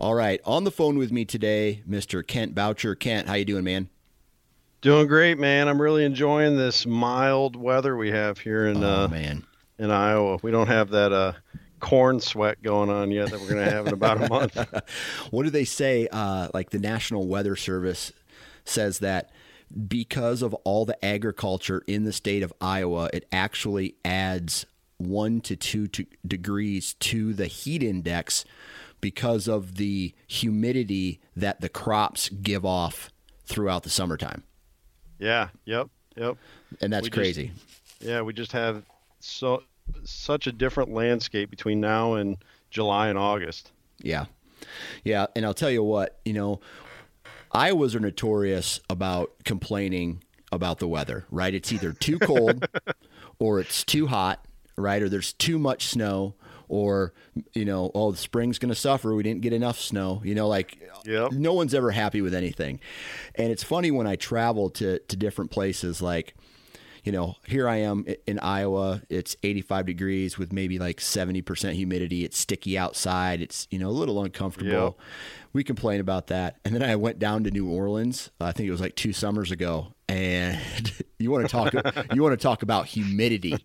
All 0.00 0.14
right, 0.14 0.40
on 0.44 0.62
the 0.62 0.70
phone 0.70 0.96
with 0.96 1.10
me 1.10 1.24
today, 1.24 1.82
Mr. 1.88 2.24
Kent 2.24 2.54
Boucher. 2.54 2.94
Kent, 2.94 3.26
how 3.26 3.34
you 3.34 3.44
doing, 3.44 3.64
man? 3.64 3.88
Doing 4.80 5.08
great, 5.08 5.40
man. 5.40 5.66
I'm 5.66 5.82
really 5.82 6.04
enjoying 6.04 6.56
this 6.56 6.86
mild 6.86 7.56
weather 7.56 7.96
we 7.96 8.12
have 8.12 8.38
here 8.38 8.68
in 8.68 8.84
oh, 8.84 9.06
uh, 9.06 9.08
man. 9.08 9.44
in 9.76 9.90
Iowa. 9.90 10.38
We 10.40 10.52
don't 10.52 10.68
have 10.68 10.90
that 10.90 11.12
uh, 11.12 11.32
corn 11.80 12.20
sweat 12.20 12.62
going 12.62 12.90
on 12.90 13.10
yet 13.10 13.32
that 13.32 13.40
we're 13.40 13.50
going 13.50 13.64
to 13.64 13.72
have 13.72 13.88
in 13.88 13.92
about 13.92 14.22
a 14.22 14.28
month. 14.28 14.56
what 15.32 15.42
do 15.42 15.50
they 15.50 15.64
say? 15.64 16.06
Uh, 16.12 16.46
like 16.54 16.70
the 16.70 16.78
National 16.78 17.26
Weather 17.26 17.56
Service 17.56 18.12
says 18.64 19.00
that 19.00 19.32
because 19.88 20.42
of 20.42 20.54
all 20.62 20.84
the 20.84 21.04
agriculture 21.04 21.82
in 21.88 22.04
the 22.04 22.12
state 22.12 22.44
of 22.44 22.52
Iowa, 22.60 23.10
it 23.12 23.26
actually 23.32 23.96
adds 24.04 24.64
one 24.98 25.40
to 25.40 25.56
two 25.56 25.88
to 25.88 26.06
degrees 26.24 26.94
to 26.94 27.34
the 27.34 27.46
heat 27.46 27.82
index 27.82 28.44
because 29.00 29.48
of 29.48 29.76
the 29.76 30.14
humidity 30.26 31.20
that 31.36 31.60
the 31.60 31.68
crops 31.68 32.28
give 32.28 32.64
off 32.64 33.10
throughout 33.46 33.82
the 33.82 33.90
summertime. 33.90 34.42
Yeah. 35.18 35.48
Yep. 35.64 35.88
Yep. 36.16 36.36
And 36.80 36.92
that's 36.92 37.04
We 37.04 37.10
crazy. 37.10 37.52
just- 37.54 38.02
Yeah, 38.08 38.22
we 38.22 38.32
just 38.32 38.52
have 38.52 38.84
so 39.20 39.62
such 40.04 40.46
a 40.46 40.52
different 40.52 40.92
landscape 40.92 41.50
between 41.50 41.80
now 41.80 42.14
and 42.14 42.36
July 42.70 43.08
and 43.08 43.18
August. 43.18 43.72
Yeah. 44.02 44.26
Yeah. 45.04 45.26
And 45.34 45.44
I'll 45.46 45.54
tell 45.54 45.70
you 45.70 45.82
what, 45.82 46.18
you 46.24 46.32
know, 46.34 46.60
Iowas 47.54 47.94
are 47.94 48.00
notorious 48.00 48.80
about 48.90 49.32
complaining 49.44 50.22
about 50.52 50.78
the 50.78 50.88
weather, 50.88 51.24
right? 51.30 51.54
It's 51.54 51.72
either 51.72 51.92
too 51.92 52.18
cold 52.18 52.66
or 53.38 53.60
it's 53.60 53.82
too 53.84 54.06
hot, 54.08 54.44
right? 54.76 55.00
Or 55.02 55.08
there's 55.08 55.32
too 55.32 55.58
much 55.58 55.86
snow 55.86 56.34
or, 56.68 57.12
you 57.54 57.64
know, 57.64 57.90
oh, 57.94 58.10
the 58.10 58.16
spring's 58.18 58.58
going 58.58 58.68
to 58.70 58.74
suffer. 58.74 59.14
We 59.14 59.22
didn't 59.22 59.40
get 59.42 59.52
enough 59.52 59.78
snow. 59.78 60.20
You 60.24 60.34
know, 60.34 60.48
like 60.48 60.78
Yep. 61.04 61.32
no 61.32 61.52
one's 61.54 61.74
ever 61.74 61.90
happy 61.90 62.20
with 62.20 62.34
anything. 62.34 62.80
And 63.34 63.50
it's 63.50 63.62
funny 63.62 63.90
when 63.90 64.06
I 64.06 64.16
travel 64.16 64.70
to, 64.70 64.98
to 64.98 65.16
different 65.16 65.50
places, 65.50 66.02
like, 66.02 66.34
you 67.04 67.12
know, 67.12 67.36
here 67.46 67.66
I 67.68 67.76
am 67.76 68.04
in 68.26 68.38
Iowa. 68.40 69.00
It's 69.08 69.34
85 69.42 69.86
degrees 69.86 70.36
with 70.36 70.52
maybe 70.52 70.78
like 70.78 70.98
70% 70.98 71.72
humidity. 71.72 72.24
It's 72.24 72.36
sticky 72.36 72.76
outside. 72.76 73.40
It's, 73.40 73.66
you 73.70 73.78
know, 73.78 73.88
a 73.88 73.90
little 73.92 74.22
uncomfortable. 74.22 74.98
We 75.54 75.64
complain 75.64 76.00
about 76.00 76.26
that. 76.26 76.58
And 76.66 76.74
then 76.74 76.82
I 76.82 76.96
went 76.96 77.18
down 77.18 77.44
to 77.44 77.50
New 77.50 77.66
Orleans. 77.70 78.30
I 78.40 78.52
think 78.52 78.68
it 78.68 78.72
was 78.72 78.80
like 78.82 78.94
two 78.94 79.14
summers 79.14 79.50
ago. 79.50 79.94
And 80.08 80.58
you 81.18 81.30
want 81.30 81.46
to 81.46 81.50
talk, 81.50 81.72
you 82.12 82.22
want 82.22 82.38
to 82.38 82.42
talk 82.42 82.62
about 82.62 82.86
humidity. 82.86 83.56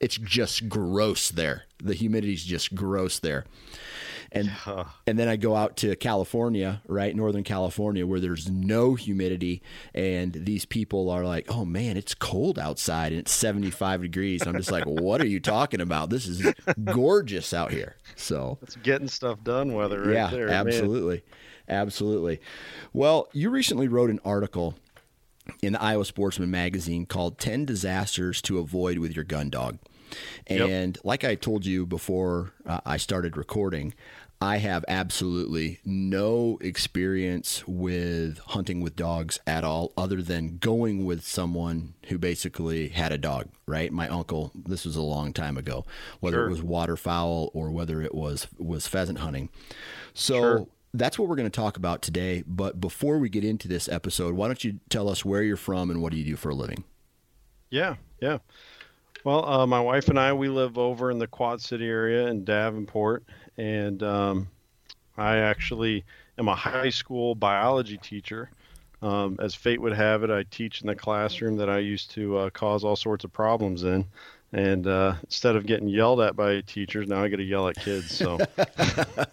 It's 0.00 0.16
just 0.16 0.68
gross 0.68 1.30
there. 1.30 1.64
The 1.82 1.94
humidity's 1.94 2.44
just 2.44 2.74
gross 2.74 3.18
there. 3.18 3.44
And 4.32 4.50
and 5.08 5.18
then 5.18 5.26
I 5.28 5.34
go 5.34 5.56
out 5.56 5.76
to 5.78 5.96
California, 5.96 6.82
right, 6.86 7.14
Northern 7.16 7.42
California, 7.42 8.06
where 8.06 8.20
there's 8.20 8.48
no 8.48 8.94
humidity, 8.94 9.60
and 9.92 10.32
these 10.32 10.64
people 10.64 11.10
are 11.10 11.24
like, 11.24 11.46
"Oh 11.48 11.64
man, 11.64 11.96
it's 11.96 12.14
cold 12.14 12.56
outside, 12.56 13.10
and 13.10 13.20
it's 13.20 13.32
75 13.32 14.02
degrees." 14.02 14.46
I'm 14.46 14.56
just 14.56 14.70
like, 14.70 14.84
"What 14.86 15.20
are 15.20 15.26
you 15.26 15.40
talking 15.40 15.80
about? 15.80 16.10
This 16.10 16.28
is 16.28 16.46
gorgeous 16.84 17.52
out 17.52 17.72
here." 17.72 17.96
So 18.14 18.58
It's 18.62 18.76
getting 18.76 19.08
stuff 19.08 19.42
done 19.42 19.74
weather 19.74 20.00
right 20.00 20.12
yeah, 20.14 20.30
there. 20.30 20.46
man. 20.46 20.68
absolutely, 20.68 21.24
absolutely. 21.68 22.40
Well, 22.92 23.28
you 23.32 23.50
recently 23.50 23.88
wrote 23.88 24.10
an 24.10 24.20
article 24.24 24.76
in 25.60 25.72
the 25.72 25.82
Iowa 25.82 26.04
Sportsman 26.04 26.52
magazine 26.52 27.04
called 27.04 27.38
10 27.40 27.64
Disasters 27.64 28.40
to 28.42 28.58
Avoid 28.60 28.98
with 28.98 29.16
Your 29.16 29.24
Gun 29.24 29.50
Dog. 29.50 29.78
Yep. 30.48 30.68
And 30.68 30.98
like 31.04 31.24
I 31.24 31.34
told 31.34 31.64
you 31.66 31.86
before 31.86 32.52
uh, 32.66 32.80
I 32.86 32.96
started 32.96 33.36
recording, 33.36 33.94
I 34.42 34.56
have 34.56 34.86
absolutely 34.88 35.80
no 35.84 36.56
experience 36.62 37.62
with 37.66 38.38
hunting 38.38 38.80
with 38.80 38.96
dogs 38.96 39.38
at 39.46 39.64
all, 39.64 39.92
other 39.98 40.22
than 40.22 40.56
going 40.56 41.04
with 41.04 41.22
someone 41.22 41.92
who 42.08 42.16
basically 42.16 42.88
had 42.88 43.12
a 43.12 43.18
dog, 43.18 43.48
right? 43.66 43.92
My 43.92 44.08
uncle, 44.08 44.50
this 44.54 44.86
was 44.86 44.96
a 44.96 45.02
long 45.02 45.34
time 45.34 45.58
ago, 45.58 45.84
whether 46.20 46.38
Sure. 46.38 46.46
it 46.46 46.50
was 46.52 46.62
waterfowl 46.62 47.50
or 47.52 47.70
whether 47.70 48.00
it 48.00 48.14
was, 48.14 48.46
was 48.56 48.86
pheasant 48.86 49.18
hunting. 49.18 49.50
So 50.14 50.34
Sure. 50.40 50.66
that's 50.94 51.18
what 51.18 51.28
we're 51.28 51.36
going 51.36 51.50
to 51.50 51.54
talk 51.60 51.76
about 51.76 52.00
today. 52.00 52.42
But 52.46 52.80
before 52.80 53.18
we 53.18 53.28
get 53.28 53.44
into 53.44 53.68
this 53.68 53.90
episode, 53.90 54.34
why 54.36 54.46
don't 54.46 54.64
you 54.64 54.80
tell 54.88 55.10
us 55.10 55.22
where 55.22 55.42
you're 55.42 55.58
from 55.58 55.90
and 55.90 56.00
what 56.00 56.12
do 56.12 56.18
you 56.18 56.24
do 56.24 56.36
for 56.36 56.48
a 56.48 56.54
living? 56.54 56.84
Yeah, 57.68 57.96
yeah. 58.22 58.38
Well, 59.22 59.44
uh, 59.44 59.66
my 59.66 59.80
wife 59.80 60.08
and 60.08 60.18
I, 60.18 60.32
we 60.32 60.48
live 60.48 60.78
over 60.78 61.10
in 61.10 61.18
the 61.18 61.26
Quad 61.26 61.60
City 61.60 61.86
area 61.86 62.28
in 62.28 62.44
Davenport, 62.44 63.24
and 63.58 64.02
um, 64.02 64.48
I 65.18 65.36
actually 65.38 66.04
am 66.38 66.48
a 66.48 66.54
high 66.54 66.88
school 66.88 67.34
biology 67.34 67.98
teacher. 67.98 68.50
Um, 69.02 69.36
as 69.38 69.54
fate 69.54 69.80
would 69.80 69.92
have 69.92 70.22
it, 70.22 70.30
I 70.30 70.44
teach 70.44 70.80
in 70.80 70.86
the 70.86 70.94
classroom 70.94 71.56
that 71.58 71.68
I 71.68 71.78
used 71.78 72.12
to 72.12 72.38
uh, 72.38 72.50
cause 72.50 72.82
all 72.82 72.96
sorts 72.96 73.24
of 73.24 73.32
problems 73.32 73.82
in. 73.82 74.06
And 74.52 74.86
uh, 74.86 75.14
instead 75.22 75.54
of 75.54 75.64
getting 75.66 75.88
yelled 75.88 76.20
at 76.20 76.34
by 76.34 76.62
teachers, 76.62 77.06
now 77.06 77.22
I 77.22 77.28
get 77.28 77.36
to 77.36 77.44
yell 77.44 77.68
at 77.68 77.76
kids. 77.76 78.12
So, 78.12 78.38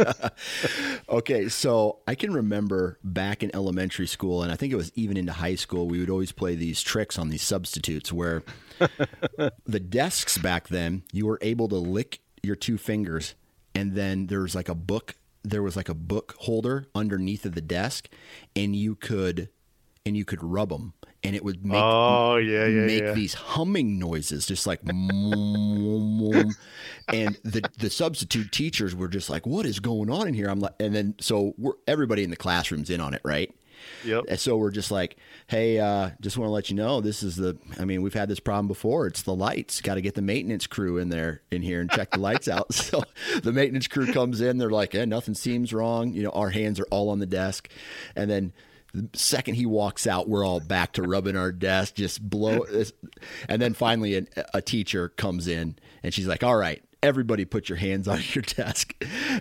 okay, 1.10 1.50
so 1.50 2.00
I 2.08 2.14
can 2.14 2.34
remember 2.34 3.00
back 3.04 3.42
in 3.42 3.56
elementary 3.56 4.06
school, 4.06 4.44
and 4.44 4.52
I 4.52 4.56
think 4.56 4.74
it 4.74 4.76
was 4.76 4.92
even 4.96 5.18
into 5.18 5.34
high 5.34 5.56
school, 5.56 5.88
we 5.88 6.00
would 6.00 6.10
always 6.10 6.32
play 6.32 6.56
these 6.56 6.82
tricks 6.82 7.18
on 7.18 7.30
these 7.30 7.42
substitutes 7.42 8.14
where 8.14 8.44
the 9.66 9.80
desks 9.80 10.38
back 10.38 10.68
then, 10.68 11.04
you 11.12 11.26
were 11.26 11.40
able 11.42 11.68
to 11.70 11.76
lick 11.76 12.20
your 12.44 12.56
two 12.56 12.78
fingers, 12.78 13.36
and 13.76 13.96
then 13.96 14.28
there 14.28 14.42
was 14.42 14.56
like 14.56 14.70
a 14.70 14.76
book. 14.76 15.16
There 15.44 15.64
was 15.64 15.76
like 15.76 15.90
a 15.90 15.94
book 15.94 16.36
holder 16.40 16.88
underneath 16.94 17.46
of 17.46 17.56
the 17.56 17.62
desk, 17.62 18.10
and 18.56 18.76
you 18.76 18.96
could 18.96 19.50
and 20.06 20.18
you 20.18 20.26
could 20.26 20.42
rub 20.42 20.70
them, 20.70 20.94
and 21.24 21.36
it 21.36 21.44
would 21.44 21.66
make 21.66 21.78
oh 21.78 22.38
yeah 22.38 22.66
yeah 22.66 22.86
make 22.86 23.04
yeah. 23.04 23.12
these 23.12 23.34
humming 23.34 24.00
noises, 24.00 24.46
just 24.46 24.66
like. 24.66 24.80
and 24.88 24.98
the 27.44 27.62
the 27.78 27.90
substitute 27.90 28.52
teachers 28.52 28.96
were 28.96 29.10
just 29.10 29.30
like, 29.30 29.46
"What 29.46 29.66
is 29.66 29.80
going 29.80 30.10
on 30.10 30.28
in 30.28 30.34
here?" 30.34 30.48
I'm 30.50 30.60
like, 30.60 30.74
and 30.80 30.96
then 30.96 31.16
so 31.20 31.54
we're 31.58 31.74
everybody 31.88 32.24
in 32.24 32.30
the 32.30 32.38
classroom's 32.38 32.90
in 32.90 33.02
on 33.02 33.14
it, 33.14 33.22
right? 33.24 33.54
Yep. 34.06 34.26
And 34.28 34.40
so 34.40 34.58
we're 34.58 34.72
just 34.72 34.92
like, 34.92 35.18
hey, 35.48 35.80
uh, 35.80 36.12
just 36.22 36.38
want 36.38 36.48
to 36.48 36.54
let 36.54 36.70
you 36.70 36.76
know 36.76 37.02
this 37.02 37.24
is 37.24 37.36
the. 37.36 37.58
I 37.80 37.86
mean, 37.86 38.02
we've 38.02 38.14
had 38.14 38.30
this 38.30 38.40
problem 38.40 38.68
before. 38.68 39.08
It's 39.08 39.24
the 39.24 39.36
lights. 39.36 39.82
Got 39.82 39.96
to 39.96 40.02
get 40.02 40.16
the 40.16 40.22
maintenance 40.22 40.68
crew 40.68 40.98
in 40.98 41.10
there 41.10 41.42
in 41.52 41.62
here 41.62 41.82
and 41.82 41.90
check 41.90 42.12
the 42.12 42.20
lights 42.20 42.48
out. 42.48 42.68
So 42.88 43.04
the 43.44 43.52
maintenance 43.52 43.88
crew 43.88 44.14
comes 44.14 44.40
in. 44.40 44.60
They're 44.60 44.70
like, 44.70 44.96
eh, 44.96 45.04
nothing 45.04 45.34
seems 45.34 45.74
wrong. 45.74 46.14
You 46.14 46.24
know, 46.24 46.30
our 46.30 46.50
hands 46.50 46.80
are 46.80 46.86
all 46.90 47.10
on 47.10 47.20
the 47.20 47.26
desk, 47.26 47.70
and 48.16 48.30
then 48.30 48.54
the 48.94 49.10
second 49.14 49.56
he 49.56 49.66
walks 49.66 50.08
out, 50.08 50.30
we're 50.30 50.46
all 50.46 50.60
back 50.60 50.94
to 50.94 51.04
rubbing 51.04 51.36
our 51.36 51.52
desk, 51.52 51.96
just 51.96 52.22
blow. 52.22 52.66
And 53.50 53.62
then 53.62 53.74
finally, 53.74 54.16
a, 54.16 54.26
a 54.56 54.62
teacher 54.62 55.10
comes 55.10 55.48
in 55.48 55.78
and 56.04 56.14
she's 56.14 56.28
like, 56.28 56.44
all 56.44 56.56
right, 56.56 56.82
everybody 57.04 57.46
put 57.46 57.70
your 57.70 57.78
hands 57.78 58.08
on 58.08 58.22
your 58.34 58.44
desk, 58.44 58.94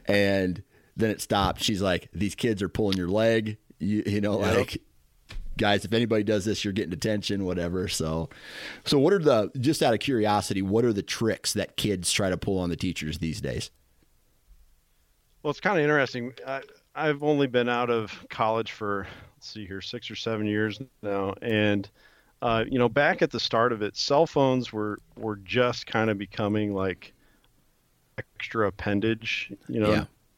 and 0.07 0.63
then 0.97 1.11
it 1.11 1.21
stopped. 1.21 1.63
She's 1.63 1.83
like, 1.83 2.09
these 2.13 2.35
kids 2.35 2.63
are 2.63 2.69
pulling 2.69 2.97
your 2.97 3.09
leg 3.09 3.59
you, 3.79 4.03
you 4.07 4.21
know, 4.21 4.41
Yep. 4.41 4.57
like 4.57 4.83
guys, 5.59 5.85
if 5.85 5.93
anybody 5.93 6.23
does 6.23 6.45
this, 6.45 6.65
you're 6.65 6.73
getting 6.73 6.91
detention, 6.91 7.45
whatever. 7.45 7.89
So, 7.89 8.29
so 8.85 8.99
what 8.99 9.13
are 9.13 9.19
the 9.19 9.51
just 9.59 9.83
out 9.83 9.95
of 9.95 10.01
curiosity, 10.01 10.63
what 10.63 10.85
are 10.85 10.93
the 10.93 11.03
tricks 11.03 11.53
that 11.55 11.77
kids 11.77 12.13
try 12.13 12.29
to 12.31 12.37
pull 12.37 12.59
on 12.59 12.69
the 12.71 12.77
teachers 12.77 13.19
these 13.19 13.41
days? 13.41 13.71
Well, 15.43 15.51
it's 15.51 15.61
kind 15.61 15.79
of 15.79 15.83
interesting. 15.85 16.33
I, 16.47 16.63
I've 16.95 17.23
only 17.23 17.47
been 17.47 17.69
out 17.69 17.91
of 17.91 18.13
college 18.31 18.73
for 18.73 19.07
let's 19.37 19.49
see 19.49 19.67
here, 19.67 19.81
six 19.81 20.11
or 20.11 20.17
seven 20.17 20.47
years 20.47 20.81
now, 21.03 21.35
and 21.43 21.89
uh, 22.43 22.65
you 22.69 22.79
know, 22.79 22.89
back 22.89 23.23
at 23.23 23.31
the 23.31 23.41
start 23.41 23.73
of 23.73 23.81
it, 23.83 23.97
cell 23.97 24.27
phones 24.27 24.73
were 24.73 24.99
were 25.17 25.37
just 25.37 25.87
kind 25.87 26.11
of 26.11 26.19
becoming 26.19 26.75
like 26.75 27.13
extra 28.19 28.67
appendage. 28.69 29.53
You 29.69 29.81
know, 29.81 29.91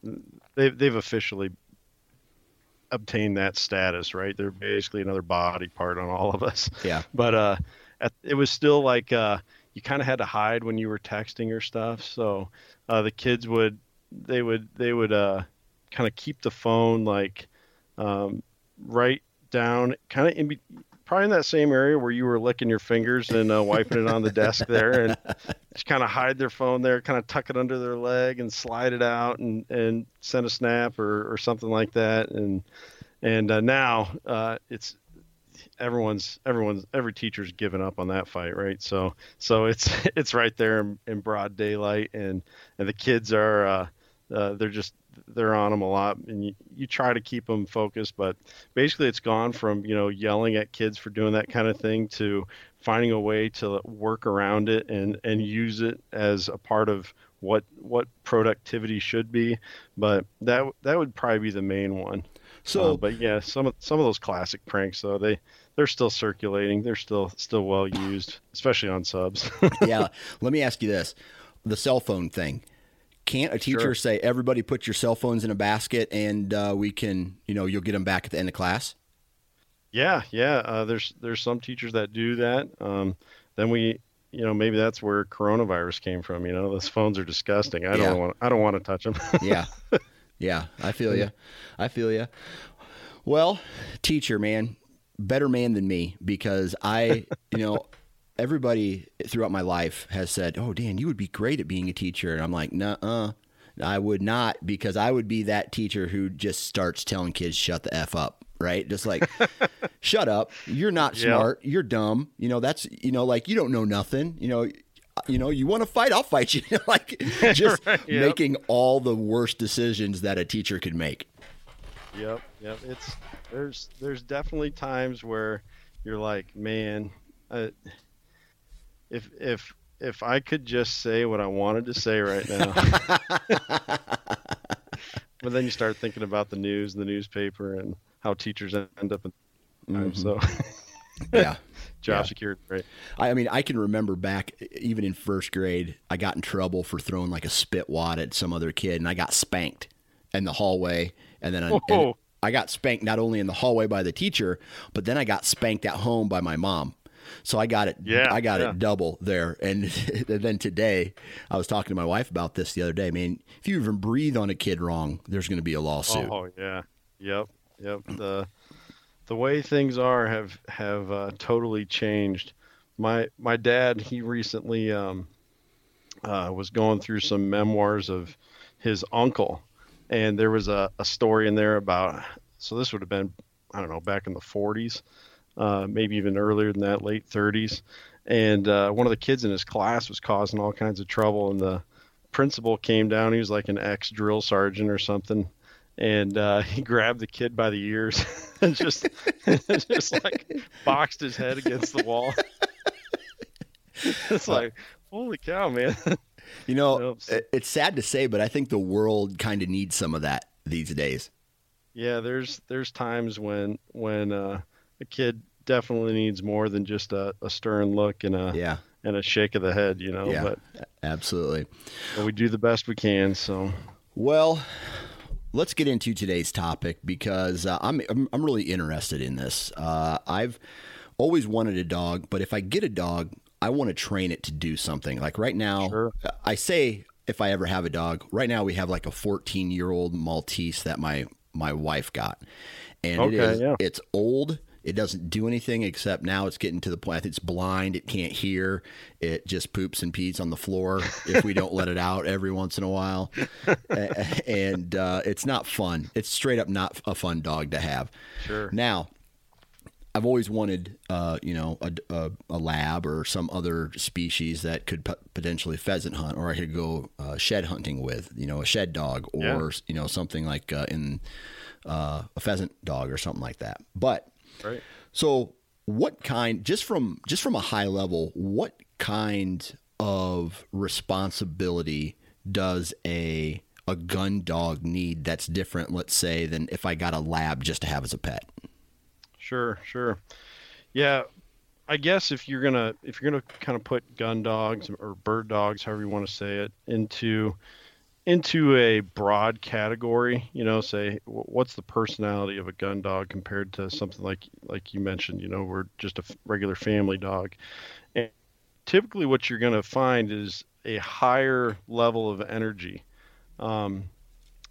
Yeah. 0.03 0.11
they've 0.55 0.77
they've 0.77 0.95
officially 0.95 1.49
obtained 2.91 3.37
that 3.37 3.57
status, 3.57 4.13
right? 4.13 4.35
They're 4.35 4.51
basically 4.51 5.01
another 5.01 5.21
body 5.21 5.67
part 5.67 5.97
on 5.97 6.09
all 6.09 6.31
of 6.31 6.43
us. 6.43 6.69
Yeah. 6.83 7.03
But 7.13 7.35
uh, 7.35 7.55
at, 8.01 8.13
it 8.23 8.33
was 8.35 8.49
still 8.49 8.81
like 8.81 9.11
uh, 9.11 9.39
you 9.73 9.81
kind 9.81 10.01
of 10.01 10.05
had 10.05 10.17
to 10.17 10.25
hide 10.25 10.63
when 10.63 10.77
you 10.77 10.89
were 10.89 10.99
texting 10.99 11.55
or 11.55 11.61
stuff. 11.61 12.01
So 12.01 12.49
uh, 12.87 13.01
the 13.01 13.11
kids 13.11 13.47
would 13.47 13.77
they 14.11 14.41
would 14.41 14.67
they 14.75 14.93
would 14.93 15.13
uh, 15.13 15.43
kind 15.91 16.07
of 16.07 16.15
keep 16.15 16.41
the 16.41 16.51
phone 16.51 17.03
like 17.05 17.47
um, 17.97 18.41
right 18.85 19.21
down, 19.51 19.95
kind 20.09 20.27
of 20.27 20.37
in 20.37 20.47
be- 20.47 20.59
probably 21.09 21.25
in 21.25 21.31
that 21.31 21.43
same 21.43 21.71
area 21.71 21.97
where 21.97 22.11
you 22.11 22.23
were 22.23 22.39
licking 22.39 22.69
your 22.69 22.77
fingers 22.77 23.31
and 23.31 23.51
uh, 23.51 23.63
wiping 23.63 24.05
it 24.05 24.07
on 24.07 24.21
the 24.21 24.31
desk 24.31 24.67
there, 24.67 25.05
and 25.05 25.17
just 25.73 25.87
kind 25.87 26.03
of 26.03 26.09
hide 26.09 26.37
their 26.37 26.51
phone 26.51 26.83
there, 26.83 27.01
kind 27.01 27.17
of 27.17 27.25
tuck 27.25 27.49
it 27.49 27.57
under 27.57 27.79
their 27.79 27.97
leg 27.97 28.39
and 28.39 28.53
slide 28.53 28.93
it 28.93 29.01
out 29.01 29.39
and 29.39 29.65
and 29.71 30.05
send 30.21 30.45
a 30.45 30.49
snap 30.51 30.99
or 30.99 31.33
or 31.33 31.35
something 31.35 31.67
like 31.67 31.91
that, 31.93 32.29
and 32.29 32.61
and 33.23 33.49
uh, 33.49 33.59
now 33.59 34.11
uh, 34.27 34.59
it's 34.69 34.97
everyone's 35.79 36.39
everyone's 36.45 36.85
every 36.93 37.11
teacher's 37.11 37.51
given 37.53 37.81
up 37.81 37.97
on 37.97 38.09
that 38.09 38.27
fight 38.27 38.55
right? 38.55 38.79
So 38.79 39.15
so 39.39 39.65
it's 39.65 39.89
it's 40.15 40.35
right 40.35 40.55
there 40.57 40.81
in, 40.81 40.99
in 41.07 41.21
broad 41.21 41.57
daylight 41.57 42.11
and 42.13 42.43
and 42.77 42.87
the 42.87 42.93
kids 42.93 43.33
are 43.33 43.65
uh, 43.65 43.87
uh, 44.31 44.53
they're 44.53 44.69
just 44.69 44.93
they're 45.35 45.55
on 45.55 45.71
them 45.71 45.81
a 45.81 45.89
lot 45.89 46.17
and 46.27 46.43
you, 46.43 46.55
you 46.75 46.87
try 46.87 47.13
to 47.13 47.21
keep 47.21 47.45
them 47.45 47.65
focused 47.65 48.15
but 48.17 48.35
basically 48.73 49.07
it's 49.07 49.19
gone 49.19 49.51
from 49.51 49.85
you 49.85 49.95
know 49.95 50.07
yelling 50.07 50.55
at 50.55 50.71
kids 50.71 50.97
for 50.97 51.09
doing 51.09 51.33
that 51.33 51.49
kind 51.49 51.67
of 51.67 51.77
thing 51.77 52.07
to 52.07 52.45
finding 52.81 53.11
a 53.11 53.19
way 53.19 53.49
to 53.49 53.79
work 53.85 54.25
around 54.25 54.69
it 54.69 54.89
and 54.89 55.19
and 55.23 55.41
use 55.41 55.81
it 55.81 56.01
as 56.11 56.49
a 56.49 56.57
part 56.57 56.89
of 56.89 57.13
what 57.41 57.63
what 57.77 58.07
productivity 58.23 58.99
should 58.99 59.31
be 59.31 59.57
but 59.97 60.25
that 60.41 60.63
that 60.81 60.97
would 60.97 61.13
probably 61.15 61.39
be 61.39 61.51
the 61.51 61.61
main 61.61 61.95
one 61.95 62.23
So, 62.63 62.93
uh, 62.93 62.97
but 62.97 63.19
yeah, 63.19 63.39
some 63.39 63.67
of 63.67 63.75
some 63.79 63.99
of 63.99 64.05
those 64.05 64.19
classic 64.19 64.65
pranks 64.65 65.01
though 65.01 65.17
they 65.17 65.39
they're 65.75 65.87
still 65.87 66.09
circulating. 66.09 66.83
They're 66.83 66.95
still 66.95 67.31
still 67.37 67.65
well 67.65 67.87
used, 67.87 68.39
especially 68.53 68.89
on 68.89 69.03
subs. 69.03 69.49
yeah, 69.81 70.07
let 70.41 70.51
me 70.53 70.61
ask 70.61 70.81
you 70.81 70.89
this: 70.89 71.15
the 71.65 71.77
cell 71.77 71.99
phone 71.99 72.29
thing. 72.29 72.63
Can't 73.29 73.53
a 73.53 73.59
teacher 73.59 73.79
Sure. 73.79 73.95
say 73.95 74.19
everybody 74.19 74.61
put 74.63 74.87
your 74.87 74.95
cell 74.95 75.13
phones 75.15 75.43
in 75.45 75.51
a 75.51 75.55
basket 75.55 76.09
and 76.11 76.51
uh, 76.51 76.73
we 76.75 76.91
can, 76.91 77.37
you 77.47 77.53
know, 77.53 77.65
you'll 77.67 77.81
get 77.83 77.91
them 77.91 78.03
back 78.03 78.25
at 78.25 78.31
the 78.31 78.39
end 78.39 78.49
of 78.49 78.53
class? 78.55 78.95
yeah, 79.91 80.23
yeah. 80.31 80.57
Uh, 80.65 80.85
there's 80.85 81.13
there's 81.21 81.41
some 81.41 81.59
teachers 81.59 81.93
that 81.93 82.11
do 82.11 82.35
that. 82.37 82.67
Um, 82.81 83.15
then 83.55 83.69
we, 83.69 83.99
you 84.31 84.43
know, 84.45 84.53
maybe 84.53 84.77
that's 84.77 85.01
where 85.01 85.25
coronavirus 85.25 86.01
came 86.01 86.21
from. 86.23 86.45
You 86.45 86.53
know, 86.53 86.71
those 86.71 86.87
phones 86.87 87.17
are 87.19 87.23
disgusting. 87.23 87.85
I 87.85 87.91
Yeah. 87.95 88.09
don't 88.09 88.19
want 88.19 88.37
I 88.41 88.49
don't 88.49 88.61
want 88.61 88.75
to 88.75 88.79
touch 88.81 89.03
them. 89.03 89.15
yeah 89.41 89.65
yeah 90.41 90.67
i 90.81 90.93
feel 90.93 91.13
you 91.17 91.29
i 91.77 91.89
feel 91.89 92.09
you 92.09 92.25
well 93.25 93.59
teacher 94.01 94.39
man 94.39 94.77
better 95.19 95.49
man 95.49 95.73
than 95.73 95.85
me 95.85 96.15
because 96.23 96.75
i 96.81 97.25
you 97.51 97.57
know 97.57 97.85
everybody 98.39 99.05
throughout 99.27 99.51
my 99.51 99.61
life 99.61 100.07
has 100.09 100.31
said 100.31 100.57
oh 100.57 100.73
dan 100.73 100.97
you 100.97 101.07
would 101.07 101.17
be 101.17 101.27
great 101.27 101.59
at 101.59 101.67
being 101.67 101.89
a 101.89 101.93
teacher. 101.93 102.33
And 102.33 102.41
i'm 102.43 102.51
like 102.51 102.71
nah 102.71 103.33
i 103.81 103.99
would 103.99 104.21
not 104.21 104.57
because 104.65 104.97
i 104.97 105.11
would 105.11 105.27
be 105.27 105.43
that 105.43 105.71
teacher 105.71 106.07
who 106.07 106.29
just 106.29 106.65
starts 106.65 107.03
telling 107.03 107.33
kids 107.33 107.55
shut 107.55 107.83
the 107.83 107.93
f 107.93 108.15
up 108.15 108.45
right? 108.61 108.87
Just 108.87 109.05
like 109.05 109.29
shut 110.01 110.27
up. 110.27 110.51
You're 110.65 110.91
not 110.91 111.15
smart. 111.15 111.59
You're 111.63 111.83
dumb. 111.83 112.29
You 112.37 112.49
know 112.49 112.59
that's 112.59 112.85
you 112.91 113.11
know 113.11 113.23
like 113.23 113.47
you 113.47 113.55
don't 113.55 113.71
know 113.71 113.85
nothing. 113.85 114.35
You 114.39 114.49
know 114.49 114.69
you 115.27 115.37
know 115.37 115.49
you 115.49 115.67
want 115.67 115.81
to 115.81 115.85
fight 115.85 116.11
i'll 116.11 116.23
fight 116.23 116.53
you. 116.53 116.61
Like 116.87 117.17
just 117.53 117.85
Right, 117.85 117.99
yep. 118.07 118.25
making 118.25 118.55
all 118.67 118.99
the 118.99 119.15
worst 119.15 119.57
decisions 119.57 120.21
that 120.21 120.37
a 120.37 120.45
teacher 120.45 120.79
could 120.79 120.95
make. 120.95 121.29
Yep, 122.17 122.41
yep. 122.61 122.79
It's 122.85 123.15
there's 123.51 123.89
there's 124.01 124.21
definitely 124.21 124.71
times 124.71 125.23
where 125.23 125.63
you're 126.03 126.17
like, 126.17 126.55
man, 126.55 127.11
uh, 127.51 127.67
if 129.09 129.29
if 129.39 129.73
if 129.99 130.23
I 130.23 130.39
could 130.39 130.65
just 130.65 131.01
say 131.01 131.25
what 131.25 131.41
I 131.41 131.47
wanted 131.47 131.85
to 131.87 131.93
say 131.93 132.19
right 132.21 132.47
now. 132.47 132.73
but 135.41 135.51
then 135.51 135.65
you 135.65 135.71
start 135.71 135.97
thinking 135.97 136.23
about 136.23 136.49
the 136.49 136.55
news, 136.55 136.93
and 136.93 137.01
the 137.01 137.05
newspaper, 137.05 137.75
and 137.75 137.95
how 138.19 138.33
teachers 138.33 138.73
end 138.73 139.11
up 139.11 139.25
in 139.25 139.33
time. 139.93 140.11
Mm-hmm. 140.11 140.21
So 140.21 140.39
yeah 141.33 141.57
job 142.01 142.23
Yeah. 142.23 142.23
security, 142.23 142.61
right? 142.69 142.85
I 143.17 143.29
I 143.29 143.33
mean, 143.33 143.47
I 143.49 143.61
can 143.61 143.77
remember 143.77 144.15
back 144.15 144.51
even 144.79 145.03
in 145.03 145.13
first 145.13 145.51
grade, 145.51 145.95
I 146.09 146.17
got 146.17 146.35
in 146.35 146.41
trouble 146.41 146.83
for 146.83 146.99
throwing 146.99 147.29
like 147.29 147.45
a 147.45 147.49
spit 147.49 147.89
wad 147.89 148.19
at 148.19 148.33
some 148.33 148.53
other 148.53 148.71
kid, 148.71 149.01
and 149.01 149.07
I 149.07 149.13
got 149.13 149.33
spanked 149.33 149.87
in 150.33 150.43
the 150.45 150.53
hallway. 150.53 151.13
And 151.41 151.53
then 151.55 151.63
I, 151.63 151.79
and 151.89 152.13
I 152.43 152.51
got 152.51 152.69
spanked 152.69 153.03
not 153.03 153.19
only 153.19 153.39
in 153.39 153.47
the 153.47 153.53
hallway 153.53 153.87
by 153.87 154.03
the 154.03 154.11
teacher, 154.11 154.59
but 154.93 155.05
then 155.05 155.17
I 155.17 155.23
got 155.23 155.45
spanked 155.45 155.85
at 155.85 155.95
home 155.95 156.27
by 156.27 156.41
my 156.41 156.55
mom. 156.57 156.93
So 157.43 157.59
I 157.59 157.67
got 157.67 157.87
it. 157.87 157.97
Yeah, 158.03 158.27
I 158.31 158.41
got 158.41 158.59
yeah. 158.59 158.71
it 158.71 158.79
double 158.79 159.17
there. 159.21 159.57
And, 159.61 159.83
and 160.27 160.41
then 160.41 160.57
today, 160.57 161.13
I 161.49 161.57
was 161.57 161.67
talking 161.67 161.89
to 161.89 161.95
my 161.95 162.05
wife 162.05 162.29
about 162.29 162.55
this 162.55 162.73
the 162.73 162.81
other 162.81 162.93
day. 162.93 163.11
Man, 163.11 163.39
if 163.59 163.67
you 163.67 163.79
even 163.79 163.97
breathe 163.97 164.37
on 164.37 164.49
a 164.49 164.55
kid 164.55 164.81
wrong, 164.81 165.19
there's 165.27 165.47
going 165.47 165.57
to 165.57 165.63
be 165.63 165.73
a 165.73 165.81
lawsuit. 165.81 166.29
Oh 166.31 166.49
yeah, 166.57 166.83
yep, 167.19 167.47
yep. 167.79 168.01
The 168.07 168.47
the 169.27 169.35
way 169.35 169.61
things 169.61 169.97
are 169.97 170.27
have 170.27 170.59
have 170.67 171.11
uh, 171.11 171.31
totally 171.37 171.85
changed. 171.85 172.53
My 172.97 173.27
my 173.37 173.57
dad 173.57 174.01
he 174.01 174.21
recently 174.21 174.91
um, 174.91 175.27
uh, 176.23 176.51
was 176.53 176.69
going 176.69 176.99
through 176.99 177.21
some 177.21 177.49
memoirs 177.49 178.09
of 178.09 178.35
his 178.79 179.05
uncle, 179.11 179.61
and 180.09 180.37
there 180.37 180.51
was 180.51 180.67
a, 180.67 180.89
a 180.99 181.05
story 181.05 181.47
in 181.47 181.55
there 181.55 181.77
about. 181.77 182.23
So 182.57 182.75
this 182.75 182.91
would 182.91 183.01
have 183.01 183.09
been 183.09 183.31
I 183.73 183.79
don't 183.79 183.89
know 183.89 184.01
back 184.01 184.27
in 184.27 184.33
the 184.33 184.39
40s, 184.39 185.01
uh, 185.59 185.85
maybe 185.87 186.15
even 186.15 186.37
earlier 186.37 186.71
than 186.71 186.81
that, 186.81 187.03
late 187.03 187.29
30s. 187.29 187.81
And 188.25 188.67
uh, 188.67 188.91
one 188.91 189.05
of 189.05 189.11
the 189.11 189.17
kids 189.17 189.43
in 189.43 189.51
his 189.51 189.63
class 189.65 190.07
was 190.07 190.19
causing 190.19 190.59
all 190.59 190.71
kinds 190.71 190.99
of 190.99 191.07
trouble, 191.07 191.51
and 191.51 191.59
the 191.59 191.83
principal 192.31 192.77
came 192.77 193.09
down. 193.09 193.33
He 193.33 193.39
was 193.39 193.49
like 193.49 193.67
an 193.69 193.77
ex 193.77 194.09
drill 194.09 194.41
sergeant 194.41 194.89
or 194.89 194.99
something, 194.99 195.49
and 195.97 196.37
uh, 196.37 196.61
he 196.61 196.81
grabbed 196.81 197.19
the 197.19 197.27
kid 197.27 197.55
by 197.55 197.69
the 197.69 197.83
ears 197.83 198.23
and 198.61 198.75
just 198.75 199.07
just 199.89 200.23
like 200.23 200.49
boxed 200.85 201.19
his 201.19 201.35
head 201.35 201.57
against 201.57 201.95
the 201.95 202.03
wall. 202.03 202.33
it's 204.29 204.47
like, 204.47 204.73
holy 205.11 205.37
cow, 205.37 205.69
man! 205.69 205.95
You 206.67 206.75
know, 206.75 207.17
it's 207.51 207.67
sad 207.67 207.95
to 207.95 208.01
say, 208.01 208.27
but 208.27 208.41
I 208.41 208.47
think 208.47 208.69
the 208.69 208.79
world 208.79 209.39
kind 209.39 209.61
of 209.61 209.69
needs 209.69 209.95
some 209.95 210.13
of 210.13 210.21
that 210.21 210.45
these 210.65 210.93
days. 210.93 211.31
yeah, 211.93 212.19
there's 212.19 212.61
there's 212.67 212.91
times 212.91 213.39
when 213.39 213.79
when 213.91 214.31
uh, 214.31 214.61
a 215.01 215.05
kid 215.05 215.41
definitely 215.65 216.13
needs 216.13 216.41
more 216.41 216.69
than 216.69 216.85
just 216.85 217.13
a, 217.13 217.33
a 217.41 217.49
stern 217.49 217.95
look 217.95 218.23
and 218.23 218.35
a 218.35 218.51
Yeah. 218.55 218.77
and 219.03 219.15
a 219.15 219.21
shake 219.21 219.55
of 219.55 219.61
the 219.61 219.73
head, 219.73 220.01
you 220.01 220.11
know. 220.11 220.31
Yeah. 220.31 220.43
But, 220.43 220.59
Absolutely. 221.03 221.65
but 222.15 222.25
we 222.25 222.31
do 222.31 222.49
the 222.49 222.57
best 222.57 222.87
we 222.87 222.95
can. 222.95 223.35
So 223.35 223.71
Well, 224.15 224.61
let's 225.53 225.73
get 225.73 225.87
into 225.87 226.13
today's 226.13 226.51
topic 226.51 226.99
because 227.05 227.65
uh, 227.65 227.77
I'm, 227.81 228.01
I'm, 228.09 228.27
I'm 228.33 228.43
really 228.43 228.63
interested 228.63 229.21
in 229.21 229.35
this. 229.35 229.71
Uh, 229.77 230.17
I've 230.27 230.59
always 231.17 231.47
wanted 231.47 231.77
a 231.77 231.83
dog, 231.83 232.27
but 232.29 232.41
if 232.41 232.53
I 232.53 232.59
get 232.59 232.83
a 232.83 232.89
dog, 232.89 233.31
I 233.61 233.69
want 233.69 233.89
to 233.89 233.93
train 233.93 234.31
it 234.31 234.43
to 234.43 234.51
do 234.51 234.77
something. 234.77 235.19
Like 235.19 235.37
right 235.37 235.55
now, 235.55 235.89
sure. 235.89 236.13
I 236.45 236.55
say 236.55 237.05
if 237.29 237.41
I 237.41 237.51
ever 237.51 237.67
have 237.67 237.85
a 237.85 237.89
dog. 237.89 238.25
Right 238.31 238.49
now, 238.49 238.63
we 238.63 238.73
have 238.73 238.89
like 238.89 239.05
a 239.05 239.11
14 239.11 239.69
year 239.71 239.91
old 239.91 240.13
Maltese 240.13 240.83
that 240.83 240.99
my 240.99 241.25
my 241.53 241.73
wife 241.73 242.11
got, 242.11 242.41
and 243.03 243.21
okay, 243.21 243.35
it 243.35 243.41
is 243.41 243.59
yeah. 243.61 243.75
it's 243.79 244.01
old. 244.13 244.59
It 244.83 244.95
doesn't 244.95 245.29
do 245.29 245.47
anything 245.47 245.83
except 245.83 246.23
now 246.23 246.47
it's 246.47 246.57
getting 246.57 246.81
to 246.81 246.89
the 246.89 246.97
point 246.97 247.25
it's 247.25 247.39
blind. 247.39 247.95
It 247.95 248.07
can't 248.07 248.31
hear. 248.31 248.81
It 249.19 249.45
just 249.45 249.73
poops 249.73 250.01
and 250.01 250.13
pees 250.13 250.39
on 250.39 250.49
the 250.49 250.57
floor 250.57 251.01
if 251.25 251.43
we 251.43 251.53
don't 251.53 251.73
let 251.73 251.87
it 251.87 251.97
out 252.09 252.25
every 252.25 252.51
once 252.51 252.77
in 252.77 252.83
a 252.83 252.89
while. 252.89 253.31
and 254.47 254.95
uh, 254.95 255.21
it's 255.25 255.45
not 255.45 255.67
fun. 255.67 256.09
It's 256.15 256.29
straight 256.29 256.59
up 256.59 256.69
not 256.69 257.01
a 257.05 257.15
fun 257.15 257.41
dog 257.41 257.71
to 257.71 257.79
have. 257.79 258.09
Sure. 258.45 258.69
Now, 258.71 259.09
I've 260.15 260.25
always 260.25 260.49
wanted, 260.49 260.97
uh, 261.09 261.37
you 261.43 261.53
know, 261.53 261.77
a, 261.81 261.91
a, 262.09 262.31
a, 262.49 262.57
lab 262.57 263.05
or 263.05 263.23
some 263.25 263.49
other 263.53 263.91
species 263.95 264.63
that 264.63 264.87
could 264.87 265.05
p- 265.05 265.13
potentially 265.33 265.77
pheasant 265.77 266.15
hunt, 266.15 266.35
or 266.35 266.49
I 266.49 266.55
could 266.55 266.73
go 266.73 267.09
uh, 267.19 267.37
shed 267.37 267.65
hunting 267.65 268.01
with, 268.01 268.31
you 268.35 268.47
know, 268.47 268.61
a 268.61 268.65
shed 268.65 268.91
dog, 268.91 269.27
or 269.33 269.43
yeah. 269.43 269.69
you 269.87 269.93
know, 269.93 270.07
something 270.07 270.45
like 270.45 270.73
uh, 270.73 270.87
in 270.89 271.19
uh, 271.85 272.23
a 272.35 272.39
pheasant 272.39 272.73
dog 272.83 273.11
or 273.11 273.17
something 273.17 273.41
like 273.41 273.59
that. 273.59 273.81
But 273.95 274.27
right. 274.63 274.81
so, 275.11 275.55
what 275.85 276.23
kind? 276.23 276.63
Just 276.63 276.83
from 276.83 277.19
just 277.27 277.41
from 277.41 277.55
a 277.55 277.59
high 277.59 277.85
level, 277.85 278.31
what 278.35 278.79
kind 278.97 279.77
of 279.99 280.65
responsibility 280.71 282.15
does 282.49 282.93
a 283.05 283.61
a 283.87 283.95
gun 283.95 284.43
dog 284.43 284.83
need 284.83 285.23
that's 285.23 285.47
different, 285.47 285.91
let's 285.91 286.13
say, 286.13 286.45
than 286.45 286.69
if 286.71 286.85
I 286.85 286.95
got 286.95 287.13
a 287.13 287.19
lab 287.19 287.63
just 287.63 287.81
to 287.81 287.87
have 287.87 288.03
as 288.03 288.13
a 288.13 288.17
pet? 288.17 288.45
Sure, 289.37 289.79
sure. 289.83 290.19
Yeah, 290.93 291.23
I 291.87 291.97
guess 291.97 292.31
if 292.31 292.47
you're 292.47 292.61
gonna 292.61 292.93
if 293.03 293.19
you're 293.19 293.31
gonna 293.31 293.43
kind 293.59 293.75
of 293.75 293.83
put 293.83 294.15
gun 294.15 294.43
dogs 294.43 294.89
or 294.99 295.15
bird 295.15 295.47
dogs, 295.47 295.83
however 295.83 296.01
you 296.01 296.09
want 296.09 296.27
to 296.27 296.31
say 296.31 296.57
it, 296.57 296.71
into 296.87 297.55
into 298.25 298.75
a 298.75 298.99
broad 298.99 299.61
category, 299.61 300.49
you 300.53 300.63
know, 300.63 300.81
say 300.81 301.19
what's 301.25 301.73
the 301.75 301.81
personality 301.81 302.57
of 302.57 302.67
a 302.67 302.73
gun 302.73 303.01
dog 303.01 303.29
compared 303.29 303.73
to 303.73 303.89
something 303.89 304.23
like 304.23 304.47
like 304.63 304.93
you 304.93 304.99
mentioned, 304.99 305.41
you 305.41 305.47
know, 305.47 305.63
we're 305.63 305.85
just 305.97 306.19
a 306.19 306.23
regular 306.45 306.75
family 306.75 307.17
dog. 307.17 307.55
And 308.15 308.29
typically, 308.85 309.25
what 309.25 309.49
you're 309.49 309.59
going 309.59 309.73
to 309.73 309.83
find 309.83 310.31
is 310.31 310.63
a 310.85 310.97
higher 310.97 311.77
level 311.87 312.29
of 312.29 312.41
energy. 312.41 313.03
Um, 313.59 314.05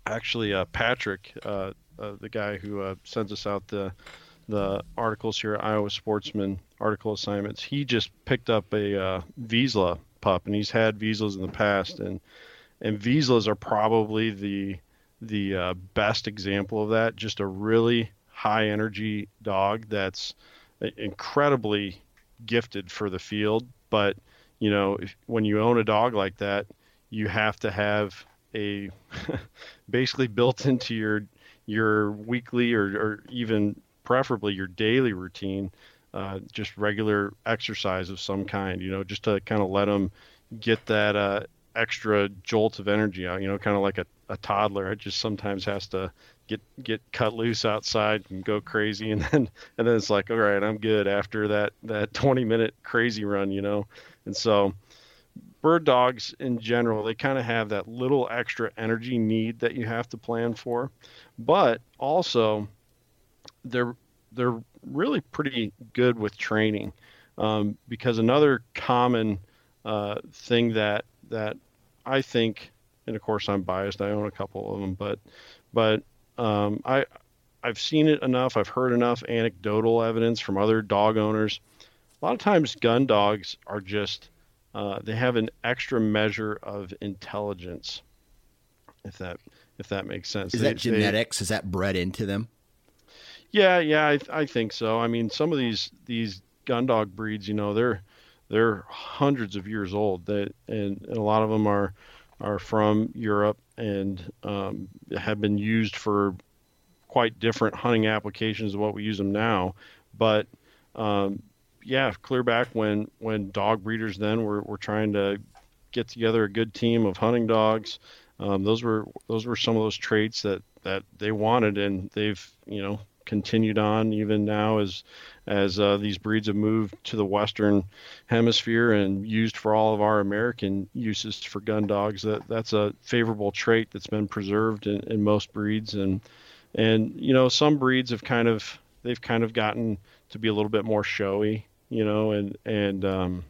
actually, 0.06 0.54
uh, 0.54 0.64
Patrick, 0.66 1.32
uh, 1.44 1.72
uh, 1.98 2.12
the 2.20 2.28
guy 2.28 2.56
who 2.56 2.80
uh, 2.80 2.94
sends 3.04 3.32
us 3.32 3.46
out 3.46 3.66
the 3.68 3.92
the 4.48 4.82
articles 4.96 5.38
here, 5.38 5.58
Iowa 5.60 5.90
Sportsman 5.90 6.58
article 6.80 7.12
assignments. 7.12 7.62
He 7.62 7.84
just 7.84 8.10
picked 8.24 8.48
up 8.48 8.72
a 8.72 8.98
uh, 9.00 9.20
Vizsla 9.46 9.98
pup, 10.22 10.46
and 10.46 10.54
he's 10.54 10.70
had 10.70 10.98
Vizslas 10.98 11.36
in 11.36 11.42
the 11.42 11.48
past, 11.48 12.00
and 12.00 12.20
and 12.80 12.98
Vizslas 12.98 13.46
are 13.46 13.54
probably 13.54 14.30
the 14.30 14.76
the 15.20 15.56
uh, 15.56 15.74
best 15.94 16.28
example 16.28 16.82
of 16.82 16.90
that. 16.90 17.16
Just 17.16 17.40
a 17.40 17.46
really 17.46 18.10
high 18.28 18.68
energy 18.68 19.28
dog 19.42 19.86
that's 19.88 20.34
incredibly 20.96 22.00
gifted 22.46 22.90
for 22.90 23.10
the 23.10 23.18
field. 23.18 23.66
But 23.90 24.16
you 24.60 24.70
know, 24.70 24.96
if, 24.96 25.16
when 25.26 25.44
you 25.44 25.60
own 25.60 25.78
a 25.78 25.84
dog 25.84 26.14
like 26.14 26.36
that, 26.38 26.66
you 27.10 27.28
have 27.28 27.58
to 27.60 27.70
have 27.70 28.24
a 28.54 28.90
basically 29.90 30.28
built 30.28 30.66
into 30.66 30.94
your 30.94 31.24
your 31.66 32.12
weekly 32.12 32.72
or, 32.72 32.84
or 32.84 33.24
even 33.28 33.78
preferably 34.04 34.54
your 34.54 34.68
daily 34.68 35.12
routine, 35.12 35.70
uh, 36.14 36.38
just 36.50 36.76
regular 36.78 37.34
exercise 37.44 38.08
of 38.08 38.18
some 38.18 38.44
kind, 38.44 38.80
you 38.80 38.90
know, 38.90 39.04
just 39.04 39.24
to 39.24 39.38
kind 39.40 39.60
of 39.60 39.68
let 39.68 39.84
them 39.84 40.10
get 40.60 40.84
that 40.86 41.14
uh, 41.14 41.40
extra 41.78 42.28
jolt 42.42 42.78
of 42.78 42.88
energy 42.88 43.26
out, 43.26 43.40
you 43.40 43.48
know, 43.48 43.58
kind 43.58 43.76
of 43.76 43.82
like 43.82 43.98
a, 43.98 44.06
a 44.28 44.36
toddler. 44.38 44.92
It 44.92 44.98
just 44.98 45.18
sometimes 45.20 45.64
has 45.64 45.86
to 45.88 46.12
get 46.48 46.60
get 46.82 47.00
cut 47.12 47.34
loose 47.34 47.64
outside 47.64 48.24
and 48.30 48.44
go 48.44 48.60
crazy 48.60 49.12
and 49.12 49.22
then 49.30 49.48
and 49.76 49.86
then 49.86 49.94
it's 49.94 50.10
like 50.10 50.30
all 50.30 50.36
right 50.36 50.64
i'm 50.64 50.78
good 50.78 51.06
after 51.06 51.46
that 51.46 51.72
that 51.84 52.12
20 52.14 52.44
minute 52.44 52.74
crazy 52.82 53.24
run 53.24 53.52
you 53.52 53.60
know 53.60 53.86
and 54.24 54.34
so 54.34 54.72
bird 55.60 55.84
dogs 55.84 56.34
in 56.40 56.58
general 56.58 57.04
they 57.04 57.14
kind 57.14 57.38
of 57.38 57.44
have 57.44 57.68
that 57.68 57.86
little 57.86 58.26
extra 58.30 58.70
energy 58.76 59.18
need 59.18 59.58
that 59.60 59.74
you 59.74 59.84
have 59.86 60.08
to 60.08 60.16
plan 60.16 60.54
for 60.54 60.90
but 61.38 61.80
also 61.98 62.66
they're 63.64 63.94
they're 64.32 64.60
really 64.90 65.20
pretty 65.20 65.72
good 65.92 66.18
with 66.18 66.36
training 66.36 66.92
um, 67.36 67.76
because 67.88 68.18
another 68.18 68.62
common 68.74 69.38
uh, 69.84 70.16
thing 70.32 70.72
that 70.74 71.04
that 71.30 71.56
I 72.08 72.22
think, 72.22 72.70
and 73.06 73.14
of 73.14 73.22
course 73.22 73.48
I'm 73.48 73.62
biased, 73.62 74.00
I 74.00 74.10
own 74.10 74.26
a 74.26 74.30
couple 74.30 74.74
of 74.74 74.80
them, 74.80 74.94
but 74.94 75.18
but 75.72 76.02
um, 76.38 76.80
I 76.84 77.04
I've 77.62 77.78
seen 77.78 78.08
it 78.08 78.22
enough, 78.22 78.56
I've 78.56 78.68
heard 78.68 78.92
enough 78.92 79.22
anecdotal 79.28 80.02
evidence 80.02 80.40
from 80.40 80.56
other 80.56 80.80
dog 80.80 81.16
owners. 81.16 81.60
A 82.20 82.24
lot 82.24 82.32
of 82.32 82.38
times, 82.38 82.74
gun 82.74 83.06
dogs 83.06 83.56
are 83.66 83.80
just 83.80 84.30
uh, 84.74 85.00
they 85.02 85.14
have 85.14 85.36
an 85.36 85.50
extra 85.64 86.00
measure 86.00 86.58
of 86.62 86.92
intelligence, 87.00 88.02
if 89.04 89.18
that 89.18 89.38
if 89.78 89.88
that 89.88 90.06
makes 90.06 90.30
sense. 90.30 90.54
Is 90.54 90.60
they, 90.60 90.68
that 90.68 90.76
genetics? 90.76 91.38
They, 91.38 91.44
Is 91.44 91.48
that 91.50 91.70
bred 91.70 91.96
into 91.96 92.26
them? 92.26 92.48
Yeah, 93.50 93.78
yeah, 93.78 94.06
I, 94.06 94.18
I 94.30 94.46
think 94.46 94.72
so. 94.72 94.98
I 94.98 95.06
mean, 95.06 95.30
some 95.30 95.52
of 95.52 95.58
these 95.58 95.90
these 96.06 96.42
gun 96.64 96.86
dog 96.86 97.14
breeds, 97.14 97.48
you 97.48 97.54
know, 97.54 97.74
they're 97.74 98.02
they're 98.48 98.84
hundreds 98.88 99.56
of 99.56 99.66
years 99.66 99.94
old. 99.94 100.26
That 100.26 100.54
and, 100.66 101.04
a 101.08 101.20
lot 101.20 101.42
of 101.42 101.50
them 101.50 101.66
are 101.66 101.92
are 102.40 102.58
from 102.58 103.10
Europe 103.14 103.58
and 103.76 104.32
um, 104.44 104.88
have 105.16 105.40
been 105.40 105.58
used 105.58 105.96
for 105.96 106.34
quite 107.08 107.38
different 107.40 107.74
hunting 107.74 108.06
applications 108.06 108.74
of 108.74 108.80
what 108.80 108.94
we 108.94 109.02
use 109.02 109.18
them 109.18 109.32
now. 109.32 109.74
But 110.16 110.46
um, 110.94 111.42
yeah, 111.82 112.12
clear 112.22 112.42
back 112.42 112.68
when 112.72 113.10
when 113.18 113.50
dog 113.50 113.82
breeders 113.82 114.18
then 114.18 114.44
were, 114.44 114.62
were 114.62 114.78
trying 114.78 115.12
to 115.14 115.40
get 115.92 116.08
together 116.08 116.44
a 116.44 116.50
good 116.50 116.74
team 116.74 117.06
of 117.06 117.16
hunting 117.16 117.46
dogs. 117.46 117.98
Um, 118.40 118.62
those 118.62 118.82
were 118.82 119.06
those 119.26 119.46
were 119.46 119.56
some 119.56 119.76
of 119.76 119.82
those 119.82 119.96
traits 119.96 120.42
that 120.42 120.62
that 120.82 121.02
they 121.18 121.32
wanted, 121.32 121.78
and 121.78 122.10
they've 122.10 122.50
you 122.66 122.82
know 122.82 123.00
continued 123.28 123.78
on 123.78 124.12
even 124.12 124.44
now 124.44 124.78
as 124.78 125.04
as 125.46 125.78
uh, 125.78 125.96
these 125.98 126.18
breeds 126.18 126.48
have 126.48 126.56
moved 126.56 126.94
to 127.04 127.16
the 127.16 127.24
western 127.24 127.84
hemisphere 128.26 128.92
and 128.92 129.26
used 129.26 129.56
for 129.56 129.74
all 129.74 129.94
of 129.94 130.00
our 130.00 130.20
American 130.20 130.88
uses 130.94 131.42
for 131.42 131.60
gun 131.60 131.86
dogs. 131.86 132.22
That 132.22 132.48
that's 132.48 132.72
a 132.72 132.92
favorable 133.02 133.52
trait 133.52 133.90
that's 133.92 134.08
been 134.08 134.26
preserved 134.26 134.86
in, 134.86 135.00
in 135.12 135.22
most 135.22 135.52
breeds, 135.52 135.94
and 135.94 136.20
and 136.74 137.12
you 137.16 137.32
know 137.32 137.48
some 137.48 137.78
breeds 137.78 138.10
have 138.10 138.24
kind 138.24 138.48
of 138.48 138.78
they've 139.02 139.20
kind 139.20 139.44
of 139.44 139.52
gotten 139.52 139.98
to 140.30 140.38
be 140.38 140.48
a 140.48 140.54
little 140.54 140.70
bit 140.70 140.84
more 140.84 141.04
showy, 141.04 141.66
you 141.90 142.04
know, 142.04 142.32
and 142.32 142.56
and 142.64 143.04
um, 143.04 143.44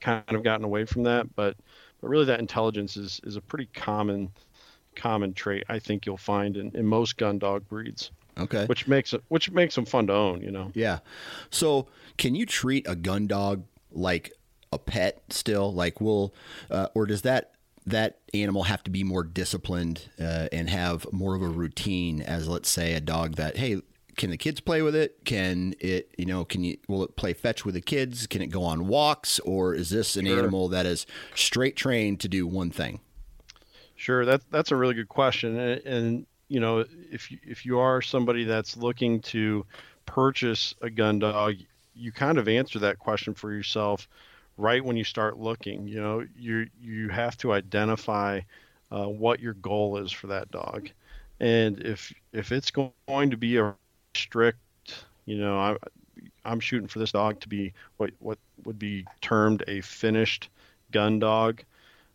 kind 0.00 0.32
of 0.32 0.42
gotten 0.42 0.64
away 0.64 0.84
from 0.84 1.04
that, 1.04 1.34
but 1.34 1.56
but 2.00 2.08
really 2.08 2.26
that 2.26 2.40
intelligence 2.40 2.96
is 2.96 3.20
is 3.24 3.36
a 3.36 3.40
pretty 3.40 3.68
common 3.74 4.30
common 4.94 5.32
trait 5.32 5.64
I 5.70 5.78
think 5.78 6.04
you'll 6.04 6.18
find 6.18 6.56
in, 6.58 6.70
in 6.76 6.84
most 6.84 7.16
gun 7.16 7.38
dog 7.38 7.66
breeds. 7.68 8.10
Okay. 8.38 8.66
Which 8.66 8.88
makes 8.88 9.12
it 9.12 9.22
which 9.28 9.50
makes 9.50 9.74
them 9.74 9.84
fun 9.84 10.06
to 10.06 10.14
own, 10.14 10.42
you 10.42 10.50
know. 10.50 10.70
Yeah. 10.74 11.00
So, 11.50 11.88
can 12.16 12.34
you 12.34 12.46
treat 12.46 12.86
a 12.88 12.96
gun 12.96 13.26
dog 13.26 13.64
like 13.90 14.32
a 14.72 14.78
pet 14.78 15.22
still? 15.30 15.72
Like, 15.72 16.00
will 16.00 16.34
uh, 16.70 16.88
or 16.94 17.06
does 17.06 17.22
that 17.22 17.52
that 17.86 18.18
animal 18.32 18.64
have 18.64 18.82
to 18.84 18.90
be 18.90 19.04
more 19.04 19.24
disciplined 19.24 20.08
uh, 20.20 20.48
and 20.52 20.70
have 20.70 21.06
more 21.12 21.34
of 21.34 21.42
a 21.42 21.48
routine 21.48 22.22
as 22.22 22.48
let's 22.48 22.68
say 22.68 22.94
a 22.94 23.00
dog 23.00 23.34
that 23.34 23.56
hey 23.56 23.80
can 24.16 24.30
the 24.30 24.36
kids 24.36 24.60
play 24.60 24.82
with 24.82 24.94
it 24.94 25.16
can 25.24 25.74
it 25.80 26.14
you 26.16 26.24
know 26.24 26.44
can 26.44 26.62
you 26.62 26.76
will 26.86 27.02
it 27.02 27.16
play 27.16 27.32
fetch 27.32 27.64
with 27.64 27.74
the 27.74 27.80
kids 27.80 28.26
can 28.26 28.40
it 28.42 28.48
go 28.48 28.62
on 28.62 28.86
walks 28.86 29.40
or 29.40 29.74
is 29.74 29.90
this 29.90 30.16
an 30.16 30.26
sure. 30.26 30.38
animal 30.38 30.68
that 30.68 30.86
is 30.86 31.06
straight 31.34 31.76
trained 31.76 32.20
to 32.20 32.28
do 32.28 32.46
one 32.46 32.70
thing 32.70 33.00
sure 33.96 34.24
that's 34.24 34.44
that's 34.50 34.70
a 34.70 34.76
really 34.76 34.94
good 34.94 35.08
question 35.08 35.58
and, 35.58 35.80
and 35.84 36.26
you 36.52 36.60
know, 36.60 36.84
if 37.10 37.30
you, 37.30 37.38
if 37.42 37.64
you 37.64 37.78
are 37.78 38.02
somebody 38.02 38.44
that's 38.44 38.76
looking 38.76 39.22
to 39.22 39.64
purchase 40.04 40.74
a 40.82 40.90
gun 40.90 41.18
dog, 41.18 41.54
you 41.94 42.12
kind 42.12 42.36
of 42.36 42.46
answer 42.46 42.78
that 42.80 42.98
question 42.98 43.32
for 43.32 43.50
yourself 43.50 44.06
right 44.58 44.84
when 44.84 44.94
you 44.98 45.02
start 45.02 45.38
looking. 45.38 45.88
You 45.88 46.02
know, 46.02 46.26
you 46.38 46.68
you 46.78 47.08
have 47.08 47.38
to 47.38 47.54
identify 47.54 48.42
uh, 48.90 49.06
what 49.06 49.40
your 49.40 49.54
goal 49.54 49.96
is 49.96 50.12
for 50.12 50.26
that 50.26 50.50
dog, 50.50 50.90
and 51.40 51.80
if 51.80 52.12
if 52.34 52.52
it's 52.52 52.70
going 52.70 53.30
to 53.30 53.38
be 53.38 53.56
a 53.56 53.74
strict, 54.14 55.06
you 55.24 55.38
know, 55.38 55.58
I, 55.58 55.76
I'm 56.44 56.60
shooting 56.60 56.88
for 56.88 56.98
this 56.98 57.12
dog 57.12 57.40
to 57.40 57.48
be 57.48 57.72
what 57.96 58.10
what 58.18 58.36
would 58.66 58.78
be 58.78 59.06
termed 59.22 59.64
a 59.68 59.80
finished 59.80 60.50
gun 60.90 61.18
dog. 61.18 61.62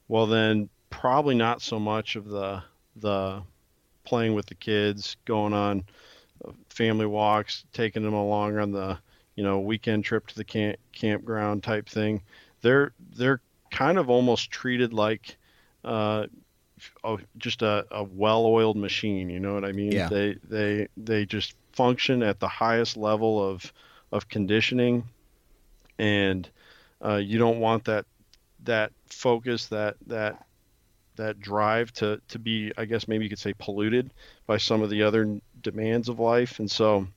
Well, 0.08 0.28
then 0.28 0.70
probably 0.92 1.34
not 1.34 1.64
so 1.64 1.80
much 1.80 2.16
of 2.16 2.30
the 2.30 2.62
the 2.98 3.42
playing 4.08 4.34
with 4.34 4.46
the 4.46 4.56
kids, 4.56 5.18
going 5.26 5.54
on 5.54 5.84
uh, 6.46 6.52
family 6.70 7.06
walks, 7.06 7.66
taking 7.74 8.04
them 8.04 8.14
along 8.14 8.58
on 8.58 8.72
the 8.72 8.98
you 9.36 9.44
know 9.44 9.60
weekend 9.60 10.06
trip 10.06 10.26
to 10.28 10.36
the 10.36 10.44
camp 10.44 10.78
campground 10.94 11.62
type 11.62 11.90
thing. 11.90 12.22
They're 12.62 12.94
they're 13.16 13.42
kind 13.70 13.98
of 13.98 14.10
almost 14.10 14.50
treated 14.50 14.94
like 14.94 15.38
uh, 15.84 16.28
a, 17.04 17.18
just 17.38 17.62
a, 17.62 17.86
a 17.92 18.04
well-oiled 18.04 18.78
machine. 18.78 19.30
You 19.30 19.40
know 19.40 19.54
what 19.54 19.66
I 19.66 19.74
mean? 19.74 19.92
Yeah. 19.92 20.08
They 20.08 20.38
they 20.50 20.88
they 20.96 21.26
just 21.26 21.56
function 21.74 22.24
at 22.24 22.40
the 22.40 22.48
highest 22.48 22.96
level 22.96 23.44
of 23.44 23.72
of 24.12 24.30
conditioning, 24.30 25.04
and 26.00 26.50
uh, 27.04 27.16
you 27.18 27.38
don't 27.38 27.60
want 27.60 27.86
that 27.86 28.06
that 28.64 28.92
focus 29.10 29.68
that 29.68 29.98
that 30.08 30.47
that 31.18 31.40
drive 31.40 31.92
to 31.94 32.22
to 32.30 32.40
be 32.40 32.72
I 32.78 32.86
guess 32.86 33.08
maybe 33.08 33.26
you 33.26 33.30
could 33.30 33.40
say 33.40 33.54
polluted 33.54 34.12
by 34.46 34.58
some 34.58 34.82
of 34.82 34.90
the 34.90 35.04
other 35.04 35.40
demands 35.62 36.10
of 36.10 36.20
life, 36.20 36.60
and 36.60 36.70
so 36.70 37.08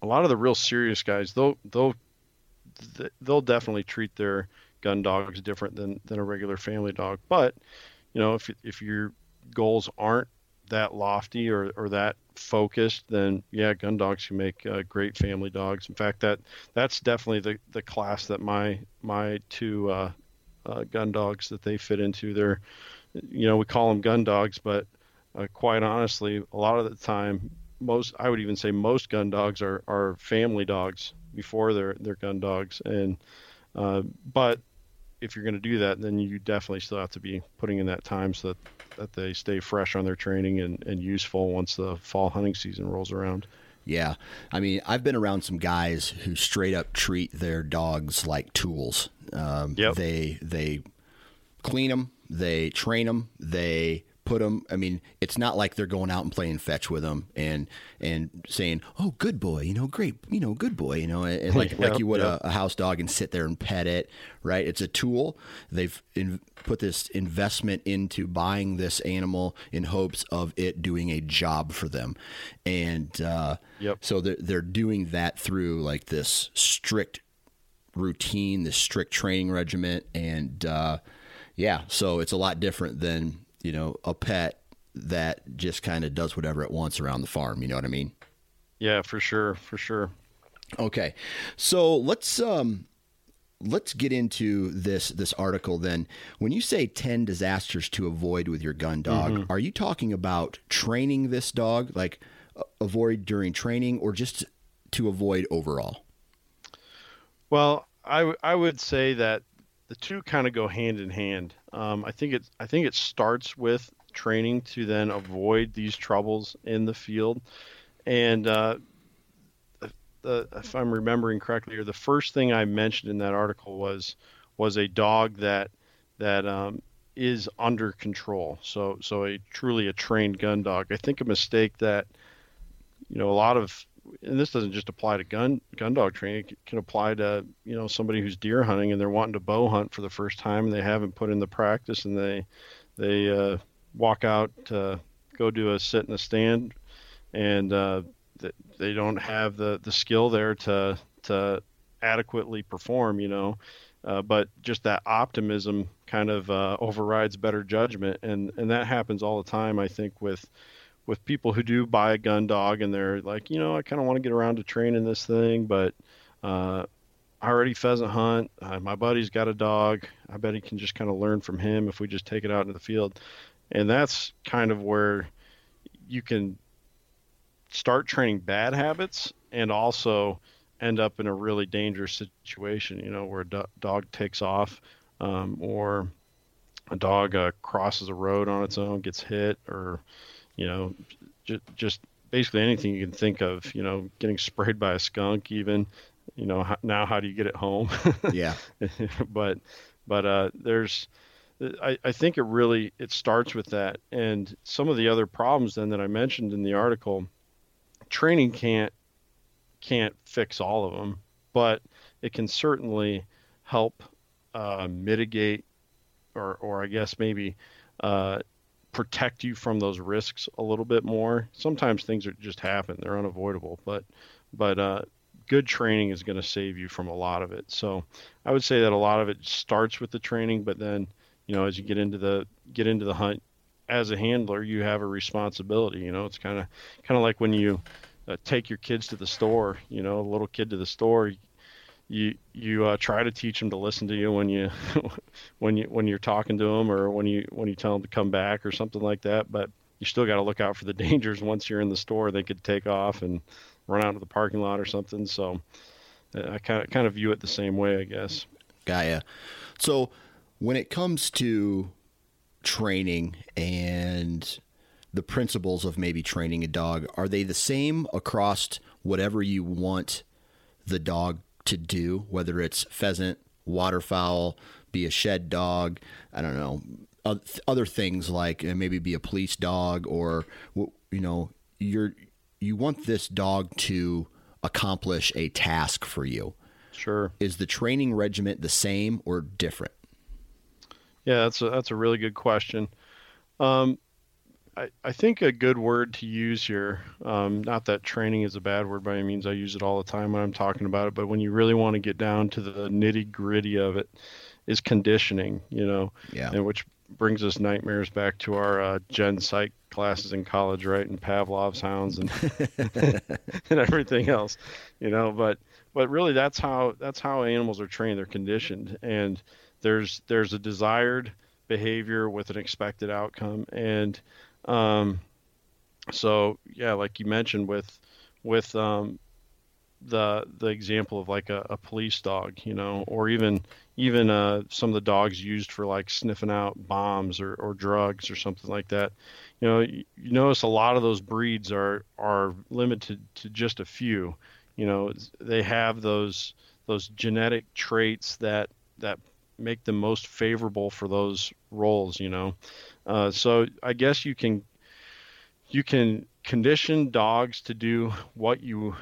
a 0.00 0.06
lot 0.06 0.24
of 0.24 0.30
the 0.30 0.36
real 0.36 0.54
serious 0.54 1.02
guys 1.02 1.32
they'll 1.32 1.58
they'll 1.70 1.94
they'll 3.20 3.40
definitely 3.40 3.84
treat 3.84 4.14
their 4.16 4.48
gun 4.80 5.02
dogs 5.02 5.40
different 5.40 5.76
than 5.76 6.00
than 6.04 6.18
a 6.18 6.24
regular 6.24 6.56
family 6.56 6.92
dog, 6.92 7.18
but 7.28 7.54
you 8.14 8.20
know 8.20 8.34
if 8.34 8.50
if 8.62 8.80
your 8.80 9.12
goals 9.54 9.90
aren't 9.98 10.28
that 10.70 10.94
lofty 10.94 11.50
or, 11.50 11.70
or 11.76 11.88
that 11.90 12.16
focused, 12.34 13.04
then 13.08 13.42
yeah, 13.50 13.74
gun 13.74 13.96
dogs 13.96 14.26
can 14.26 14.36
make 14.36 14.64
uh, 14.66 14.82
great 14.88 15.16
family 15.16 15.50
dogs. 15.50 15.88
In 15.88 15.94
fact, 15.94 16.20
that 16.20 16.40
that's 16.74 17.00
definitely 17.00 17.40
the, 17.40 17.58
the 17.72 17.82
class 17.82 18.26
that 18.26 18.40
my 18.40 18.80
my 19.02 19.38
two 19.48 19.90
uh, 19.90 20.12
uh, 20.66 20.84
gun 20.84 21.12
dogs 21.12 21.48
that 21.50 21.62
they 21.62 21.76
fit 21.76 22.00
into. 22.00 22.34
They're, 22.34 22.60
you 23.30 23.46
know, 23.46 23.56
we 23.56 23.64
call 23.64 23.88
them 23.88 24.00
gun 24.00 24.24
dogs, 24.24 24.58
but 24.58 24.86
uh, 25.36 25.46
quite 25.52 25.82
honestly, 25.82 26.42
a 26.52 26.56
lot 26.56 26.78
of 26.78 26.88
the 26.88 26.96
time, 26.96 27.50
most 27.80 28.14
I 28.18 28.28
would 28.28 28.40
even 28.40 28.56
say 28.56 28.70
most 28.70 29.08
gun 29.10 29.30
dogs 29.30 29.62
are, 29.62 29.82
are 29.88 30.16
family 30.18 30.64
dogs 30.64 31.14
before 31.34 31.72
they're 31.72 31.96
they're 32.00 32.16
gun 32.16 32.40
dogs. 32.40 32.80
And 32.84 33.16
uh, 33.74 34.02
but 34.32 34.60
if 35.20 35.36
you're 35.36 35.44
going 35.44 35.54
to 35.54 35.60
do 35.60 35.78
that, 35.78 36.00
then 36.00 36.18
you 36.18 36.38
definitely 36.38 36.80
still 36.80 36.98
have 36.98 37.10
to 37.12 37.20
be 37.20 37.42
putting 37.58 37.78
in 37.78 37.86
that 37.86 38.04
time 38.04 38.34
so 38.34 38.48
that 38.48 38.56
that 38.96 39.12
they 39.14 39.32
stay 39.32 39.58
fresh 39.60 39.96
on 39.96 40.04
their 40.04 40.16
training 40.16 40.60
and, 40.60 40.82
and 40.86 41.02
useful 41.02 41.50
once 41.50 41.76
the 41.76 41.96
fall 41.96 42.28
hunting 42.30 42.54
season 42.54 42.88
rolls 42.88 43.10
around. 43.10 43.46
Yeah. 43.84 44.14
I 44.52 44.60
mean, 44.60 44.80
I've 44.86 45.02
been 45.02 45.16
around 45.16 45.42
some 45.42 45.58
guys 45.58 46.10
who 46.10 46.36
straight 46.36 46.74
up 46.74 46.92
treat 46.92 47.32
their 47.32 47.62
dogs 47.62 48.26
like 48.26 48.52
tools. 48.52 49.08
Um, 49.32 49.74
Yep. 49.76 49.94
They 49.94 50.38
they 50.42 50.82
clean 51.62 51.90
them, 51.90 52.10
they 52.32 52.70
train 52.70 53.06
them, 53.06 53.28
they 53.38 54.04
put 54.24 54.38
them. 54.40 54.62
I 54.70 54.76
mean, 54.76 55.00
it's 55.20 55.36
not 55.36 55.56
like 55.56 55.74
they're 55.74 55.84
going 55.86 56.10
out 56.10 56.22
and 56.22 56.32
playing 56.32 56.58
fetch 56.58 56.88
with 56.88 57.02
them 57.02 57.26
and 57.34 57.68
and 58.00 58.30
saying, 58.48 58.80
"Oh, 58.98 59.14
good 59.18 59.40
boy," 59.40 59.62
you 59.62 59.74
know, 59.74 59.88
great, 59.88 60.14
you 60.30 60.38
know, 60.40 60.54
good 60.54 60.76
boy, 60.76 60.98
you 60.98 61.08
know, 61.08 61.24
and 61.24 61.54
like 61.54 61.72
like 61.78 61.90
Yep, 61.90 61.98
you 61.98 62.06
would 62.06 62.20
yep. 62.20 62.40
a, 62.42 62.46
a 62.46 62.50
house 62.50 62.74
dog 62.76 63.00
and 63.00 63.10
sit 63.10 63.32
there 63.32 63.44
and 63.44 63.58
pet 63.58 63.86
it. 63.86 64.08
Right? 64.44 64.66
It's 64.66 64.80
a 64.80 64.86
tool. 64.88 65.36
They've 65.72 66.00
in, 66.14 66.40
put 66.64 66.78
this 66.78 67.08
investment 67.08 67.82
into 67.84 68.26
buying 68.28 68.76
this 68.76 69.00
animal 69.00 69.56
in 69.72 69.84
hopes 69.84 70.24
of 70.30 70.52
it 70.56 70.82
doing 70.82 71.10
a 71.10 71.20
job 71.20 71.72
for 71.72 71.88
them, 71.88 72.14
and 72.64 73.20
uh, 73.20 73.56
Yep. 73.80 73.98
so 74.00 74.20
they're, 74.20 74.36
they're 74.38 74.62
doing 74.62 75.06
that 75.06 75.38
through 75.38 75.82
like 75.82 76.06
this 76.06 76.50
strict 76.54 77.20
routine, 77.96 78.62
this 78.62 78.76
strict 78.76 79.12
training 79.12 79.50
regiment, 79.50 80.06
and 80.14 80.64
uh, 80.64 80.98
yeah, 81.56 81.82
so 81.88 82.20
it's 82.20 82.32
a 82.32 82.36
lot 82.36 82.60
different 82.60 83.00
than 83.00 83.44
you 83.62 83.72
know 83.72 83.96
a 84.04 84.14
pet 84.14 84.60
that 84.94 85.56
just 85.56 85.82
kind 85.82 86.04
of 86.04 86.14
does 86.14 86.36
whatever 86.36 86.62
it 86.62 86.70
wants 86.70 87.00
around 87.00 87.20
the 87.22 87.26
farm. 87.26 87.62
You 87.62 87.68
know 87.68 87.76
what 87.76 87.84
I 87.84 87.88
mean? 87.88 88.12
Yeah, 88.78 89.02
for 89.02 89.20
sure, 89.20 89.54
for 89.54 89.78
sure. 89.78 90.10
Okay, 90.78 91.14
so 91.56 91.96
let's 91.96 92.40
um, 92.40 92.86
let's 93.60 93.94
get 93.94 94.12
into 94.12 94.70
this 94.70 95.10
this 95.10 95.32
article 95.34 95.78
then. 95.78 96.06
When 96.38 96.52
you 96.52 96.60
say 96.60 96.86
ten 96.86 97.24
disasters 97.24 97.88
to 97.90 98.06
avoid 98.06 98.48
with 98.48 98.62
your 98.62 98.72
gun 98.72 99.02
dog, 99.02 99.46
are 99.50 99.58
you 99.58 99.70
talking 99.70 100.12
about 100.12 100.58
training 100.68 101.30
this 101.30 101.52
dog, 101.52 101.92
like 101.94 102.20
uh, 102.56 102.62
avoid 102.80 103.24
during 103.24 103.52
training, 103.52 103.98
or 104.00 104.12
just 104.12 104.44
to 104.92 105.08
avoid 105.08 105.46
overall? 105.50 106.04
Well, 107.50 107.86
I, 108.04 108.18
w- 108.20 108.36
I 108.42 108.54
would 108.54 108.80
say 108.80 109.14
that 109.14 109.42
the 109.92 109.96
two 109.96 110.22
kind 110.22 110.46
of 110.46 110.54
go 110.54 110.66
hand 110.66 110.98
in 110.98 111.10
hand. 111.10 111.52
Um, 111.70 112.02
I 112.06 112.12
think 112.12 112.32
it 112.32 112.48
I 112.58 112.64
think 112.64 112.86
it 112.86 112.94
starts 112.94 113.58
with 113.58 113.92
training 114.14 114.62
to 114.62 114.86
then 114.86 115.10
avoid 115.10 115.74
these 115.74 115.94
troubles 115.94 116.56
in 116.64 116.86
the 116.86 116.94
field, 116.94 117.42
and 118.06 118.46
uh, 118.46 118.76
the, 120.22 120.48
if 120.56 120.74
I'm 120.74 120.94
remembering 120.94 121.40
correctly, 121.40 121.76
or 121.76 121.84
the 121.84 121.92
first 121.92 122.32
thing 122.32 122.54
I 122.54 122.64
mentioned 122.64 123.10
in 123.10 123.18
that 123.18 123.34
article 123.34 123.76
was 123.76 124.16
was 124.56 124.78
a 124.78 124.88
dog 124.88 125.36
that 125.40 125.70
that 126.16 126.46
um, 126.46 126.80
is 127.14 127.50
under 127.58 127.92
control. 127.92 128.58
So 128.62 128.96
so 129.02 129.26
a 129.26 129.38
truly 129.52 129.88
a 129.88 129.92
trained 129.92 130.38
gun 130.38 130.62
dog. 130.62 130.86
I 130.90 130.96
think 130.96 131.20
a 131.20 131.26
mistake 131.26 131.76
that 131.78 132.06
you 133.10 133.18
know 133.18 133.28
a 133.28 133.36
lot 133.36 133.58
of 133.58 133.84
and 134.22 134.38
this 134.38 134.50
doesn't 134.50 134.72
just 134.72 134.88
apply 134.88 135.16
to 135.16 135.24
gun 135.24 135.60
gun 135.76 135.94
dog 135.94 136.14
training. 136.14 136.44
It 136.48 136.58
can 136.66 136.78
apply 136.78 137.14
to 137.14 137.44
you 137.64 137.74
know 137.74 137.86
somebody 137.86 138.20
who's 138.20 138.36
deer 138.36 138.62
hunting 138.62 138.92
and 138.92 139.00
they're 139.00 139.10
wanting 139.10 139.34
to 139.34 139.40
bow 139.40 139.68
hunt 139.68 139.94
for 139.94 140.02
the 140.02 140.10
first 140.10 140.38
time 140.38 140.66
and 140.66 140.72
they 140.72 140.82
haven't 140.82 141.14
put 141.14 141.30
in 141.30 141.38
the 141.38 141.46
practice 141.46 142.04
and 142.04 142.16
they 142.16 142.46
they 142.96 143.30
uh, 143.30 143.58
walk 143.94 144.24
out 144.24 144.50
to 144.66 145.00
go 145.36 145.50
do 145.50 145.72
a 145.72 145.80
sit 145.80 146.06
in 146.06 146.14
a 146.14 146.18
stand 146.18 146.74
and 147.32 147.72
uh, 147.72 148.02
they 148.78 148.92
don't 148.92 149.16
have 149.16 149.56
the 149.56 149.80
the 149.82 149.92
skill 149.92 150.30
there 150.30 150.54
to 150.54 150.98
to 151.22 151.62
adequately 152.02 152.62
perform. 152.62 153.20
You 153.20 153.28
know. 153.28 153.58
Uh, 154.04 154.20
but 154.20 154.48
just 154.62 154.82
that 154.82 155.00
optimism 155.06 155.88
kind 156.06 156.28
of 156.28 156.50
uh, 156.50 156.76
overrides 156.80 157.36
better 157.36 157.62
judgment, 157.62 158.18
and, 158.24 158.50
and 158.56 158.68
that 158.68 158.84
happens 158.84 159.22
all 159.22 159.40
the 159.40 159.48
time. 159.48 159.78
I 159.78 159.86
think 159.86 160.20
with 160.20 160.44
with 161.06 161.24
people 161.24 161.52
who 161.52 161.62
do 161.62 161.86
buy 161.86 162.12
a 162.12 162.18
gun 162.18 162.46
dog 162.46 162.82
and 162.82 162.92
they're 162.92 163.20
like, 163.20 163.50
you 163.50 163.58
know, 163.58 163.76
I 163.76 163.82
kind 163.82 164.00
of 164.00 164.06
want 164.06 164.16
to 164.16 164.22
get 164.22 164.32
around 164.32 164.56
to 164.56 164.62
training 164.62 165.04
this 165.04 165.26
thing, 165.26 165.66
but 165.66 165.94
uh, 166.42 166.86
I 167.40 167.48
already 167.48 167.74
pheasant 167.74 168.10
hunt. 168.10 168.50
Uh, 168.60 168.78
my 168.78 168.94
buddy's 168.94 169.30
got 169.30 169.48
a 169.48 169.54
dog. 169.54 170.04
I 170.32 170.36
bet 170.36 170.54
he 170.54 170.60
can 170.60 170.78
just 170.78 170.94
kind 170.94 171.10
of 171.10 171.16
learn 171.16 171.40
from 171.40 171.58
him 171.58 171.88
if 171.88 171.98
we 171.98 172.06
just 172.06 172.26
take 172.26 172.44
it 172.44 172.50
out 172.50 172.62
into 172.62 172.72
the 172.72 172.80
field. 172.80 173.18
And 173.72 173.90
that's 173.90 174.32
kind 174.44 174.70
of 174.70 174.82
where 174.82 175.28
you 176.08 176.22
can 176.22 176.56
start 177.70 178.06
training 178.06 178.38
bad 178.38 178.74
habits 178.74 179.32
and 179.50 179.72
also 179.72 180.38
end 180.80 181.00
up 181.00 181.20
in 181.20 181.26
a 181.26 181.34
really 181.34 181.66
dangerous 181.66 182.22
situation, 182.44 183.00
you 183.00 183.10
know, 183.10 183.24
where 183.24 183.40
a 183.40 183.48
do- 183.48 183.64
dog 183.80 184.06
takes 184.12 184.42
off 184.42 184.80
um, 185.20 185.56
or 185.60 186.08
a 186.90 186.96
dog 186.96 187.34
uh, 187.34 187.52
crosses 187.62 188.08
a 188.08 188.14
road 188.14 188.48
on 188.48 188.62
its 188.62 188.78
own, 188.78 189.00
gets 189.00 189.22
hit, 189.22 189.58
or 189.68 190.00
you 190.56 190.66
know, 190.66 190.94
just 191.44 191.62
just 191.76 192.00
basically 192.30 192.62
anything 192.62 192.94
you 192.94 193.06
can 193.06 193.14
think 193.14 193.40
of. 193.40 193.74
You 193.74 193.82
know, 193.82 194.08
getting 194.18 194.38
sprayed 194.38 194.78
by 194.78 194.92
a 194.92 194.98
skunk, 194.98 195.52
even. 195.52 195.86
You 196.36 196.46
know, 196.46 196.76
now 196.82 197.04
how 197.04 197.20
do 197.20 197.28
you 197.28 197.34
get 197.34 197.46
it 197.46 197.56
home? 197.56 197.90
Yeah. 198.32 198.54
but 199.28 199.58
but 200.06 200.24
uh, 200.24 200.50
there's 200.54 201.08
I, 201.82 201.98
I 202.04 202.12
think 202.12 202.38
it 202.38 202.42
really 202.42 202.92
it 202.98 203.12
starts 203.12 203.54
with 203.54 203.66
that 203.66 203.98
and 204.10 204.54
some 204.64 204.88
of 204.88 204.96
the 204.96 205.08
other 205.08 205.26
problems 205.26 205.74
then 205.74 205.90
that 205.90 206.00
I 206.00 206.06
mentioned 206.06 206.52
in 206.52 206.62
the 206.62 206.74
article 206.74 207.26
training 208.08 208.52
can't 208.52 208.92
can't 209.80 210.14
fix 210.24 210.60
all 210.60 210.86
of 210.86 210.94
them 210.94 211.18
but 211.52 211.82
it 212.20 212.32
can 212.32 212.48
certainly 212.48 213.24
help 213.62 214.02
uh, 214.54 214.88
mitigate 214.90 215.64
or 216.34 216.56
or 216.56 216.82
I 216.82 216.86
guess 216.86 217.18
maybe 217.18 217.56
uh, 218.02 218.40
protect 218.92 219.42
you 219.42 219.54
from 219.54 219.78
those 219.78 219.98
risks 219.98 220.48
a 220.58 220.62
little 220.62 220.84
bit 220.84 221.04
more 221.04 221.48
sometimes 221.52 222.04
things 222.04 222.26
are 222.26 222.32
just 222.34 222.60
happen 222.60 222.96
they're 223.00 223.18
unavoidable 223.18 223.78
but 223.84 224.04
but 224.52 224.78
uh, 224.78 225.00
good 225.48 225.66
training 225.66 226.10
is 226.10 226.22
going 226.22 226.36
to 226.36 226.42
save 226.42 226.76
you 226.76 226.88
from 226.88 227.08
a 227.08 227.14
lot 227.14 227.42
of 227.42 227.52
it 227.52 227.64
so 227.68 228.04
I 228.44 228.52
would 228.52 228.64
say 228.64 228.80
that 228.80 228.92
a 228.92 228.96
lot 228.96 229.20
of 229.20 229.28
it 229.28 229.38
starts 229.42 230.00
with 230.00 230.10
the 230.10 230.18
training, 230.18 230.64
but 230.64 230.78
then, 230.78 231.06
you 231.46 231.54
know, 231.54 231.66
as 231.66 231.78
you 231.78 231.84
get 231.84 231.98
into 231.98 232.18
the 232.18 232.46
get 232.72 232.86
into 232.86 233.04
the 233.04 233.14
hunt, 233.14 233.42
as 233.88 234.10
a 234.10 234.16
handler, 234.16 234.62
you 234.62 234.82
have 234.82 235.00
a 235.00 235.06
responsibility. 235.06 236.00
You 236.00 236.12
know, 236.12 236.26
it's 236.26 236.38
kind 236.38 236.58
of 236.58 236.66
kind 237.04 237.16
of 237.16 237.22
like 237.22 237.40
when 237.40 237.52
you 237.52 237.80
uh, 238.26 238.36
take 238.44 238.68
your 238.68 238.78
kids 238.78 239.06
to 239.08 239.16
the 239.16 239.26
store. 239.26 239.78
You 239.88 240.02
know, 240.02 240.20
a 240.20 240.28
little 240.28 240.46
kid 240.48 240.70
to 240.70 240.76
the 240.76 240.86
store. 240.86 241.32
You 242.12 242.36
you 242.52 242.84
uh, 242.84 242.98
try 242.98 243.22
to 243.22 243.30
teach 243.30 243.58
them 243.58 243.70
to 243.70 243.76
listen 243.78 244.06
to 244.08 244.14
you 244.14 244.30
when 244.30 244.50
you 244.50 244.68
when 245.60 245.78
you 245.78 245.84
when 245.84 246.06
you're 246.06 246.18
talking 246.18 246.58
to 246.58 246.64
them 246.64 246.90
or 246.90 247.08
when 247.08 247.26
you 247.26 247.46
when 247.50 247.68
you 247.68 247.74
tell 247.74 247.94
them 247.94 248.02
to 248.02 248.08
come 248.08 248.30
back 248.30 248.66
or 248.66 248.70
something 248.70 249.00
like 249.00 249.22
that. 249.22 249.50
But 249.50 249.70
you 249.98 250.04
still 250.04 250.26
got 250.26 250.36
to 250.36 250.42
look 250.42 250.60
out 250.60 250.76
for 250.76 250.84
the 250.84 250.92
dangers. 250.92 251.40
Once 251.40 251.70
you're 251.70 251.80
in 251.80 251.88
the 251.88 251.96
store, 251.96 252.30
they 252.30 252.42
could 252.42 252.62
take 252.62 252.86
off 252.86 253.22
and 253.22 253.40
run 253.86 254.04
out 254.04 254.12
to 254.12 254.18
the 254.18 254.26
parking 254.26 254.60
lot 254.60 254.78
or 254.78 254.84
something. 254.84 255.24
So 255.24 255.62
uh, 256.36 256.50
I 256.50 256.58
kind 256.58 256.84
of 256.84 256.90
kind 256.90 257.06
of 257.06 257.14
view 257.14 257.32
it 257.32 257.40
the 257.40 257.46
same 257.46 257.78
way, 257.78 257.98
I 257.98 258.04
guess. 258.04 258.44
Gaia. 258.84 259.22
So 259.78 260.10
when 260.58 260.76
it 260.76 260.90
comes 260.90 261.30
to 261.30 261.90
training 262.62 263.36
and 263.56 264.60
the 265.14 265.22
principles 265.22 265.86
of 265.86 265.96
maybe 265.96 266.22
training 266.22 266.62
a 266.62 266.68
dog 266.68 267.06
are 267.14 267.26
they 267.26 267.42
the 267.42 267.54
same 267.54 268.06
across 268.12 268.80
whatever 269.02 269.42
you 269.42 269.64
want 269.64 270.22
the 270.86 270.98
dog 270.98 271.38
to 271.64 271.76
do, 271.76 272.26
whether 272.28 272.60
it's 272.60 272.84
pheasant, 272.90 273.38
waterfowl, 273.64 274.58
be 274.90 275.06
a 275.06 275.10
shed 275.10 275.48
dog, 275.48 276.00
I 276.32 276.42
don't 276.42 276.56
know, 276.56 276.82
other 277.66 277.86
things 277.86 278.28
like 278.30 278.64
uh, 278.64 278.74
maybe 278.74 278.98
be 278.98 279.14
a 279.14 279.20
police 279.20 279.56
dog 279.56 280.06
or 280.06 280.44
you 280.74 281.20
know, 281.20 281.50
you're 281.78 282.14
you 282.60 282.76
want 282.76 283.06
this 283.06 283.28
dog 283.28 283.76
to 283.76 284.26
accomplish 284.62 285.32
a 285.34 285.48
task 285.50 286.04
for 286.04 286.24
you. 286.24 286.54
Sure. 286.92 287.32
Is 287.40 287.56
the 287.56 287.66
training 287.66 288.14
regiment 288.14 288.60
the 288.60 288.68
same 288.68 289.20
or 289.24 289.40
different? 289.40 289.92
Yeah, 291.24 291.44
that's 291.44 291.62
a 291.62 291.70
that's 291.70 291.90
a 291.90 291.96
really 291.96 292.18
good 292.18 292.34
question. 292.34 292.88
Um, 293.60 293.98
I, 294.76 294.88
I 295.04 295.12
think 295.12 295.42
a 295.42 295.52
good 295.52 295.76
word 295.76 296.14
to 296.14 296.26
use 296.26 296.66
here, 296.66 297.02
um, 297.24 297.62
not 297.62 297.84
that 297.86 298.02
training 298.02 298.42
is 298.42 298.56
a 298.56 298.60
bad 298.60 298.86
word 298.86 299.04
by 299.04 299.14
any 299.14 299.22
means, 299.22 299.46
I 299.46 299.52
use 299.52 299.76
it 299.76 299.82
all 299.82 300.02
the 300.02 300.10
time 300.10 300.32
when 300.32 300.42
I'm 300.42 300.52
talking 300.52 300.86
about 300.86 301.08
it, 301.08 301.14
but 301.14 301.26
when 301.26 301.40
you 301.40 301.50
really 301.50 301.74
want 301.74 301.94
to 301.94 302.00
get 302.00 302.16
down 302.16 302.48
to 302.50 302.60
the 302.60 302.88
nitty 302.88 303.30
gritty 303.30 303.76
of 303.76 303.96
it, 303.96 304.08
is 304.66 304.80
conditioning, 304.80 305.60
you 305.70 305.86
know, 305.86 306.12
yeah. 306.32 306.50
and 306.52 306.64
which 306.64 306.86
brings 307.18 307.44
us 307.44 307.58
nightmares 307.58 308.10
back 308.10 308.38
to 308.38 308.54
our 308.54 308.80
uh, 308.80 308.98
gen 309.08 309.38
psych 309.38 309.72
classes 309.90 310.32
in 310.32 310.44
college, 310.44 310.86
right? 310.86 311.08
And 311.08 311.20
Pavlov's 311.20 311.80
hounds 311.80 312.18
and 312.18 312.30
and 313.70 313.80
everything 313.80 314.28
else, 314.28 314.56
you 315.00 315.10
know. 315.10 315.32
But 315.32 315.58
but 315.94 316.08
really, 316.08 316.32
that's 316.32 316.58
how 316.58 316.94
that's 316.98 317.20
how 317.20 317.42
animals 317.42 317.80
are 317.80 317.86
trained. 317.86 318.18
They're 318.18 318.26
conditioned, 318.26 318.98
and 319.02 319.42
there's 319.80 320.22
there's 320.26 320.52
a 320.52 320.58
desired 320.58 321.32
behavior 321.68 322.28
with 322.28 322.50
an 322.50 322.56
expected 322.56 323.10
outcome, 323.10 323.66
and 323.72 324.20
um, 324.66 325.20
so 326.10 326.58
yeah, 326.74 326.92
like 326.92 327.20
you 327.20 327.26
mentioned 327.26 327.68
with 327.68 327.98
with 328.42 328.74
um, 328.74 329.18
the 330.06 330.44
the 330.58 330.66
example 330.66 331.20
of 331.20 331.28
like 331.28 331.50
a, 331.50 331.64
a, 331.70 331.76
police 331.76 332.20
dog, 332.20 332.58
you 332.64 332.74
know, 332.74 333.04
or 333.06 333.28
even 333.28 333.60
even 333.96 334.30
uh, 334.30 334.62
some 334.68 334.90
of 334.90 334.94
the 334.94 335.00
dogs 335.00 335.42
used 335.42 335.70
for 335.70 335.86
like 335.86 336.10
sniffing 336.10 336.50
out 336.50 336.74
bombs 336.88 337.40
or, 337.40 337.54
or 337.54 337.74
drugs 337.74 338.30
or 338.30 338.36
something 338.36 338.70
like 338.70 338.88
that. 338.88 339.12
You 339.60 339.68
know, 339.68 339.80
you, 339.80 340.04
you 340.16 340.32
notice 340.32 340.62
a 340.62 340.68
lot 340.68 340.96
of 340.96 341.02
those 341.02 341.20
breeds 341.20 341.70
are 341.70 342.04
are 342.18 342.54
limited 342.70 343.20
to 343.36 343.50
just 343.50 343.80
a 343.80 343.84
few. 343.84 344.34
You 344.76 344.86
know, 344.86 345.12
they 345.40 345.62
have 345.62 346.00
those 346.00 346.54
those 346.86 347.08
genetic 347.08 347.72
traits 347.74 348.36
that 348.36 348.70
that 348.98 349.18
make 349.58 349.84
them 349.84 349.96
most 349.96 350.26
favorable 350.26 350.90
for 350.90 351.06
those 351.06 351.52
roles. 351.70 352.18
You 352.18 352.30
know, 352.30 352.54
uh, 353.06 353.30
so 353.30 353.66
I 353.82 353.92
guess 353.92 354.24
you 354.24 354.34
can 354.34 354.62
you 355.68 355.82
can 355.82 356.26
condition 356.44 357.10
dogs 357.10 357.60
to 357.62 357.74
do 357.74 358.12
what 358.34 358.62
you 358.62 358.94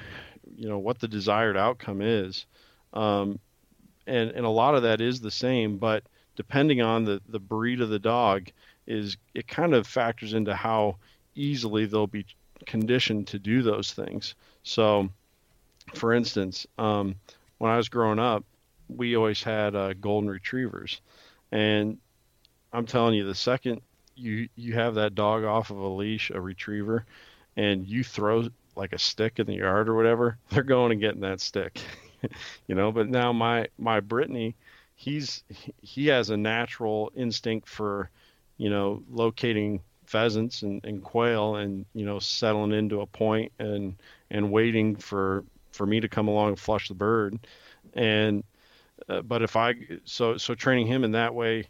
you 0.56 0.68
know 0.68 0.78
what 0.78 0.98
the 0.98 1.08
desired 1.08 1.56
outcome 1.56 2.00
is. 2.00 2.46
Um, 2.92 3.38
and 4.06 4.30
and 4.30 4.46
a 4.46 4.50
lot 4.50 4.74
of 4.74 4.82
that 4.82 5.00
is 5.00 5.20
the 5.20 5.30
same 5.30 5.76
but 5.78 6.04
depending 6.36 6.80
on 6.80 7.04
the 7.04 7.20
the 7.28 7.38
breed 7.38 7.80
of 7.80 7.88
the 7.88 7.98
dog 7.98 8.48
is 8.86 9.16
it 9.34 9.46
kind 9.46 9.74
of 9.74 9.86
factors 9.86 10.32
into 10.32 10.54
how 10.54 10.96
easily 11.34 11.86
they'll 11.86 12.06
be 12.06 12.26
conditioned 12.66 13.26
to 13.28 13.38
do 13.38 13.62
those 13.62 13.92
things. 13.92 14.34
So 14.62 15.10
for 15.94 16.12
instance 16.12 16.66
um, 16.78 17.14
when 17.58 17.70
i 17.70 17.76
was 17.76 17.88
growing 17.88 18.18
up 18.18 18.44
we 18.88 19.16
always 19.16 19.42
had 19.42 19.74
uh, 19.76 19.92
golden 19.94 20.30
retrievers. 20.30 21.00
And 21.52 21.98
i'm 22.72 22.86
telling 22.86 23.14
you 23.14 23.24
the 23.24 23.34
second 23.34 23.80
you 24.20 24.48
you 24.56 24.74
have 24.74 24.94
that 24.94 25.14
dog 25.14 25.44
off 25.44 25.70
of 25.70 25.78
a 25.78 25.88
leash 25.88 26.30
a 26.30 26.40
retriever 26.40 27.04
and 27.56 27.86
you 27.86 28.04
throw 28.04 28.48
like 28.76 28.92
a 28.92 28.98
stick 28.98 29.38
in 29.38 29.46
the 29.46 29.56
yard 29.56 29.88
or 29.88 29.94
whatever, 29.94 30.38
they're 30.50 30.62
going 30.62 30.92
and 30.92 31.00
getting 31.00 31.20
that 31.20 31.40
stick. 31.40 31.80
you 32.66 32.74
know, 32.74 32.92
but 32.92 33.08
now 33.08 33.32
my 33.32 33.66
my 33.78 34.00
Brittany, 34.00 34.54
he's 34.94 35.42
he 35.82 36.06
has 36.08 36.30
a 36.30 36.36
natural 36.36 37.12
instinct 37.16 37.68
for, 37.68 38.10
you 38.56 38.70
know, 38.70 39.02
locating 39.10 39.80
pheasants 40.10 40.62
and, 40.62 40.84
and 40.84 41.04
quail 41.04 41.54
and 41.54 41.86
you 41.94 42.04
know 42.04 42.18
settling 42.18 42.72
into 42.72 43.00
a 43.00 43.06
point 43.06 43.52
and 43.60 43.94
and 44.32 44.50
waiting 44.50 44.96
for 44.96 45.44
for 45.70 45.86
me 45.86 46.00
to 46.00 46.08
come 46.08 46.26
along 46.26 46.48
and 46.48 46.58
flush 46.58 46.88
the 46.88 46.94
bird 46.94 47.38
and 47.94 48.42
uh, 49.08 49.22
but 49.22 49.40
if 49.40 49.54
i 49.54 49.72
so 50.04 50.36
so 50.36 50.52
training 50.52 50.88
him 50.88 51.04
in 51.04 51.12
that 51.12 51.32
way 51.32 51.64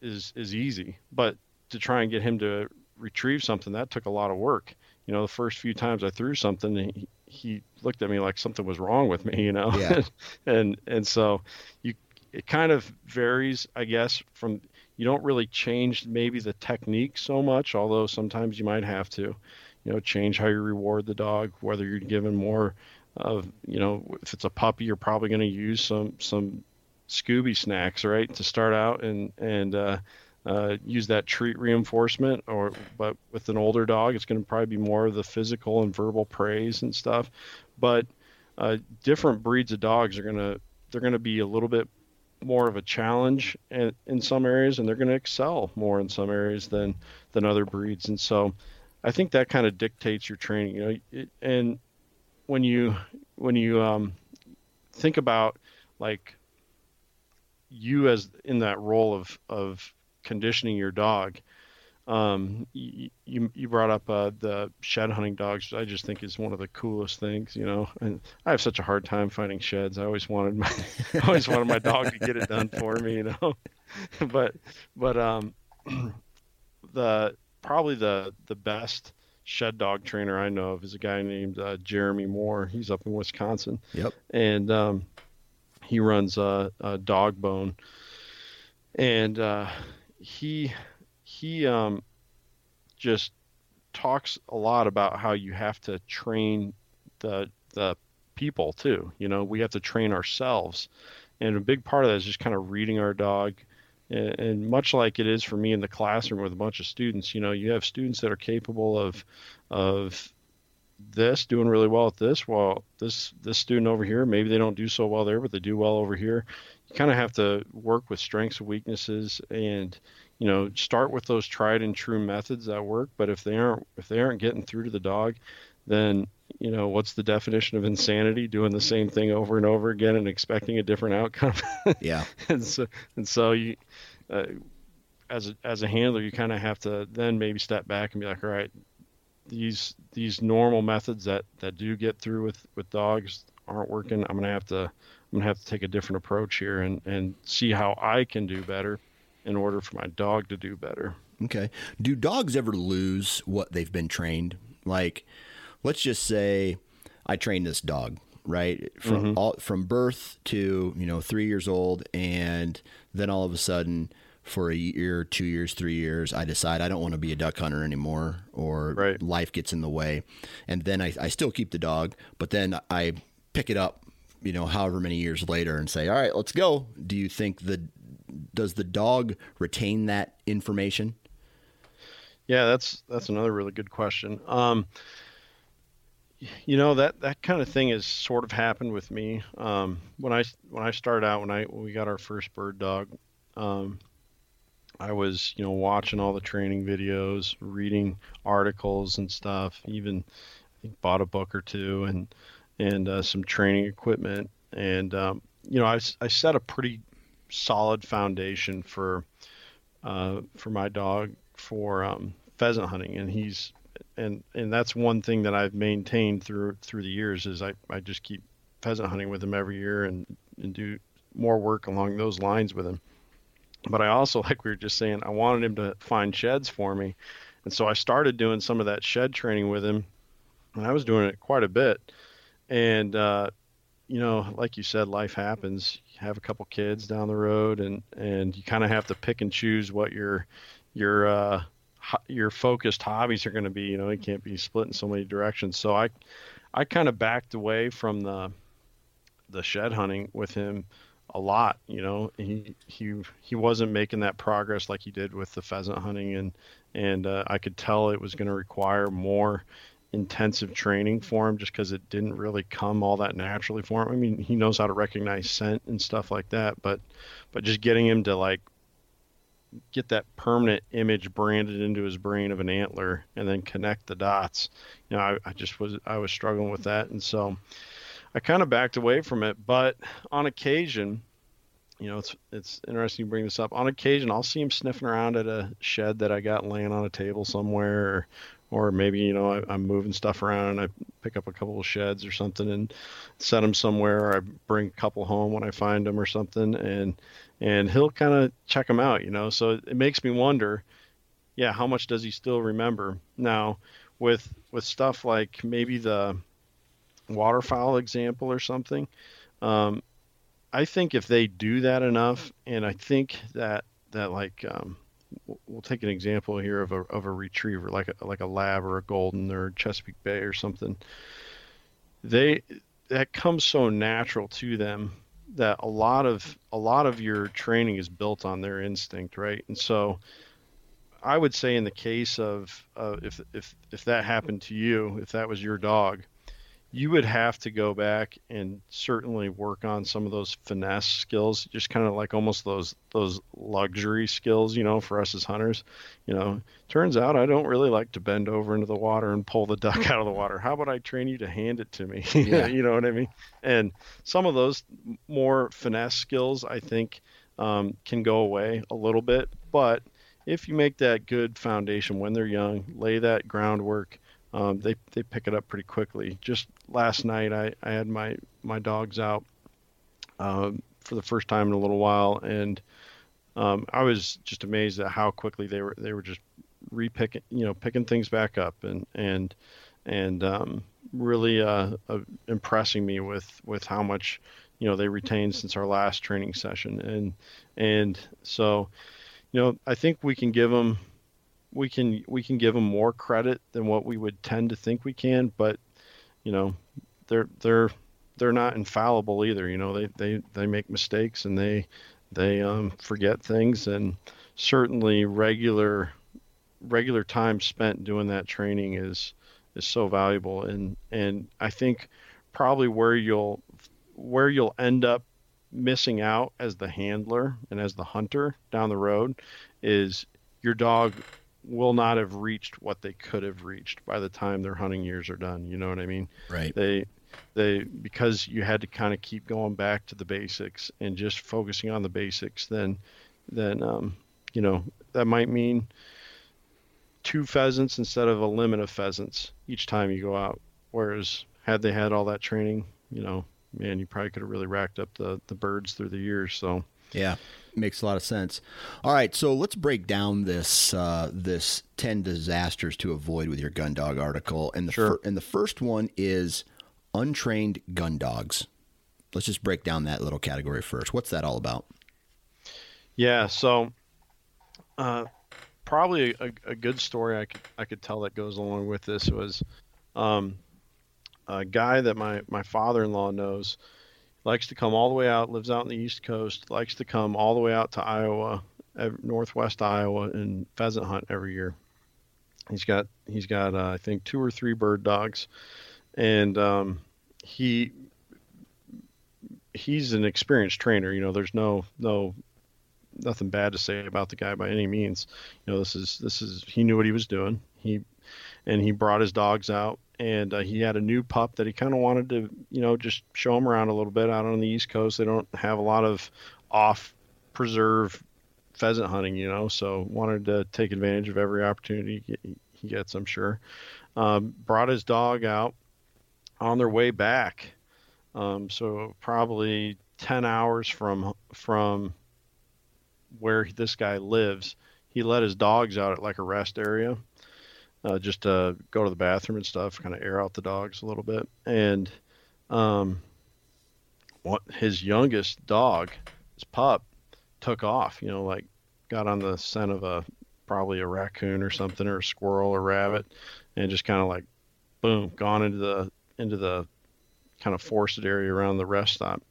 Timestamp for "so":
11.06-11.42, 17.18-17.42, 48.18-48.54, 114.88-115.06, 132.64-132.86, 133.26-133.52, 227.72-227.86, 244.92-245.08, 245.76-245.94, 277.22-277.56, 299.50-299.72, 323.64-323.88, 329.76-330.18, 388.42-388.88, 409.86-410.08, 446.54-446.84, 449.34-449.54, 463.46-463.92, 509.68-510.06, 518.70-519.14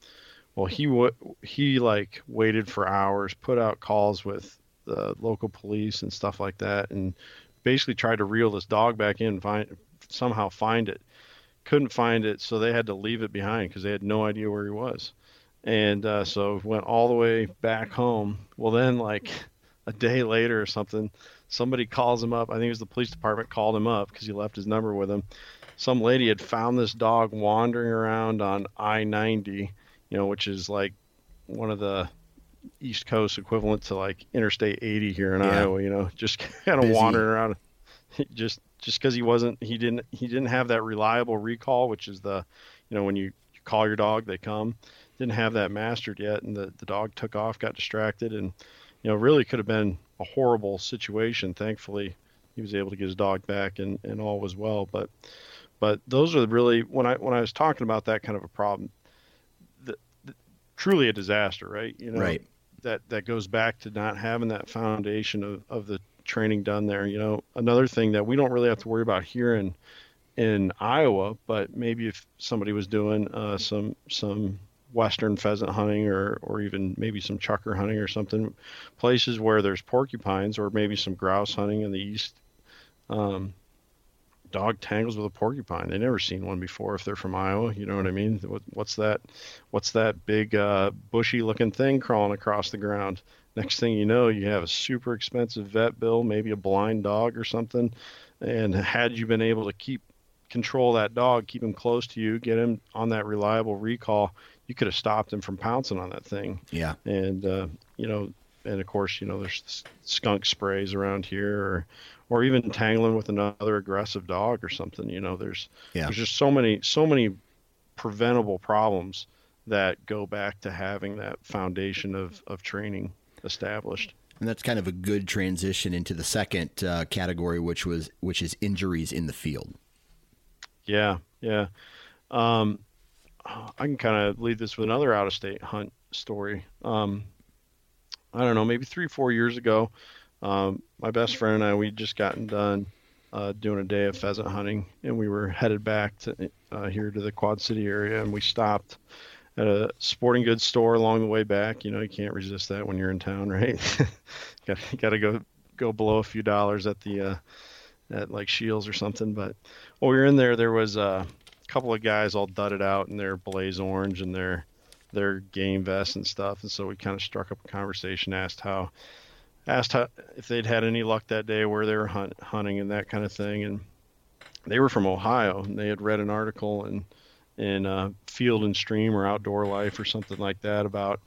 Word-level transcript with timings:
Well, 0.55 0.65
he 0.65 0.85
w- 0.85 1.15
he 1.41 1.79
like 1.79 2.21
waited 2.27 2.69
for 2.69 2.87
hours, 2.87 3.33
put 3.33 3.57
out 3.57 3.79
calls 3.79 4.25
with 4.25 4.57
the 4.85 5.15
local 5.19 5.47
police 5.47 6.01
and 6.01 6.11
stuff 6.11 6.39
like 6.39 6.57
that, 6.57 6.91
and 6.91 7.13
basically 7.63 7.95
tried 7.95 8.17
to 8.17 8.25
reel 8.25 8.51
this 8.51 8.65
dog 8.65 8.97
back 8.97 9.21
in, 9.21 9.39
find 9.39 9.77
somehow 10.09 10.49
find 10.49 10.89
it. 10.89 11.01
Couldn't 11.63 11.93
find 11.93 12.25
it, 12.25 12.41
so 12.41 12.57
they 12.57 12.73
had 12.73 12.87
to 12.87 12.95
leave 12.95 13.21
it 13.21 13.31
behind 13.31 13.69
because 13.69 13.83
they 13.83 13.91
had 13.91 14.03
no 14.03 14.25
idea 14.25 14.49
where 14.49 14.65
he 14.65 14.71
was. 14.71 15.13
And 15.63 16.05
uh, 16.05 16.25
so 16.25 16.59
went 16.63 16.85
all 16.85 17.07
the 17.07 17.13
way 17.13 17.45
back 17.45 17.91
home. 17.91 18.39
Well, 18.57 18.71
then 18.71 18.97
like 18.97 19.31
a 19.85 19.93
day 19.93 20.23
later 20.23 20.61
or 20.61 20.65
something, 20.65 21.11
somebody 21.49 21.85
calls 21.85 22.23
him 22.23 22.33
up. 22.33 22.49
I 22.49 22.53
think 22.53 22.65
it 22.65 22.69
was 22.69 22.79
the 22.79 22.85
police 22.85 23.11
department 23.11 23.49
called 23.49 23.75
him 23.75 23.87
up 23.87 24.09
because 24.09 24.25
he 24.25 24.33
left 24.33 24.55
his 24.55 24.67
number 24.67 24.93
with 24.93 25.09
him. 25.09 25.23
Some 25.77 26.01
lady 26.01 26.27
had 26.27 26.41
found 26.41 26.77
this 26.77 26.93
dog 26.93 27.31
wandering 27.31 27.91
around 27.91 28.41
on 28.41 28.67
I-90 28.77 29.69
you 30.11 30.17
know, 30.17 30.27
which 30.27 30.47
is 30.47 30.69
like 30.69 30.93
one 31.47 31.71
of 31.71 31.79
the 31.79 32.07
East 32.79 33.05
Coast 33.05 33.37
equivalent 33.37 33.83
to 33.83 33.95
like 33.95 34.25
Interstate 34.33 34.79
80 34.81 35.13
here 35.13 35.35
in 35.35 35.41
Yeah. 35.41 35.61
Iowa. 35.61 35.81
You 35.81 35.89
know, 35.89 36.09
just 36.15 36.39
kind 36.65 36.83
of 36.83 36.89
wandering 36.89 37.27
around, 37.27 37.55
just 38.33 38.59
just 38.79 38.99
because 38.99 39.13
he 39.13 39.21
wasn't 39.21 39.57
he 39.61 39.77
didn't 39.77 40.05
he 40.11 40.27
didn't 40.27 40.47
have 40.47 40.67
that 40.69 40.81
reliable 40.81 41.37
recall, 41.37 41.89
which 41.89 42.07
is 42.07 42.21
the, 42.21 42.45
you 42.89 42.97
know, 42.97 43.03
when 43.03 43.15
you, 43.15 43.25
you 43.25 43.59
call 43.63 43.87
your 43.87 43.95
dog, 43.95 44.25
they 44.25 44.37
come. 44.37 44.75
Didn't 45.17 45.33
have 45.33 45.53
that 45.53 45.71
mastered 45.71 46.19
yet, 46.19 46.43
and 46.43 46.55
the 46.55 46.73
the 46.77 46.85
dog 46.85 47.13
took 47.15 47.35
off, 47.35 47.59
got 47.59 47.75
distracted, 47.75 48.33
and 48.33 48.53
you 49.03 49.09
know, 49.09 49.15
really 49.15 49.45
could 49.45 49.59
have 49.59 49.67
been 49.67 49.97
a 50.19 50.23
horrible 50.23 50.77
situation. 50.77 51.53
Thankfully, 51.53 52.15
he 52.55 52.61
was 52.61 52.73
able 52.73 52.89
to 52.89 52.95
get 52.95 53.05
his 53.05 53.15
dog 53.15 53.45
back, 53.45 53.79
and 53.79 53.99
and 54.03 54.19
all 54.19 54.39
was 54.39 54.55
well. 54.55 54.87
But 54.91 55.09
but 55.79 55.99
those 56.07 56.35
are 56.35 56.45
really 56.47 56.81
when 56.81 57.05
I 57.05 57.15
when 57.15 57.33
I 57.33 57.41
was 57.41 57.53
talking 57.53 57.83
about 57.83 58.05
that 58.05 58.23
kind 58.23 58.35
of 58.35 58.43
a 58.43 58.47
problem 58.47 58.89
the, 59.83 59.95
the, 60.25 60.33
truly 60.77 61.09
a 61.09 61.13
disaster, 61.13 61.67
right? 61.67 61.95
You 61.99 62.11
know, 62.11 62.19
Right. 62.19 62.41
That 62.83 63.01
that 63.09 63.25
goes 63.25 63.47
back 63.47 63.79
to 63.79 63.91
not 63.91 64.17
having 64.17 64.49
that 64.49 64.69
foundation 64.69 65.43
of, 65.43 65.63
of 65.69 65.87
the 65.87 65.99
training 66.23 66.63
done 66.63 66.87
there. 66.87 67.05
You 67.05 67.19
know, 67.19 67.43
another 67.55 67.87
thing 67.87 68.13
that 68.13 68.25
we 68.25 68.35
don't 68.35 68.51
really 68.51 68.69
have 68.69 68.79
to 68.79 68.89
worry 68.89 69.01
about 69.01 69.23
here 69.23 69.55
in 69.55 69.75
in 70.37 70.71
Iowa, 70.79 71.35
but 71.45 71.75
maybe 71.75 72.07
if 72.07 72.25
somebody 72.37 72.71
was 72.71 72.87
doing 72.87 73.27
uh, 73.33 73.57
some 73.57 73.95
some 74.09 74.59
western 74.93 75.37
pheasant 75.37 75.71
hunting 75.71 76.07
or 76.07 76.39
or 76.41 76.61
even 76.61 76.95
maybe 76.97 77.19
some 77.19 77.37
chukar 77.37 77.75
hunting 77.75 77.97
or 77.97 78.07
something, 78.07 78.53
places 78.97 79.39
where 79.39 79.61
there's 79.61 79.81
porcupines 79.81 80.57
or 80.57 80.69
maybe 80.69 80.95
some 80.95 81.13
grouse 81.13 81.53
hunting 81.53 81.81
in 81.81 81.91
the 81.91 81.99
east. 81.99 82.35
Um, 83.09 83.53
dog 84.51 84.79
tangles 84.79 85.17
with 85.17 85.25
a 85.25 85.29
porcupine. 85.29 85.89
They 85.89 85.97
never 85.97 86.19
seen 86.19 86.45
one 86.45 86.59
before 86.59 86.95
if 86.95 87.03
they're 87.05 87.15
from 87.15 87.35
Iowa. 87.35 87.73
You 87.73 87.85
know 87.85 87.95
what 87.95 88.07
I 88.07 88.11
mean? 88.11 88.39
What, 88.39 88.61
what's 88.71 88.95
that? 88.95 89.21
What's 89.71 89.91
that 89.91 90.25
big 90.25 90.55
uh, 90.55 90.91
bushy 91.11 91.41
looking 91.41 91.71
thing 91.71 91.99
crawling 91.99 92.33
across 92.33 92.69
the 92.71 92.77
ground? 92.77 93.21
Next 93.55 93.79
thing 93.79 93.93
you 93.93 94.05
know, 94.05 94.29
you 94.29 94.47
have 94.47 94.63
a 94.63 94.67
super 94.67 95.13
expensive 95.13 95.67
vet 95.67 95.99
bill, 95.99 96.23
maybe 96.23 96.51
a 96.51 96.55
blind 96.55 97.03
dog 97.03 97.37
or 97.37 97.43
something. 97.43 97.93
And 98.39 98.73
had 98.73 99.17
you 99.17 99.25
been 99.27 99.41
able 99.41 99.65
to 99.65 99.73
keep 99.73 100.01
control 100.49 100.93
that 100.93 101.13
dog, 101.13 101.47
keep 101.47 101.63
him 101.63 101.73
close 101.73 102.07
to 102.07 102.21
you, 102.21 102.39
get 102.39 102.57
him 102.57 102.81
on 102.93 103.09
that 103.09 103.25
reliable 103.25 103.75
recall, 103.75 104.33
you 104.67 104.75
could 104.75 104.87
have 104.87 104.95
stopped 104.95 105.31
him 105.33 105.41
from 105.41 105.57
pouncing 105.57 105.99
on 105.99 106.09
that 106.11 106.25
thing 106.25 106.61
Yeah. 106.71 106.95
and 107.05 107.45
uh, 107.45 107.67
you 107.97 108.07
know, 108.07 108.33
and 108.63 108.79
of 108.79 108.85
course, 108.87 109.19
you 109.21 109.27
know, 109.27 109.39
there's 109.39 109.83
skunk 110.03 110.45
sprays 110.45 110.93
around 110.93 111.25
here, 111.25 111.59
or 111.59 111.85
or 112.31 112.43
even 112.45 112.71
tangling 112.71 113.15
with 113.15 113.29
another 113.29 113.77
aggressive 113.77 114.27
dog 114.27 114.63
or 114.63 114.69
something. 114.69 115.09
You 115.09 115.21
know, 115.21 115.37
there's 115.37 115.69
Yeah. 115.93 116.05
there's 116.07 116.17
just 116.17 116.37
so 116.37 116.49
many 116.51 116.81
so 116.81 117.05
many 117.07 117.37
preventable 117.97 118.59
problems 118.59 119.27
that 119.67 120.05
go 120.07 120.27
back 120.27 120.61
to 120.61 120.71
having 120.71 121.17
that 121.17 121.45
foundation 121.45 122.15
of 122.15 122.43
of 122.47 122.63
training 122.63 123.13
established. 123.43 124.15
And 124.39 124.49
that's 124.49 124.63
kind 124.63 124.79
of 124.79 124.87
a 124.87 124.91
good 124.91 125.27
transition 125.27 125.93
into 125.93 126.13
the 126.13 126.23
second 126.23 126.83
uh, 126.83 127.05
category, 127.05 127.59
which 127.59 127.85
was 127.85 128.09
which 128.19 128.41
is 128.41 128.57
injuries 128.59 129.11
in 129.11 129.27
the 129.27 129.33
field. 129.33 129.75
Yeah, 130.85 131.17
yeah. 131.41 131.67
Um, 132.31 132.79
I 133.45 133.71
can 133.77 133.97
kind 133.97 134.27
of 134.29 134.39
lead 134.39 134.59
this 134.59 134.77
with 134.77 134.85
another 134.85 135.13
out 135.13 135.27
of 135.27 135.33
state 135.33 135.61
hunt 135.63 135.93
story. 136.11 136.65
Um, 136.83 137.25
I 138.33 138.41
don't 138.41 138.55
know, 138.55 138.65
maybe 138.65 138.85
three, 138.85 139.07
four 139.07 139.31
years 139.31 139.57
ago, 139.57 139.91
um, 140.41 140.81
my 140.99 141.11
best 141.11 141.37
friend 141.37 141.55
and 141.55 141.63
I, 141.63 141.73
we'd 141.73 141.97
just 141.97 142.15
gotten 142.15 142.47
done 142.47 142.85
uh, 143.33 143.53
doing 143.59 143.79
a 143.79 143.83
day 143.83 144.05
of 144.05 144.17
pheasant 144.17 144.47
hunting, 144.47 144.85
and 145.03 145.17
we 145.17 145.29
were 145.29 145.47
headed 145.47 145.83
back 145.83 146.17
to 146.19 146.51
uh, 146.71 146.87
here 146.87 147.11
to 147.11 147.21
the 147.21 147.31
Quad 147.31 147.61
City 147.61 147.85
area, 147.85 148.21
and 148.21 148.33
we 148.33 148.41
stopped 148.41 148.97
at 149.57 149.67
a 149.67 149.91
sporting 149.99 150.43
goods 150.43 150.63
store 150.63 150.95
along 150.95 151.19
the 151.19 151.27
way 151.27 151.43
back. 151.43 151.85
You 151.85 151.91
know, 151.91 152.01
you 152.01 152.09
can't 152.09 152.33
resist 152.33 152.69
that 152.69 152.85
when 152.85 152.97
you're 152.97 153.11
in 153.11 153.19
town, 153.19 153.49
right? 153.51 153.79
got 154.65 154.77
got 154.97 155.09
to 155.09 155.19
go 155.19 155.41
go 155.77 155.93
below 155.93 156.17
a 156.17 156.23
few 156.23 156.43
dollars 156.43 156.87
at 156.87 156.99
the 157.01 157.21
uh, 157.21 157.35
at 158.11 158.31
like 158.31 158.49
Scheels 158.49 158.87
or 158.87 158.93
something. 158.93 159.33
But 159.33 159.55
while 159.99 160.11
we 160.11 160.17
were 160.17 160.25
in 160.25 160.35
there, 160.35 160.55
there 160.55 160.71
was 160.71 160.97
a 160.97 161.25
couple 161.67 161.93
of 161.93 162.03
guys 162.03 162.35
all 162.35 162.47
dudded 162.47 162.81
out 162.81 163.07
in 163.07 163.17
their 163.17 163.37
blaze 163.37 163.79
orange 163.79 164.21
and 164.21 164.35
their 164.35 164.65
their 165.13 165.39
game 165.39 165.83
vests 165.83 166.15
and 166.15 166.25
stuff. 166.25 166.61
And 166.61 166.71
so 166.71 166.87
we 166.87 166.95
kind 166.95 167.15
of 167.15 167.21
struck 167.21 167.51
up 167.51 167.59
a 167.63 167.67
conversation, 167.67 168.33
asked 168.33 168.61
how 168.61 168.91
asked 169.67 169.93
how, 169.93 170.07
if 170.35 170.47
they'd 170.47 170.65
had 170.65 170.83
any 170.83 171.03
luck 171.03 171.27
that 171.27 171.45
day 171.45 171.65
where 171.65 171.85
they 171.85 171.95
were 171.95 172.07
hunt, 172.07 172.33
hunting 172.41 172.79
and 172.79 172.91
that 172.91 173.09
kind 173.09 173.23
of 173.23 173.31
thing. 173.31 173.63
And 173.63 173.81
they 174.65 174.79
were 174.79 174.89
from 174.89 175.07
Ohio 175.07 175.63
and 175.63 175.77
they 175.77 175.87
had 175.87 176.01
read 176.01 176.19
an 176.19 176.29
article 176.29 176.85
in 176.85 177.05
in 177.57 177.85
uh, 177.85 178.09
Field 178.27 178.63
and 178.63 178.75
Stream 178.75 179.13
or 179.13 179.27
Outdoor 179.27 179.67
Life 179.67 179.99
or 179.99 180.05
something 180.05 180.37
like 180.37 180.61
that 180.61 180.85
about 180.85 181.19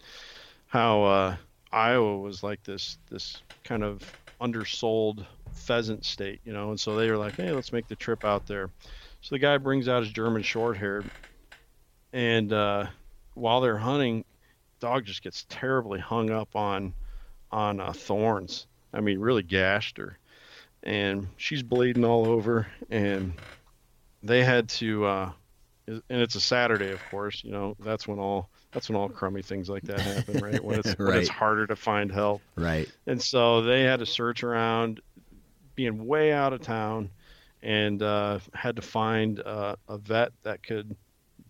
how 0.67 1.05
uh, 1.05 1.37
Iowa 1.71 2.19
was 2.19 2.43
like 2.43 2.63
this 2.65 2.99
this 3.11 3.43
kind 3.63 3.85
of 3.85 4.03
undersold 4.41 5.27
pheasant 5.53 6.05
state, 6.05 6.41
you 6.45 6.53
know. 6.53 6.71
And 6.71 6.81
so 6.81 6.97
they 6.97 7.11
were 7.11 7.19
like, 7.19 7.37
hey, 7.37 7.53
let's 7.53 7.73
make 7.73 7.87
the 7.89 7.97
trip 7.97 8.25
out 8.25 8.47
there. 8.47 8.71
So 9.21 9.35
the 9.35 9.39
guy 9.39 9.59
brings 9.59 9.89
out 9.89 10.03
his 10.03 10.13
German 10.13 10.43
short 10.43 10.77
haired, 10.77 11.11
and 12.13 12.53
uh, 12.53 12.87
while 13.35 13.61
they're 13.61 13.79
hunting, 13.79 14.25
dog 14.81 15.05
just 15.05 15.23
gets 15.23 15.47
terribly 15.49 16.01
hung 16.01 16.31
up 16.31 16.57
on 16.57 16.95
on 17.55 17.79
uh, 17.81 17.93
thorns. 17.93 18.67
I 18.93 19.01
mean, 19.01 19.21
really 19.21 19.45
gashed 19.45 19.97
her, 19.99 20.19
and 20.83 21.29
she's 21.37 21.63
bleeding 21.63 22.05
all 22.05 22.27
over. 22.27 22.67
And 22.91 23.35
they 24.23 24.45
had 24.45 24.69
to, 24.71 25.07
uh, 25.07 25.33
and 25.87 26.03
it's 26.09 26.35
a 26.35 26.41
Saturday, 26.41 26.91
of 26.91 27.01
course. 27.11 27.43
You 27.45 27.53
know, 27.53 27.77
that's 27.79 28.07
when 28.09 28.19
all 28.19 28.51
that's 28.73 28.89
when 28.89 28.97
all 28.97 29.09
crummy 29.09 29.43
things 29.43 29.71
like 29.71 29.85
that 29.85 30.01
happen, 30.01 30.43
right? 30.43 30.63
When 30.63 30.81
it's 30.81 30.89
right. 30.89 30.99
when 30.99 31.19
it's 31.19 31.29
harder 31.29 31.67
to 31.69 31.77
find 31.77 32.11
help, 32.11 32.43
right? 32.57 32.89
And 33.07 33.23
so 33.23 33.63
they 33.63 33.83
had 33.83 34.01
to 34.01 34.07
search 34.07 34.43
around, 34.43 35.01
being 35.77 36.07
way 36.07 36.33
out 36.33 36.53
of 36.53 36.61
town, 36.61 37.11
and 37.63 38.03
uh, 38.03 38.41
had 38.53 38.77
to 38.77 38.83
find 38.83 39.41
uh, 39.41 39.77
a 39.89 39.99
vet 39.99 40.33
that 40.43 40.63
could 40.63 40.97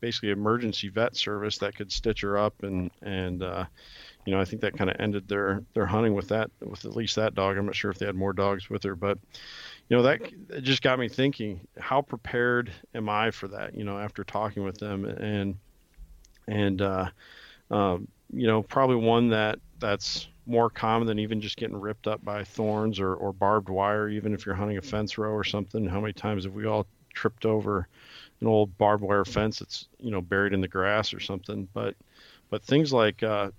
basically 0.00 0.30
emergency 0.30 0.90
vet 0.90 1.16
service 1.16 1.56
that 1.58 1.74
could 1.74 1.90
stitch 1.90 2.20
her 2.20 2.36
up 2.36 2.62
and 2.62 2.90
and 3.00 3.42
uh, 3.42 3.64
you 4.24 4.32
know 4.32 4.40
I 4.40 4.44
think 4.44 4.62
that 4.62 4.76
kind 4.76 4.90
of 4.90 4.96
ended 4.98 5.28
their 5.28 5.62
their 5.74 5.86
hunting 5.86 6.14
with 6.14 6.28
that 6.28 6.50
with 6.60 6.84
at 6.84 6.96
least 6.96 7.16
that 7.16 7.34
dog. 7.34 7.56
I'm 7.56 7.66
not 7.66 7.74
sure 7.74 7.90
if 7.90 7.98
they 7.98 8.06
had 8.06 8.14
more 8.14 8.32
dogs 8.32 8.70
with 8.70 8.82
her, 8.84 8.96
but 8.96 9.18
you 9.88 9.96
know 9.96 10.02
that 10.02 10.20
it 10.50 10.62
just 10.62 10.82
got 10.82 10.98
me 10.98 11.08
thinking: 11.08 11.60
how 11.78 12.02
prepared 12.02 12.72
am 12.94 13.08
I 13.08 13.30
for 13.30 13.48
that? 13.48 13.74
You 13.74 13.84
know, 13.84 13.98
after 13.98 14.24
talking 14.24 14.64
with 14.64 14.78
them 14.78 15.04
and 15.04 15.56
and 16.46 16.80
uh, 16.80 17.10
um, 17.70 18.08
you 18.32 18.46
know 18.46 18.62
probably 18.62 18.96
one 18.96 19.28
that 19.30 19.58
that's 19.78 20.28
more 20.46 20.70
common 20.70 21.06
than 21.06 21.18
even 21.18 21.40
just 21.40 21.56
getting 21.56 21.76
ripped 21.76 22.06
up 22.06 22.22
by 22.24 22.44
thorns 22.44 23.00
or, 23.00 23.14
or 23.14 23.32
barbed 23.32 23.68
wire, 23.68 24.08
even 24.08 24.34
if 24.34 24.44
you're 24.44 24.54
hunting 24.54 24.76
a 24.76 24.82
fence 24.82 25.16
row 25.16 25.30
or 25.30 25.44
something. 25.44 25.86
How 25.86 26.00
many 26.00 26.12
times 26.12 26.44
have 26.44 26.52
we 26.52 26.66
all 26.66 26.86
tripped 27.14 27.46
over 27.46 27.88
an 28.40 28.46
old 28.46 28.76
barbed 28.76 29.02
wire 29.02 29.24
fence 29.24 29.60
that's 29.60 29.88
you 29.98 30.10
know 30.10 30.20
buried 30.20 30.52
in 30.52 30.60
the 30.60 30.68
grass 30.68 31.14
or 31.14 31.20
something? 31.20 31.68
But 31.72 31.94
but 32.50 32.62
things 32.62 32.92
like 32.92 33.22
uh, 33.22 33.50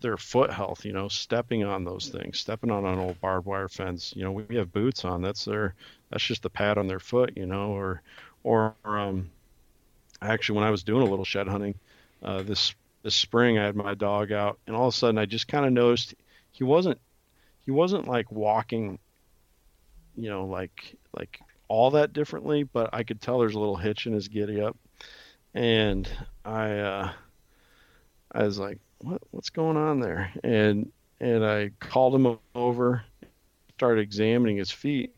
their 0.00 0.16
foot 0.16 0.50
health, 0.50 0.84
you 0.84 0.92
know, 0.92 1.08
stepping 1.08 1.64
on 1.64 1.84
those 1.84 2.08
things, 2.08 2.38
stepping 2.38 2.70
on 2.70 2.84
an 2.84 2.98
old 2.98 3.20
barbed 3.20 3.46
wire 3.46 3.68
fence. 3.68 4.12
You 4.16 4.24
know, 4.24 4.32
we 4.32 4.56
have 4.56 4.72
boots 4.72 5.04
on. 5.04 5.22
That's 5.22 5.44
their 5.44 5.74
that's 6.10 6.24
just 6.24 6.42
the 6.42 6.50
pad 6.50 6.78
on 6.78 6.86
their 6.86 7.00
foot, 7.00 7.32
you 7.36 7.46
know, 7.46 7.70
or 7.72 8.02
or 8.42 8.74
um, 8.84 9.30
actually 10.22 10.56
when 10.56 10.66
I 10.66 10.70
was 10.70 10.82
doing 10.82 11.02
a 11.02 11.10
little 11.10 11.24
shed 11.24 11.48
hunting 11.48 11.74
uh, 12.22 12.42
this 12.42 12.74
this 13.02 13.14
spring 13.14 13.58
I 13.58 13.64
had 13.64 13.76
my 13.76 13.94
dog 13.94 14.32
out, 14.32 14.58
and 14.66 14.76
all 14.76 14.88
of 14.88 14.94
a 14.94 14.96
sudden 14.96 15.18
I 15.18 15.26
just 15.26 15.48
kind 15.48 15.64
of 15.64 15.72
noticed 15.72 16.14
he 16.52 16.64
wasn't 16.64 16.98
he 17.64 17.70
wasn't 17.70 18.08
like 18.08 18.30
walking, 18.30 18.98
you 20.16 20.28
know, 20.28 20.46
like 20.46 20.96
like 21.16 21.40
all 21.68 21.92
that 21.92 22.12
differently, 22.12 22.64
but 22.64 22.90
I 22.92 23.04
could 23.04 23.20
tell 23.20 23.38
there's 23.38 23.54
a 23.54 23.60
little 23.60 23.76
hitch 23.76 24.06
in 24.06 24.12
his 24.12 24.28
giddy 24.28 24.60
up, 24.60 24.76
and 25.54 26.08
I 26.44 26.78
uh, 26.78 27.12
I 28.32 28.42
was 28.42 28.58
like, 28.58 28.78
what 29.02 29.22
what's 29.30 29.50
going 29.50 29.76
on 29.76 30.00
there? 30.00 30.32
And 30.44 30.90
and 31.20 31.44
I 31.44 31.70
called 31.80 32.14
him 32.14 32.38
over, 32.54 33.02
started 33.76 34.00
examining 34.00 34.56
his 34.56 34.70
feet, 34.70 35.14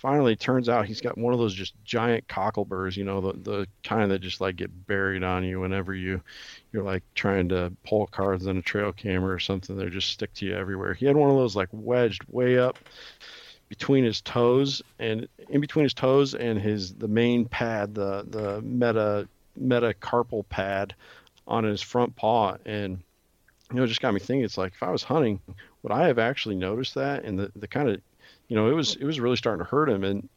finally 0.00 0.34
turns 0.34 0.68
out 0.68 0.86
he's 0.86 1.00
got 1.00 1.18
one 1.18 1.34
of 1.34 1.38
those 1.38 1.54
just 1.54 1.74
giant 1.84 2.26
cockleburs, 2.26 2.96
you 2.96 3.04
know, 3.04 3.20
the 3.20 3.32
the 3.38 3.66
kind 3.84 4.10
that 4.10 4.20
just 4.20 4.40
like 4.40 4.56
get 4.56 4.86
buried 4.86 5.22
on 5.22 5.44
you 5.44 5.60
whenever 5.60 5.94
you 5.94 6.20
you're 6.72 6.82
like 6.82 7.02
trying 7.14 7.48
to 7.50 7.72
pull 7.84 8.06
cards 8.06 8.46
in 8.46 8.56
a 8.56 8.62
trail 8.62 8.92
camera 8.92 9.34
or 9.34 9.38
something. 9.38 9.76
They 9.76 9.88
just 9.90 10.08
stick 10.08 10.32
to 10.34 10.46
you 10.46 10.54
everywhere. 10.54 10.94
He 10.94 11.06
had 11.06 11.16
one 11.16 11.30
of 11.30 11.36
those 11.36 11.54
like 11.54 11.68
wedged 11.72 12.24
way 12.28 12.58
up 12.58 12.78
between 13.68 14.04
his 14.04 14.20
toes 14.22 14.82
and 14.98 15.28
in 15.48 15.60
between 15.60 15.84
his 15.84 15.94
toes 15.94 16.34
and 16.34 16.58
his 16.58 16.94
the 16.94 17.08
main 17.08 17.44
pad, 17.44 17.94
the 17.94 18.24
the 18.28 18.62
meta 18.62 19.28
metacarpal 19.60 20.48
pad 20.48 20.94
on 21.46 21.64
his 21.64 21.82
front 21.82 22.16
paw 22.16 22.56
and 22.64 23.02
you 23.70 23.76
know, 23.76 23.84
it 23.84 23.88
just 23.88 24.00
got 24.00 24.14
me 24.14 24.20
thinking. 24.20 24.44
It's 24.44 24.58
like 24.58 24.72
if 24.74 24.82
I 24.82 24.90
was 24.90 25.02
hunting, 25.02 25.40
would 25.82 25.92
I 25.92 26.06
have 26.06 26.18
actually 26.18 26.56
noticed 26.56 26.94
that? 26.94 27.24
And 27.24 27.38
the, 27.38 27.52
the 27.56 27.68
kind 27.68 27.88
of 27.88 28.00
you 28.48 28.56
know, 28.56 28.68
it 28.68 28.74
was 28.74 28.96
it 28.96 29.04
was 29.04 29.20
really 29.20 29.36
starting 29.36 29.64
to 29.64 29.70
hurt 29.70 29.88
him, 29.88 30.04
and 30.04 30.28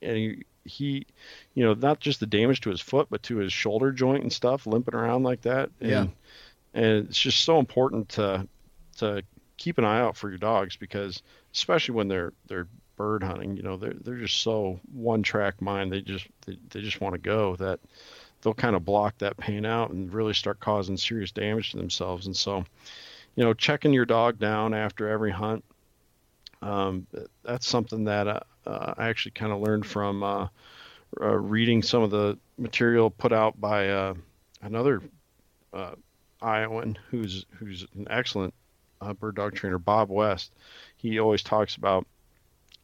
and 0.00 0.16
he, 0.16 0.44
he 0.64 1.06
you 1.54 1.64
know, 1.64 1.74
not 1.74 2.00
just 2.00 2.20
the 2.20 2.26
damage 2.26 2.62
to 2.62 2.70
his 2.70 2.80
foot, 2.80 3.08
but 3.10 3.22
to 3.24 3.36
his 3.36 3.52
shoulder 3.52 3.92
joint 3.92 4.22
and 4.22 4.32
stuff, 4.32 4.66
limping 4.66 4.94
around 4.94 5.22
like 5.22 5.42
that. 5.42 5.70
And, 5.80 5.90
yeah. 5.90 6.06
And 6.74 7.08
it's 7.08 7.18
just 7.18 7.44
so 7.44 7.58
important 7.58 8.08
to 8.10 8.46
to 8.98 9.22
keep 9.56 9.78
an 9.78 9.84
eye 9.84 10.00
out 10.00 10.16
for 10.16 10.28
your 10.28 10.38
dogs 10.38 10.76
because 10.76 11.22
especially 11.52 11.94
when 11.94 12.08
they're 12.08 12.32
they're 12.46 12.68
bird 12.96 13.22
hunting, 13.22 13.56
you 13.56 13.62
know, 13.62 13.76
they're 13.76 13.94
they're 13.94 14.16
just 14.16 14.42
so 14.42 14.80
one 14.92 15.22
track 15.22 15.60
mind. 15.60 15.92
They 15.92 16.00
just 16.00 16.26
they, 16.46 16.56
they 16.70 16.80
just 16.80 17.00
want 17.00 17.14
to 17.14 17.20
go 17.20 17.56
that 17.56 17.80
they'll 18.42 18.54
kind 18.54 18.76
of 18.76 18.84
block 18.84 19.18
that 19.18 19.36
pain 19.36 19.64
out 19.66 19.90
and 19.90 20.12
really 20.12 20.34
start 20.34 20.60
causing 20.60 20.96
serious 20.96 21.32
damage 21.32 21.72
to 21.72 21.76
themselves. 21.76 22.26
And 22.26 22.36
so, 22.36 22.64
you 23.34 23.44
know, 23.44 23.54
checking 23.54 23.92
your 23.92 24.06
dog 24.06 24.38
down 24.38 24.74
after 24.74 25.08
every 25.08 25.30
hunt 25.30 25.64
um, 26.62 27.06
that's 27.44 27.66
something 27.66 28.04
that 28.04 28.26
uh, 28.26 28.40
uh, 28.66 28.94
I 28.96 29.08
actually 29.08 29.32
kind 29.32 29.52
of 29.52 29.60
learned 29.60 29.86
from 29.86 30.22
uh, 30.22 30.48
uh, 31.20 31.36
reading 31.36 31.82
some 31.82 32.02
of 32.02 32.10
the 32.10 32.38
material 32.58 33.10
put 33.10 33.32
out 33.32 33.60
by 33.60 33.88
uh, 33.88 34.14
another 34.62 35.02
Iowan 36.40 36.98
who's 37.10 37.46
who's 37.50 37.86
an 37.96 38.06
excellent 38.10 38.54
bird 39.20 39.36
dog 39.36 39.54
trainer, 39.54 39.78
Bob 39.78 40.08
West. 40.08 40.52
He 40.96 41.18
always 41.18 41.42
talks 41.42 41.76
about 41.76 42.06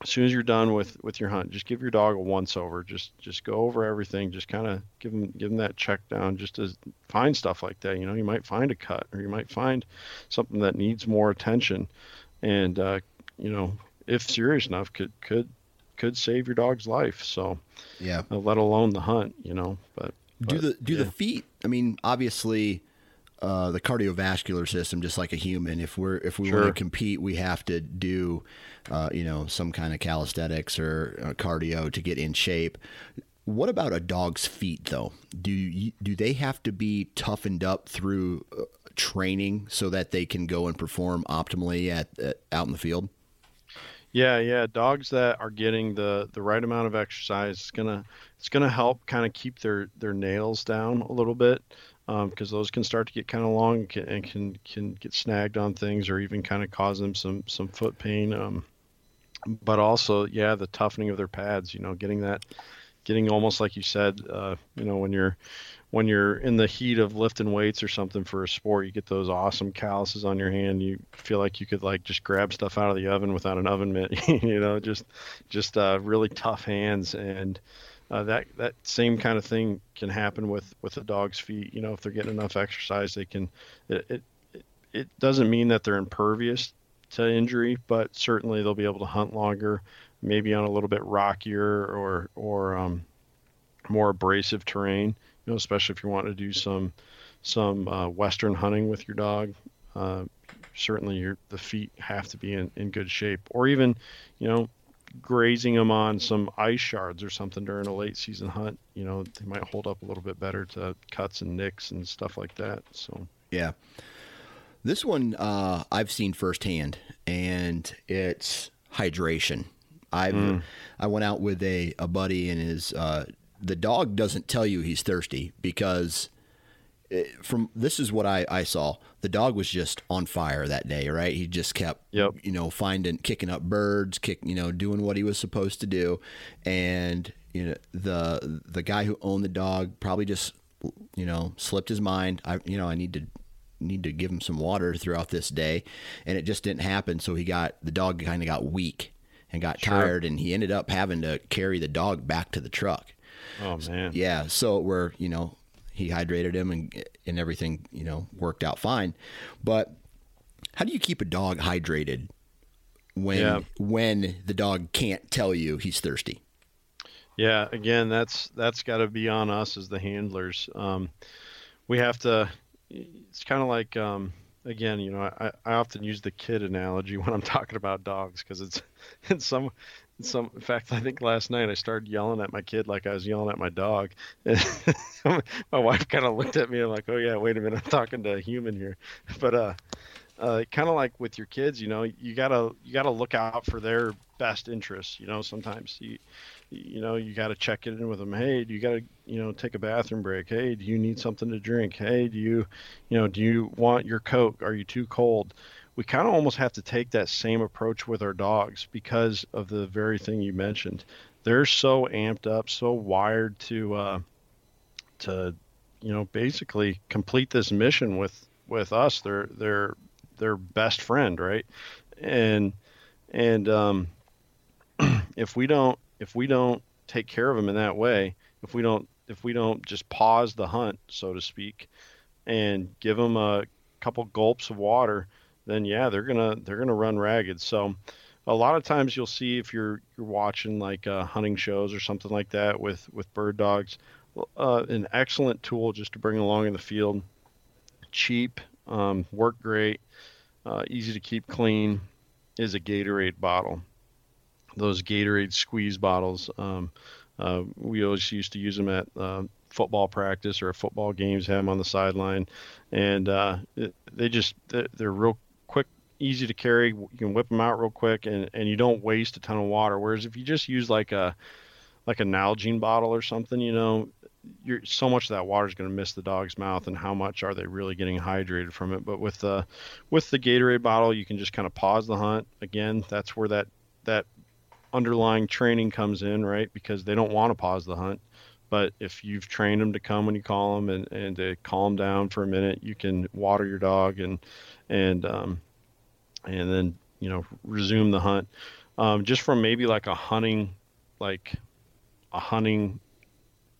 as 0.02 0.10
soon 0.10 0.24
as 0.24 0.32
you're 0.32 0.42
done 0.42 0.74
with 0.74 1.02
with 1.02 1.20
your 1.20 1.30
hunt, 1.30 1.50
just 1.50 1.66
give 1.66 1.80
your 1.80 1.90
dog 1.90 2.16
a 2.16 2.18
once 2.18 2.56
over. 2.56 2.82
Just 2.82 3.16
just 3.18 3.44
go 3.44 3.54
over 3.54 3.84
everything. 3.84 4.32
Just 4.32 4.48
kind 4.48 4.66
of 4.66 4.82
give 4.98 5.12
him 5.12 5.32
give 5.36 5.50
him 5.50 5.56
that 5.58 5.76
check 5.76 6.00
down. 6.08 6.36
Just 6.36 6.56
to 6.56 6.74
find 7.08 7.36
stuff 7.36 7.62
like 7.62 7.80
that. 7.80 7.98
You 7.98 8.06
know, 8.06 8.14
you 8.14 8.24
might 8.24 8.44
find 8.44 8.70
a 8.70 8.74
cut 8.74 9.06
or 9.12 9.20
you 9.20 9.28
might 9.28 9.50
find 9.50 9.84
something 10.28 10.60
that 10.60 10.76
needs 10.76 11.06
more 11.06 11.30
attention, 11.30 11.88
and 12.42 12.78
uh, 12.78 13.00
you 13.38 13.50
know, 13.50 13.72
if 14.06 14.22
serious 14.28 14.66
enough, 14.66 14.92
could 14.92 15.12
could 15.20 15.48
could 15.96 16.16
save 16.16 16.48
your 16.48 16.54
dog's 16.54 16.86
life. 16.86 17.22
So, 17.22 17.58
yeah, 18.00 18.22
uh, 18.30 18.38
let 18.38 18.56
alone 18.56 18.90
the 18.90 19.00
hunt, 19.00 19.34
you 19.42 19.54
know. 19.54 19.78
But 19.94 20.12
do 20.42 20.58
the 20.58 20.76
do 20.82 20.94
yeah. 20.94 21.04
the 21.04 21.10
feet. 21.10 21.44
I 21.64 21.68
mean, 21.68 21.96
obviously, 22.04 22.82
uh, 23.44 23.70
the 23.70 23.80
cardiovascular 23.80 24.66
system, 24.66 25.02
just 25.02 25.18
like 25.18 25.34
a 25.34 25.36
human. 25.36 25.78
If 25.78 25.98
we're 25.98 26.16
if 26.16 26.38
we 26.38 26.48
sure. 26.48 26.62
want 26.62 26.74
to 26.74 26.78
compete, 26.78 27.20
we 27.20 27.36
have 27.36 27.62
to 27.66 27.80
do, 27.80 28.42
uh, 28.90 29.10
you 29.12 29.22
know, 29.22 29.46
some 29.46 29.70
kind 29.70 29.92
of 29.92 30.00
calisthenics 30.00 30.78
or 30.78 31.20
uh, 31.22 31.34
cardio 31.34 31.92
to 31.92 32.00
get 32.00 32.16
in 32.16 32.32
shape. 32.32 32.78
What 33.44 33.68
about 33.68 33.92
a 33.92 34.00
dog's 34.00 34.46
feet, 34.46 34.86
though? 34.86 35.12
Do 35.38 35.50
you, 35.50 35.92
do 36.02 36.16
they 36.16 36.32
have 36.32 36.62
to 36.62 36.72
be 36.72 37.10
toughened 37.14 37.62
up 37.62 37.86
through 37.86 38.46
uh, 38.58 38.62
training 38.96 39.66
so 39.68 39.90
that 39.90 40.10
they 40.10 40.24
can 40.24 40.46
go 40.46 40.66
and 40.66 40.78
perform 40.78 41.22
optimally 41.28 41.90
at, 41.90 42.18
at 42.18 42.40
out 42.50 42.64
in 42.66 42.72
the 42.72 42.78
field? 42.78 43.10
Yeah, 44.12 44.38
yeah. 44.38 44.66
Dogs 44.72 45.10
that 45.10 45.38
are 45.40 45.50
getting 45.50 45.94
the 45.94 46.30
the 46.32 46.40
right 46.40 46.64
amount 46.64 46.86
of 46.86 46.94
exercise 46.94 47.60
is 47.60 47.70
gonna 47.70 48.04
it's 48.38 48.48
gonna 48.48 48.70
help 48.70 49.04
kind 49.04 49.26
of 49.26 49.34
keep 49.34 49.58
their 49.58 49.90
their 49.98 50.14
nails 50.14 50.64
down 50.64 51.02
a 51.02 51.12
little 51.12 51.34
bit 51.34 51.62
because 52.06 52.52
um, 52.52 52.58
those 52.58 52.70
can 52.70 52.84
start 52.84 53.06
to 53.06 53.12
get 53.12 53.26
kind 53.26 53.44
of 53.44 53.50
long 53.50 53.86
and 53.96 54.24
can, 54.24 54.58
can 54.64 54.92
get 54.94 55.14
snagged 55.14 55.56
on 55.56 55.72
things 55.72 56.10
or 56.10 56.18
even 56.18 56.42
kind 56.42 56.62
of 56.62 56.70
cause 56.70 56.98
them 56.98 57.14
some 57.14 57.44
some 57.46 57.68
foot 57.68 57.98
pain. 57.98 58.34
Um, 58.34 58.64
but 59.46 59.78
also, 59.78 60.26
yeah, 60.26 60.54
the 60.54 60.66
toughening 60.66 61.10
of 61.10 61.16
their 61.16 61.28
pads. 61.28 61.72
You 61.72 61.80
know, 61.80 61.94
getting 61.94 62.20
that, 62.20 62.44
getting 63.04 63.30
almost 63.30 63.60
like 63.60 63.76
you 63.76 63.82
said. 63.82 64.20
Uh, 64.28 64.56
you 64.76 64.84
know, 64.84 64.98
when 64.98 65.12
you're 65.12 65.36
when 65.90 66.08
you're 66.08 66.36
in 66.38 66.56
the 66.56 66.66
heat 66.66 66.98
of 66.98 67.14
lifting 67.14 67.52
weights 67.52 67.82
or 67.82 67.88
something 67.88 68.24
for 68.24 68.42
a 68.42 68.48
sport, 68.48 68.84
you 68.84 68.92
get 68.92 69.06
those 69.06 69.28
awesome 69.28 69.72
calluses 69.72 70.24
on 70.24 70.38
your 70.38 70.50
hand. 70.50 70.82
You 70.82 70.98
feel 71.12 71.38
like 71.38 71.60
you 71.60 71.66
could 71.66 71.82
like 71.82 72.02
just 72.02 72.24
grab 72.24 72.52
stuff 72.52 72.76
out 72.78 72.90
of 72.90 72.96
the 72.96 73.06
oven 73.06 73.32
without 73.32 73.58
an 73.58 73.66
oven 73.66 73.92
mitt. 73.92 74.28
you 74.42 74.60
know, 74.60 74.78
just 74.80 75.04
just 75.48 75.78
uh, 75.78 75.98
really 76.02 76.28
tough 76.28 76.64
hands, 76.64 77.14
and 77.14 77.58
uh, 78.14 78.22
that 78.24 78.46
that 78.56 78.74
same 78.82 79.18
kind 79.18 79.36
of 79.36 79.44
thing 79.44 79.80
can 79.94 80.08
happen 80.08 80.48
with 80.48 80.74
with 80.82 80.96
a 80.96 81.02
dog's 81.02 81.38
feet. 81.38 81.74
You 81.74 81.82
know, 81.82 81.92
if 81.92 82.00
they're 82.00 82.12
getting 82.12 82.32
enough 82.32 82.56
exercise, 82.56 83.14
they 83.14 83.24
can. 83.24 83.50
It 83.88 84.06
it, 84.08 84.22
it 84.92 85.08
doesn't 85.18 85.50
mean 85.50 85.68
that 85.68 85.82
they're 85.82 85.96
impervious 85.96 86.72
to 87.10 87.28
injury, 87.28 87.78
but 87.88 88.14
certainly 88.14 88.62
they'll 88.62 88.74
be 88.74 88.84
able 88.84 89.00
to 89.00 89.04
hunt 89.04 89.34
longer, 89.34 89.82
maybe 90.22 90.54
on 90.54 90.64
a 90.64 90.70
little 90.70 90.88
bit 90.88 91.02
rockier 91.04 91.84
or 91.84 92.30
or 92.34 92.76
um, 92.76 93.04
more 93.88 94.10
abrasive 94.10 94.64
terrain 94.64 95.16
you 95.44 95.52
know, 95.52 95.56
especially 95.56 95.94
if 95.94 96.02
you 96.02 96.08
want 96.08 96.26
to 96.26 96.34
do 96.34 96.52
some 96.52 96.92
some 97.42 97.86
uh, 97.88 98.08
western 98.08 98.54
hunting 98.54 98.88
with 98.88 99.06
your 99.06 99.14
dog. 99.14 99.54
Uh, 99.94 100.24
certainly, 100.74 101.16
your 101.16 101.36
the 101.50 101.58
feet 101.58 101.92
have 101.98 102.28
to 102.28 102.36
be 102.36 102.54
in, 102.54 102.70
in 102.76 102.90
good 102.90 103.10
shape, 103.10 103.40
or 103.50 103.68
even, 103.68 103.96
you 104.38 104.48
know, 104.48 104.68
grazing 105.20 105.74
them 105.74 105.90
on 105.90 106.18
some 106.18 106.50
ice 106.56 106.80
shards 106.80 107.22
or 107.22 107.30
something 107.30 107.64
during 107.64 107.86
a 107.86 107.94
late 107.94 108.16
season 108.16 108.48
hunt. 108.48 108.78
You 108.94 109.04
know, 109.04 109.22
they 109.22 109.46
might 109.46 109.64
hold 109.64 109.86
up 109.86 110.02
a 110.02 110.04
little 110.04 110.22
bit 110.22 110.38
better 110.38 110.64
to 110.66 110.94
cuts 111.10 111.40
and 111.40 111.56
nicks 111.56 111.90
and 111.90 112.06
stuff 112.06 112.36
like 112.36 112.54
that. 112.56 112.82
So 112.92 113.26
yeah. 113.50 113.72
This 114.84 115.04
one 115.04 115.34
uh, 115.36 115.84
I've 115.90 116.12
seen 116.12 116.34
firsthand, 116.34 116.98
and 117.26 117.90
it's 118.06 118.70
hydration. 118.92 119.64
I 120.12 120.30
mm. 120.30 120.62
I 121.00 121.06
went 121.06 121.24
out 121.24 121.40
with 121.40 121.62
a, 121.62 121.94
a 121.98 122.06
buddy 122.06 122.50
and 122.50 122.60
his 122.60 122.92
uh, 122.92 123.24
the 123.60 123.76
dog 123.76 124.14
doesn't 124.14 124.46
tell 124.46 124.66
you 124.66 124.82
he's 124.82 125.02
thirsty 125.02 125.52
because 125.62 126.28
Eh, 127.10 127.24
from 127.42 127.68
this 127.76 128.00
is 128.00 128.10
what 128.12 128.24
I, 128.26 128.46
I 128.50 128.64
saw. 128.64 128.96
The 129.20 129.28
dog 129.28 129.54
was 129.54 129.68
just 129.68 130.02
on 130.08 130.26
fire 130.26 130.66
that 130.66 130.88
day, 130.88 131.08
right? 131.08 131.34
He 131.34 131.46
just 131.46 131.74
kept, 131.74 132.02
Yep. 132.12 132.36
you 132.42 132.52
know, 132.52 132.70
finding, 132.70 133.18
kicking 133.18 133.50
up 133.50 133.62
birds, 133.62 134.18
kick, 134.18 134.38
you 134.42 134.54
know, 134.54 134.72
doing 134.72 135.02
what 135.02 135.16
he 135.16 135.22
was 135.22 135.38
supposed 135.38 135.80
to 135.80 135.86
do, 135.86 136.20
and 136.64 137.32
you 137.52 137.64
know, 137.64 137.74
the 137.92 138.60
the 138.66 138.82
guy 138.82 139.04
who 139.04 139.18
owned 139.22 139.44
the 139.44 139.48
dog 139.48 140.00
probably 140.00 140.24
just, 140.24 140.54
you 141.14 141.24
know, 141.26 141.52
slipped 141.56 141.88
his 141.88 142.00
mind. 142.00 142.40
I, 142.44 142.58
you 142.64 142.76
know, 142.76 142.88
I 142.88 142.94
need 142.94 143.12
to 143.14 143.22
need 143.80 144.02
to 144.04 144.12
give 144.12 144.30
him 144.30 144.40
some 144.40 144.58
water 144.58 144.94
throughout 144.94 145.28
this 145.28 145.50
day, 145.50 145.84
and 146.26 146.36
it 146.38 146.42
just 146.42 146.62
didn't 146.64 146.80
happen. 146.82 147.20
So 147.20 147.34
he 147.34 147.44
got 147.44 147.76
the 147.82 147.92
dog 147.92 148.22
kind 148.24 148.42
of 148.42 148.46
got 148.46 148.64
weak 148.64 149.12
and 149.52 149.60
got 149.62 149.80
Sure. 149.80 149.94
tired, 150.00 150.24
and 150.24 150.40
he 150.40 150.52
ended 150.54 150.72
up 150.72 150.90
having 150.90 151.22
to 151.22 151.38
carry 151.50 151.78
the 151.78 151.86
dog 151.88 152.26
back 152.26 152.50
to 152.52 152.60
the 152.60 152.68
truck. 152.68 153.12
Oh 153.62 153.78
man. 153.88 154.10
Yeah, 154.14 154.46
so 154.48 154.78
we're 154.80 155.12
you 155.18 155.28
know 155.28 155.56
he 155.94 156.10
hydrated 156.10 156.54
him 156.54 156.70
and 156.70 157.04
and 157.26 157.38
everything 157.38 157.86
you 157.90 158.04
know 158.04 158.26
worked 158.36 158.62
out 158.62 158.78
fine, 158.78 159.14
but 159.62 159.90
how 160.74 160.84
do 160.84 160.92
you 160.92 160.98
keep 160.98 161.22
a 161.22 161.24
dog 161.24 161.58
hydrated 161.58 162.28
when 163.14 163.38
Yeah. 163.38 163.60
when 163.78 164.36
the 164.44 164.54
dog 164.54 164.92
can't 164.92 165.30
tell 165.30 165.54
you 165.54 165.78
he's 165.78 166.00
thirsty? 166.00 166.40
Yeah, 167.36 167.68
again, 167.72 168.08
that's 168.08 168.48
that's 168.50 168.82
got 168.82 168.98
to 168.98 169.08
be 169.08 169.28
on 169.28 169.50
us 169.50 169.76
as 169.76 169.88
the 169.88 169.98
handlers. 169.98 170.68
Um, 170.74 171.08
we 171.88 171.98
have 171.98 172.18
to. 172.20 172.48
It's 172.90 173.42
kind 173.42 173.60
of 173.60 173.66
like, 173.66 173.96
um, 173.96 174.32
again, 174.64 175.00
you 175.00 175.10
know, 175.10 175.22
I, 175.22 175.50
I 175.64 175.72
often 175.74 176.04
use 176.04 176.20
the 176.20 176.30
kid 176.30 176.62
analogy 176.62 177.16
when 177.18 177.32
I'm 177.32 177.42
talking 177.42 177.76
about 177.76 178.04
dogs 178.04 178.42
because 178.42 178.60
it's 178.60 178.82
in 179.30 179.40
some, 179.40 179.70
some. 180.22 180.50
In 180.54 180.60
fact, 180.60 180.92
I 180.92 181.00
think 181.00 181.20
last 181.20 181.50
night 181.50 181.68
I 181.68 181.74
started 181.74 182.08
yelling 182.08 182.40
at 182.40 182.52
my 182.52 182.62
kid 182.62 182.88
like 182.88 183.06
I 183.06 183.12
was 183.12 183.26
yelling 183.26 183.50
at 183.50 183.58
my 183.58 183.68
dog. 183.70 184.10
My 185.72 185.78
wife 185.78 186.06
kind 186.08 186.24
of 186.24 186.36
looked 186.36 186.56
at 186.56 186.70
me 186.70 186.80
and 186.80 186.90
like, 186.90 187.04
oh 187.08 187.16
yeah, 187.16 187.36
wait 187.36 187.56
a 187.56 187.60
minute, 187.60 187.82
I'm 187.84 187.90
talking 187.90 188.22
to 188.24 188.34
a 188.34 188.40
human 188.40 188.76
here. 188.76 188.96
But 189.40 189.54
uh, 189.54 189.74
uh, 190.38 190.64
kind 190.70 190.88
of 190.88 190.94
like 190.94 191.18
with 191.18 191.38
your 191.38 191.46
kids, 191.46 191.80
you 191.80 191.88
know, 191.88 192.02
you 192.02 192.34
gotta 192.34 192.70
you 192.82 192.92
gotta 192.92 193.10
look 193.10 193.34
out 193.34 193.66
for 193.66 193.80
their 193.80 194.12
best 194.38 194.68
interests. 194.68 195.20
You 195.20 195.26
know, 195.26 195.42
sometimes 195.42 195.96
you 196.00 196.18
you 196.70 197.00
know 197.00 197.16
you 197.16 197.34
got 197.34 197.48
to 197.48 197.54
check 197.54 197.86
it 197.86 197.90
in 197.92 198.08
with 198.08 198.18
them 198.18 198.32
hey 198.32 198.64
do 198.64 198.74
you 198.74 198.80
got 198.80 198.94
to 198.94 199.02
you 199.26 199.40
know 199.40 199.52
take 199.52 199.74
a 199.74 199.78
bathroom 199.78 200.22
break 200.22 200.48
hey 200.48 200.74
do 200.74 200.84
you 200.84 200.98
need 200.98 201.18
something 201.18 201.50
to 201.50 201.60
drink 201.60 201.94
hey 201.94 202.28
do 202.28 202.38
you 202.38 202.66
you 203.08 203.18
know 203.18 203.28
do 203.28 203.40
you 203.40 203.70
want 203.76 204.06
your 204.06 204.20
coke 204.20 204.62
are 204.62 204.74
you 204.74 204.84
too 204.84 205.06
cold 205.06 205.54
we 205.96 206.04
kind 206.04 206.26
of 206.26 206.34
almost 206.34 206.56
have 206.56 206.72
to 206.72 206.82
take 206.82 207.10
that 207.10 207.28
same 207.28 207.60
approach 207.60 208.08
with 208.08 208.22
our 208.22 208.32
dogs 208.32 208.88
because 208.90 209.46
of 209.52 209.68
the 209.68 209.86
very 209.86 210.18
thing 210.18 210.40
you 210.40 210.52
mentioned. 210.52 211.04
They're 211.44 211.66
so 211.66 212.06
amped 212.06 212.50
up 212.50 212.68
so 212.68 212.92
wired 212.92 213.58
to 213.60 213.94
uh 213.94 214.18
to 215.20 215.54
you 216.02 216.12
know 216.12 216.24
basically 216.26 217.00
complete 217.08 217.50
this 217.50 217.70
mission 217.70 218.18
with 218.18 218.46
with 218.66 218.92
us. 218.92 219.20
They're 219.20 219.48
they're 219.56 219.94
their 220.38 220.56
best 220.56 221.00
friend 221.00 221.38
right? 221.38 221.66
And 222.20 222.72
and 223.32 223.68
um 223.68 224.08
if 225.36 225.56
we 225.56 225.66
don't 225.66 225.98
if 226.18 226.34
we 226.34 226.46
don't 226.46 226.82
take 227.06 227.26
care 227.26 227.50
of 227.50 227.56
them 227.56 227.68
in 227.68 227.76
that 227.76 227.96
way, 227.96 228.34
if 228.62 228.74
we 228.74 228.82
don't 228.82 229.08
if 229.28 229.44
we 229.44 229.52
don't 229.52 229.84
just 229.86 230.08
pause 230.08 230.54
the 230.54 230.66
hunt, 230.66 230.98
so 231.08 231.32
to 231.34 231.40
speak, 231.40 231.88
and 232.46 232.94
give 233.00 233.16
them 233.16 233.36
a 233.36 233.64
couple 234.00 234.24
gulps 234.26 234.70
of 234.70 234.76
water, 234.76 235.28
then 235.66 235.84
yeah, 235.84 236.08
they're 236.08 236.22
gonna 236.22 236.56
they're 236.56 236.78
gonna 236.78 236.94
run 236.94 237.18
ragged. 237.18 237.60
So 237.60 237.94
a 238.46 238.54
lot 238.54 238.76
of 238.76 238.82
times 238.82 239.16
you'll 239.16 239.26
see 239.26 239.58
if 239.58 239.72
you're 239.72 240.00
you're 240.16 240.26
watching 240.26 240.78
like 240.78 241.06
uh, 241.06 241.24
hunting 241.24 241.56
shows 241.56 241.94
or 241.94 242.00
something 242.00 242.30
like 242.30 242.50
that 242.50 242.78
with 242.80 243.08
with 243.12 243.32
bird 243.34 243.56
dogs, 243.56 243.98
uh, 244.56 244.84
an 244.88 245.06
excellent 245.12 245.62
tool 245.62 245.92
just 245.92 246.12
to 246.12 246.18
bring 246.18 246.38
along 246.38 246.66
in 246.66 246.72
the 246.72 246.78
field. 246.78 247.22
Cheap, 248.12 248.60
um, 248.86 249.26
work 249.32 249.56
great, 249.60 250.00
uh, 250.64 250.84
easy 250.88 251.12
to 251.12 251.20
keep 251.20 251.46
clean, 251.48 252.00
is 252.58 252.74
a 252.74 252.80
Gatorade 252.80 253.40
bottle 253.40 253.82
those 254.76 255.02
Gatorade 255.02 255.52
squeeze 255.52 255.98
bottles. 255.98 256.50
Um, 256.58 256.90
uh, 257.38 257.62
we 257.76 258.04
always 258.04 258.30
used 258.30 258.52
to 258.52 258.58
use 258.58 258.76
them 258.76 258.88
at 258.88 259.06
uh, 259.16 259.42
football 259.70 260.08
practice 260.08 260.62
or 260.62 260.72
football 260.72 261.12
games, 261.12 261.46
have 261.46 261.56
them 261.56 261.68
on 261.68 261.78
the 261.78 261.84
sideline, 261.84 262.46
and 262.92 263.28
uh, 263.28 263.58
it, 263.76 263.94
they 264.12 264.28
just 264.28 264.54
they're, 264.68 264.86
they're 264.94 265.12
real 265.12 265.38
easy 266.24 266.46
to 266.46 266.54
carry. 266.54 266.88
You 266.88 267.08
can 267.16 267.34
whip 267.34 267.48
them 267.48 267.60
out 267.60 267.78
real 267.78 267.90
quick, 267.90 268.26
and, 268.26 268.48
and 268.54 268.68
you 268.68 268.76
don't 268.76 269.02
waste 269.02 269.36
a 269.36 269.40
ton 269.40 269.58
of 269.58 269.64
water. 269.64 269.98
Whereas 269.98 270.26
if 270.26 270.36
you 270.36 270.44
just 270.44 270.68
use 270.68 270.88
like 270.88 271.12
a 271.12 271.36
like 272.06 272.20
a 272.20 272.24
Nalgene 272.24 272.80
bottle 272.80 273.14
or 273.14 273.22
something, 273.22 273.60
you 273.60 273.72
know, 273.72 274.08
you're 274.64 274.84
so 274.84 275.08
much 275.08 275.24
of 275.24 275.36
that 275.36 275.46
water 275.46 275.66
is 275.66 275.74
going 275.74 275.88
to 275.88 275.94
miss 275.94 276.12
the 276.12 276.22
dog's 276.22 276.58
mouth, 276.58 276.86
and 276.86 276.96
how 276.96 277.14
much 277.14 277.42
are 277.42 277.54
they 277.54 277.66
really 277.66 277.94
getting 277.94 278.18
hydrated 278.18 278.72
from 278.72 278.92
it? 278.92 279.04
But 279.04 279.20
with 279.20 279.38
the 279.38 279.66
with 280.10 280.30
the 280.30 280.38
Gatorade 280.38 280.82
bottle, 280.82 281.14
you 281.14 281.24
can 281.24 281.38
just 281.38 281.52
kind 281.52 281.66
of 281.66 281.74
pause 281.74 282.06
the 282.06 282.16
hunt. 282.16 282.46
Again, 282.62 283.04
that's 283.08 283.36
where 283.36 283.48
that 283.48 283.68
that 284.04 284.26
underlying 284.92 285.46
training 285.46 285.90
comes 285.90 286.22
in, 286.22 286.44
right? 286.44 286.72
Because 286.72 287.04
they 287.04 287.14
don't 287.14 287.32
want 287.32 287.50
to 287.50 287.54
pause 287.54 287.84
the 287.84 287.96
hunt. 287.96 288.20
But 288.70 288.92
if 288.98 289.22
you've 289.22 289.48
trained 289.48 289.80
them 289.80 289.92
to 289.92 290.00
come 290.00 290.26
when 290.26 290.34
you 290.34 290.42
call 290.42 290.76
them 290.76 290.88
and, 290.88 291.12
and 291.12 291.36
to 291.36 291.56
calm 291.62 291.96
down 291.96 292.28
for 292.30 292.42
a 292.42 292.46
minute, 292.46 292.80
you 292.82 292.94
can 292.94 293.28
water 293.32 293.66
your 293.66 293.78
dog 293.78 294.20
and 294.20 294.38
and 294.88 295.24
um, 295.24 295.60
and 296.46 296.72
then 296.72 296.98
you 297.20 297.28
know 297.28 297.44
resume 297.64 298.10
the 298.10 298.20
hunt. 298.20 298.48
Um, 298.96 299.24
just 299.24 299.42
from 299.42 299.60
maybe 299.60 299.86
like 299.86 300.06
a 300.06 300.14
hunting, 300.14 300.74
like 301.18 301.54
a 302.32 302.38
hunting 302.38 303.00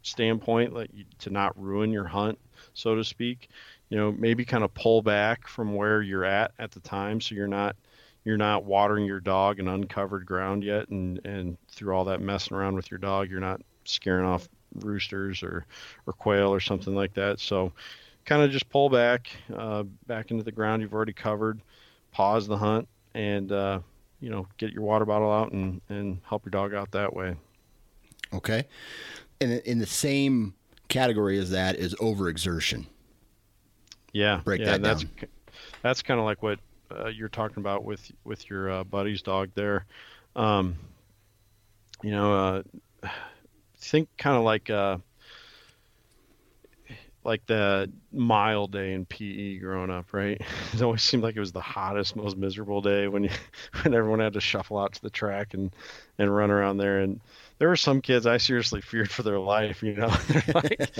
standpoint, 0.03 0.75
like 0.75 0.91
to 1.21 1.31
not 1.31 1.61
ruin 1.61 1.93
your 1.93 2.05
hunt, 2.05 2.39
so 2.75 2.95
to 2.97 3.05
speak. 3.05 3.49
You 3.91 3.99
know, 3.99 4.13
maybe 4.13 4.45
kind 4.45 4.65
of 4.65 4.75
pull 4.75 5.03
back 5.03 5.47
from 5.47 5.75
where 5.75 6.03
you're 6.03 6.25
at 6.25 6.53
at 6.59 6.73
the 6.73 6.81
time, 6.81 7.21
so 7.21 7.35
you're 7.35 7.47
not 7.47 7.77
you're 8.25 8.37
not 8.39 8.65
watering 8.65 9.05
your 9.05 9.21
dog 9.21 9.61
in 9.61 9.69
uncovered 9.69 10.27
ground 10.27 10.65
yet 10.65 10.89
and 10.89 11.21
and 11.25 11.57
through 11.69 11.95
all 11.95 12.07
that 12.07 12.21
messing 12.21 12.57
around 12.57 12.75
with 12.75 12.91
your 12.91 12.99
dog 12.99 13.31
you're 13.31 13.41
not 13.41 13.61
scaring 13.85 14.25
off 14.25 14.49
roosters 14.77 15.43
or 15.43 15.67
or 16.07 16.13
quail 16.15 16.53
or 16.53 16.61
something 16.61 16.95
like 16.95 17.15
that 17.15 17.39
so 17.39 17.73
kind 18.25 18.43
of 18.43 18.51
just 18.51 18.69
pull 18.71 18.89
back 18.89 19.29
uh, 19.55 19.83
back 20.07 20.31
into 20.31 20.43
the 20.43 20.53
ground 20.53 20.83
you've 20.83 20.95
already 20.95 21.13
covered 21.13 21.61
pause 22.15 22.47
the 22.47 22.57
hunt 22.57 22.89
and 23.15 23.53
uh, 23.53 23.81
you 24.21 24.31
know 24.31 24.47
get 24.57 24.73
your 24.73 24.83
water 24.83 25.05
bottle 25.05 25.31
out 25.31 25.53
and 25.53 25.81
and 25.91 26.21
help 26.27 26.47
your 26.47 26.51
dog 26.51 26.73
out 26.73 26.91
that 26.93 27.13
way 27.15 27.37
Okay, 28.33 28.65
and 29.41 29.53
in 29.61 29.79
the 29.79 29.87
same 29.87 30.55
category 30.89 31.39
as 31.39 31.51
that 31.51 31.77
is 31.77 31.95
overexertion. 31.97 32.87
yeah 34.13 34.41
Break 34.45 34.61
yeah 34.61 34.67
that 34.67 34.75
and 34.77 34.85
that's 34.85 35.05
down. 35.05 35.29
that's 35.83 36.03
kind 36.03 36.19
of 36.19 36.25
like 36.27 36.43
what 36.43 36.59
uh, 36.91 37.09
you're 37.09 37.29
talking 37.29 37.59
about 37.59 37.85
with 37.85 38.11
with 38.25 38.49
your 38.49 38.71
uh, 38.71 38.85
buddy's 38.85 39.23
dog 39.23 39.51
there. 39.55 39.87
Um, 40.37 40.77
you 42.03 42.11
know, 42.11 42.63
uh, 43.03 43.09
think 43.79 44.09
kind 44.19 44.37
of 44.37 44.43
like 44.45 44.71
uh, 44.71 44.99
like 47.25 47.45
the 47.47 47.91
mile 48.13 48.67
day 48.67 48.93
in 48.93 49.07
PE 49.07 49.59
growing 49.59 49.91
up, 49.91 50.13
right? 50.13 50.41
It 50.75 50.83
always 50.83 51.03
seemed 51.03 51.23
like 51.23 51.37
it 51.37 51.41
was 51.41 51.53
the 51.53 51.61
hottest, 51.61 52.17
most 52.17 52.37
miserable 52.37 52.83
day 52.83 53.09
when 53.09 53.25
you, 53.25 53.31
when 53.83 53.95
everyone 53.95 54.21
had 54.21 54.35
to 54.35 54.41
shuffle 54.41 54.79
out 54.79 54.95
to 54.95 55.03
the 55.03 55.11
track 55.11 55.55
and 55.55 55.75
and 56.19 56.35
run 56.35 56.51
around 56.51 56.77
there. 56.79 57.01
And 57.01 57.21
there 57.59 57.69
were 57.69 57.77
some 57.77 58.01
kids 58.01 58.27
I 58.27 58.37
seriously 58.37 58.81
feared 58.81 59.11
for 59.11 59.23
their 59.23 59.39
life. 59.39 59.83
You 59.83 59.95
know, 59.95 60.09
they're 60.29 60.55
like 60.55 60.91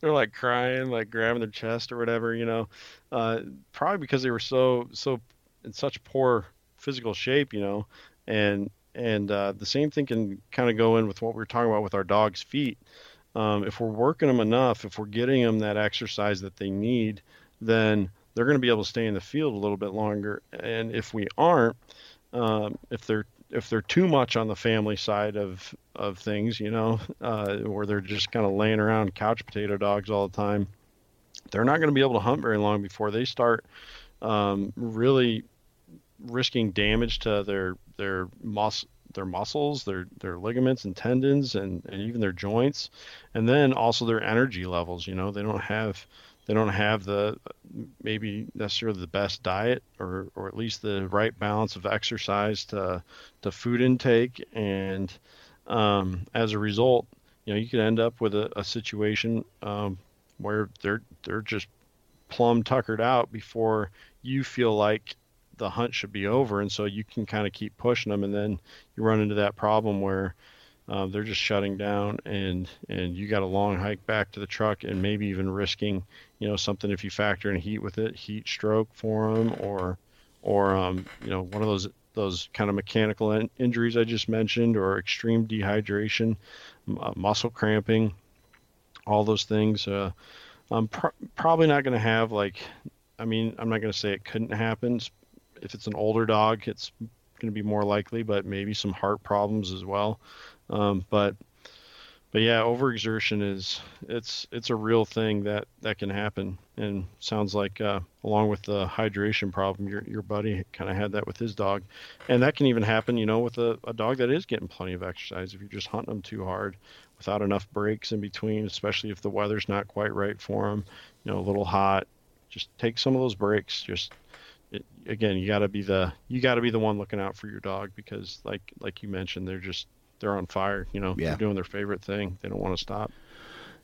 they're 0.00 0.12
like 0.12 0.32
crying, 0.32 0.88
like 0.88 1.10
grabbing 1.10 1.40
their 1.40 1.50
chest 1.50 1.92
or 1.92 1.98
whatever. 1.98 2.34
You 2.34 2.46
know, 2.46 2.68
uh, 3.10 3.40
probably 3.72 3.98
because 3.98 4.22
they 4.22 4.30
were 4.30 4.38
so 4.38 4.88
so 4.92 5.20
in 5.64 5.72
such 5.72 6.02
poor 6.04 6.46
physical 6.78 7.14
shape. 7.14 7.52
You 7.52 7.60
know, 7.60 7.86
and 8.26 8.70
and 8.94 9.30
uh, 9.30 9.52
the 9.52 9.66
same 9.66 9.90
thing 9.90 10.06
can 10.06 10.42
kind 10.50 10.70
of 10.70 10.76
go 10.76 10.96
in 10.96 11.06
with 11.06 11.22
what 11.22 11.34
we 11.34 11.38
were 11.38 11.46
talking 11.46 11.70
about 11.70 11.82
with 11.82 11.94
our 11.94 12.04
dog's 12.04 12.42
feet. 12.42 12.78
Um, 13.34 13.64
if 13.64 13.80
we're 13.80 13.88
working 13.88 14.28
them 14.28 14.40
enough, 14.40 14.84
if 14.84 14.98
we're 14.98 15.06
getting 15.06 15.42
them 15.42 15.60
that 15.60 15.76
exercise 15.76 16.40
that 16.42 16.56
they 16.56 16.70
need, 16.70 17.22
then 17.60 18.10
they're 18.34 18.44
going 18.44 18.56
to 18.56 18.60
be 18.60 18.68
able 18.68 18.82
to 18.82 18.88
stay 18.88 19.06
in 19.06 19.14
the 19.14 19.20
field 19.20 19.54
a 19.54 19.58
little 19.58 19.76
bit 19.76 19.92
longer. 19.92 20.42
And 20.52 20.94
if 20.94 21.14
we 21.14 21.26
aren't, 21.38 21.76
um, 22.32 22.78
if 22.90 23.06
they're 23.06 23.26
if 23.50 23.68
they're 23.68 23.82
too 23.82 24.08
much 24.08 24.36
on 24.36 24.48
the 24.48 24.56
family 24.56 24.96
side 24.96 25.36
of 25.36 25.74
of 25.94 26.18
things, 26.18 26.58
you 26.58 26.70
know, 26.70 27.00
uh, 27.20 27.58
where 27.58 27.86
they're 27.86 28.00
just 28.00 28.32
kind 28.32 28.46
of 28.46 28.52
laying 28.52 28.80
around 28.80 29.14
couch 29.14 29.44
potato 29.46 29.76
dogs 29.76 30.10
all 30.10 30.28
the 30.28 30.36
time, 30.36 30.66
they're 31.50 31.64
not 31.64 31.78
going 31.78 31.88
to 31.88 31.94
be 31.94 32.00
able 32.00 32.14
to 32.14 32.20
hunt 32.20 32.42
very 32.42 32.58
long 32.58 32.82
before 32.82 33.10
they 33.10 33.24
start 33.24 33.64
um, 34.22 34.72
really 34.76 35.44
risking 36.26 36.70
damage 36.70 37.20
to 37.20 37.42
their 37.42 37.76
their 37.96 38.28
mus 38.42 38.84
their 39.14 39.24
muscles, 39.24 39.84
their 39.84 40.06
their 40.18 40.38
ligaments 40.38 40.84
and 40.84 40.96
tendons, 40.96 41.54
and, 41.54 41.84
and 41.86 42.02
even 42.02 42.20
their 42.20 42.32
joints, 42.32 42.90
and 43.34 43.48
then 43.48 43.72
also 43.72 44.06
their 44.06 44.22
energy 44.22 44.66
levels. 44.66 45.06
You 45.06 45.14
know, 45.14 45.30
they 45.30 45.42
don't 45.42 45.60
have 45.60 46.06
they 46.46 46.54
don't 46.54 46.68
have 46.68 47.04
the 47.04 47.38
maybe 48.02 48.46
necessarily 48.54 49.00
the 49.00 49.06
best 49.06 49.42
diet 49.42 49.82
or 49.98 50.28
or 50.34 50.48
at 50.48 50.56
least 50.56 50.82
the 50.82 51.08
right 51.08 51.36
balance 51.38 51.76
of 51.76 51.86
exercise 51.86 52.64
to 52.66 53.02
to 53.42 53.50
food 53.50 53.80
intake, 53.80 54.44
and 54.52 55.12
um, 55.66 56.22
as 56.34 56.52
a 56.52 56.58
result, 56.58 57.06
you 57.44 57.54
know, 57.54 57.60
you 57.60 57.68
could 57.68 57.80
end 57.80 58.00
up 58.00 58.20
with 58.20 58.34
a, 58.34 58.50
a 58.58 58.64
situation 58.64 59.44
um, 59.62 59.98
where 60.38 60.68
they're 60.82 61.02
they're 61.22 61.42
just 61.42 61.68
plumb 62.28 62.62
tuckered 62.62 63.00
out 63.00 63.30
before 63.30 63.90
you 64.22 64.42
feel 64.42 64.74
like 64.74 65.16
the 65.58 65.70
hunt 65.70 65.94
should 65.94 66.12
be 66.12 66.26
over, 66.26 66.60
and 66.60 66.70
so 66.70 66.84
you 66.84 67.04
can 67.04 67.26
kind 67.26 67.46
of 67.46 67.52
keep 67.52 67.76
pushing 67.76 68.10
them, 68.10 68.24
and 68.24 68.34
then 68.34 68.60
you 68.96 69.02
run 69.02 69.20
into 69.20 69.36
that 69.36 69.56
problem 69.56 70.00
where 70.00 70.34
uh, 70.88 71.06
they're 71.06 71.22
just 71.22 71.40
shutting 71.40 71.76
down, 71.76 72.18
and 72.24 72.68
and 72.88 73.14
you 73.14 73.28
got 73.28 73.42
a 73.42 73.46
long 73.46 73.76
hike 73.76 74.04
back 74.06 74.32
to 74.32 74.40
the 74.40 74.46
truck, 74.46 74.84
and 74.84 75.00
maybe 75.00 75.26
even 75.26 75.50
risking, 75.50 76.02
you 76.38 76.48
know, 76.48 76.56
something 76.56 76.90
if 76.90 77.04
you 77.04 77.10
factor 77.10 77.50
in 77.50 77.60
heat 77.60 77.78
with 77.78 77.98
it, 77.98 78.16
heat 78.16 78.48
stroke 78.48 78.88
for 78.94 79.34
them, 79.34 79.54
or 79.60 79.98
or 80.42 80.74
um, 80.74 81.06
you 81.22 81.30
know, 81.30 81.42
one 81.42 81.62
of 81.62 81.68
those 81.68 81.88
those 82.14 82.48
kind 82.52 82.68
of 82.68 82.76
mechanical 82.76 83.32
in- 83.32 83.50
injuries 83.58 83.96
I 83.96 84.04
just 84.04 84.28
mentioned, 84.28 84.76
or 84.76 84.98
extreme 84.98 85.46
dehydration, 85.46 86.36
uh, 87.00 87.12
muscle 87.16 87.50
cramping, 87.50 88.12
all 89.06 89.24
those 89.24 89.44
things. 89.44 89.86
Uh, 89.86 90.10
I'm 90.70 90.88
pr- 90.88 91.08
probably 91.36 91.66
not 91.66 91.84
going 91.84 91.94
to 91.94 92.00
have 92.00 92.32
like, 92.32 92.56
I 93.18 93.24
mean, 93.24 93.54
I'm 93.58 93.68
not 93.68 93.80
going 93.80 93.92
to 93.92 93.98
say 93.98 94.12
it 94.12 94.24
couldn't 94.24 94.52
happen. 94.52 95.00
If 95.62 95.74
it's 95.74 95.86
an 95.86 95.94
older 95.94 96.26
dog, 96.26 96.66
it's 96.66 96.92
going 97.00 97.48
to 97.48 97.50
be 97.50 97.62
more 97.62 97.84
likely, 97.84 98.22
but 98.22 98.44
maybe 98.44 98.74
some 98.74 98.92
heart 98.92 99.22
problems 99.22 99.72
as 99.72 99.84
well. 99.84 100.20
Um, 100.70 101.04
but 101.10 101.36
but 102.32 102.40
yeah, 102.40 102.60
overexertion 102.60 103.42
is 103.42 103.80
it's 104.08 104.46
it's 104.50 104.70
a 104.70 104.74
real 104.74 105.04
thing 105.04 105.44
that 105.44 105.66
that 105.82 105.98
can 105.98 106.08
happen, 106.08 106.58
and 106.78 107.04
sounds 107.20 107.54
like 107.54 107.80
uh, 107.80 108.00
along 108.24 108.48
with 108.48 108.62
the 108.62 108.86
hydration 108.86 109.52
problem, 109.52 109.86
your 109.86 110.02
your 110.04 110.22
buddy 110.22 110.64
kind 110.72 110.90
of 110.90 110.96
had 110.96 111.12
that 111.12 111.26
with 111.26 111.36
his 111.36 111.54
dog, 111.54 111.82
and 112.28 112.42
that 112.42 112.56
can 112.56 112.66
even 112.66 112.82
happen, 112.82 113.18
you 113.18 113.26
know, 113.26 113.40
with 113.40 113.58
a, 113.58 113.78
a 113.86 113.92
dog 113.92 114.16
that 114.16 114.30
is 114.30 114.46
getting 114.46 114.66
plenty 114.66 114.94
of 114.94 115.02
exercise. 115.02 115.52
If 115.52 115.60
you're 115.60 115.68
just 115.68 115.88
hunting 115.88 116.14
them 116.14 116.22
too 116.22 116.42
hard, 116.44 116.76
without 117.18 117.42
enough 117.42 117.70
breaks 117.72 118.12
in 118.12 118.20
between, 118.20 118.66
especially 118.66 119.10
if 119.10 119.20
the 119.20 119.30
weather's 119.30 119.68
not 119.68 119.86
quite 119.86 120.14
right 120.14 120.40
for 120.40 120.70
them, 120.70 120.86
you 121.24 121.32
know, 121.32 121.38
a 121.38 121.40
little 121.40 121.66
hot, 121.66 122.06
just 122.48 122.68
take 122.78 122.98
some 122.98 123.14
of 123.14 123.20
those 123.20 123.34
breaks. 123.34 123.82
Just 123.82 124.14
it, 124.72 124.84
again, 125.06 125.36
you 125.36 125.46
got 125.46 125.60
to 125.60 125.68
be 125.68 125.82
the 125.82 126.12
you 126.28 126.40
got 126.40 126.56
to 126.56 126.60
be 126.60 126.70
the 126.70 126.78
one 126.78 126.98
looking 126.98 127.20
out 127.20 127.36
for 127.36 127.46
your 127.46 127.60
dog 127.60 127.90
because, 127.94 128.40
like 128.44 128.62
like 128.80 129.02
you 129.02 129.08
mentioned, 129.08 129.46
they're 129.46 129.58
just 129.58 129.86
they're 130.18 130.36
on 130.36 130.46
fire. 130.46 130.86
You 130.92 131.00
know, 131.00 131.14
yeah. 131.16 131.28
they're 131.28 131.38
doing 131.38 131.54
their 131.54 131.64
favorite 131.64 132.02
thing. 132.02 132.38
They 132.40 132.48
don't 132.48 132.60
want 132.60 132.76
to 132.76 132.82
stop. 132.82 133.12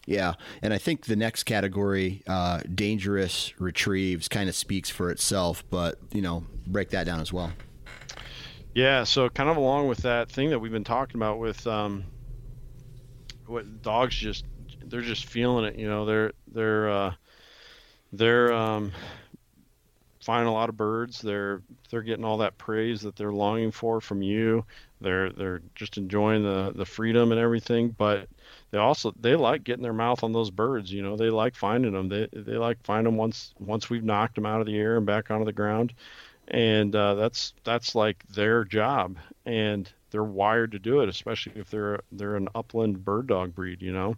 Yeah, 0.06 0.34
and 0.62 0.72
I 0.72 0.78
think 0.78 1.04
the 1.04 1.16
next 1.16 1.44
category, 1.44 2.22
uh, 2.26 2.60
dangerous 2.74 3.52
retrieves, 3.60 4.26
kind 4.26 4.48
of 4.48 4.54
speaks 4.54 4.88
for 4.88 5.10
itself. 5.10 5.62
But 5.68 5.98
you 6.12 6.22
know, 6.22 6.44
break 6.66 6.90
that 6.90 7.04
down 7.04 7.20
as 7.20 7.32
well. 7.32 7.52
Yeah, 8.74 9.04
so 9.04 9.28
kind 9.28 9.50
of 9.50 9.58
along 9.58 9.88
with 9.88 9.98
that 9.98 10.30
thing 10.30 10.50
that 10.50 10.58
we've 10.58 10.72
been 10.72 10.84
talking 10.84 11.16
about 11.16 11.38
with 11.38 11.66
um, 11.66 12.04
what 13.46 13.82
dogs 13.82 14.14
just 14.14 14.46
they're 14.86 15.02
just 15.02 15.26
feeling 15.26 15.66
it. 15.66 15.76
You 15.76 15.88
know, 15.88 16.06
they're 16.06 16.32
they're 16.50 16.90
uh, 16.90 17.14
they're 18.12 18.52
um, 18.54 18.92
finding 20.28 20.46
a 20.46 20.52
lot 20.52 20.68
of 20.68 20.76
birds. 20.76 21.22
They're 21.22 21.62
they're 21.88 22.02
getting 22.02 22.24
all 22.26 22.36
that 22.38 22.58
praise 22.58 23.00
that 23.00 23.16
they're 23.16 23.32
longing 23.32 23.70
for 23.70 23.98
from 23.98 24.20
you. 24.20 24.62
They're 25.00 25.30
they're 25.30 25.62
just 25.74 25.96
enjoying 25.96 26.42
the 26.42 26.70
the 26.76 26.84
freedom 26.84 27.32
and 27.32 27.40
everything, 27.40 27.88
but 27.96 28.28
they 28.70 28.76
also 28.76 29.14
they 29.18 29.36
like 29.36 29.64
getting 29.64 29.82
their 29.82 29.94
mouth 29.94 30.22
on 30.22 30.32
those 30.32 30.50
birds. 30.50 30.92
You 30.92 31.00
know, 31.00 31.16
they 31.16 31.30
like 31.30 31.54
finding 31.54 31.92
them. 31.92 32.10
They 32.10 32.28
they 32.30 32.58
like 32.58 32.76
finding 32.84 33.10
them 33.10 33.16
once 33.16 33.54
once 33.58 33.88
we've 33.88 34.04
knocked 34.04 34.34
them 34.34 34.44
out 34.44 34.60
of 34.60 34.66
the 34.66 34.76
air 34.76 34.98
and 34.98 35.06
back 35.06 35.30
onto 35.30 35.46
the 35.46 35.52
ground, 35.54 35.94
and 36.48 36.94
uh, 36.94 37.14
that's 37.14 37.54
that's 37.64 37.94
like 37.94 38.22
their 38.28 38.64
job, 38.64 39.16
and 39.46 39.90
they're 40.10 40.22
wired 40.22 40.72
to 40.72 40.78
do 40.78 41.00
it, 41.00 41.08
especially 41.08 41.52
if 41.56 41.70
they're 41.70 42.00
they're 42.12 42.36
an 42.36 42.50
upland 42.54 43.02
bird 43.02 43.28
dog 43.28 43.54
breed. 43.54 43.80
You 43.80 43.92
know, 43.92 44.16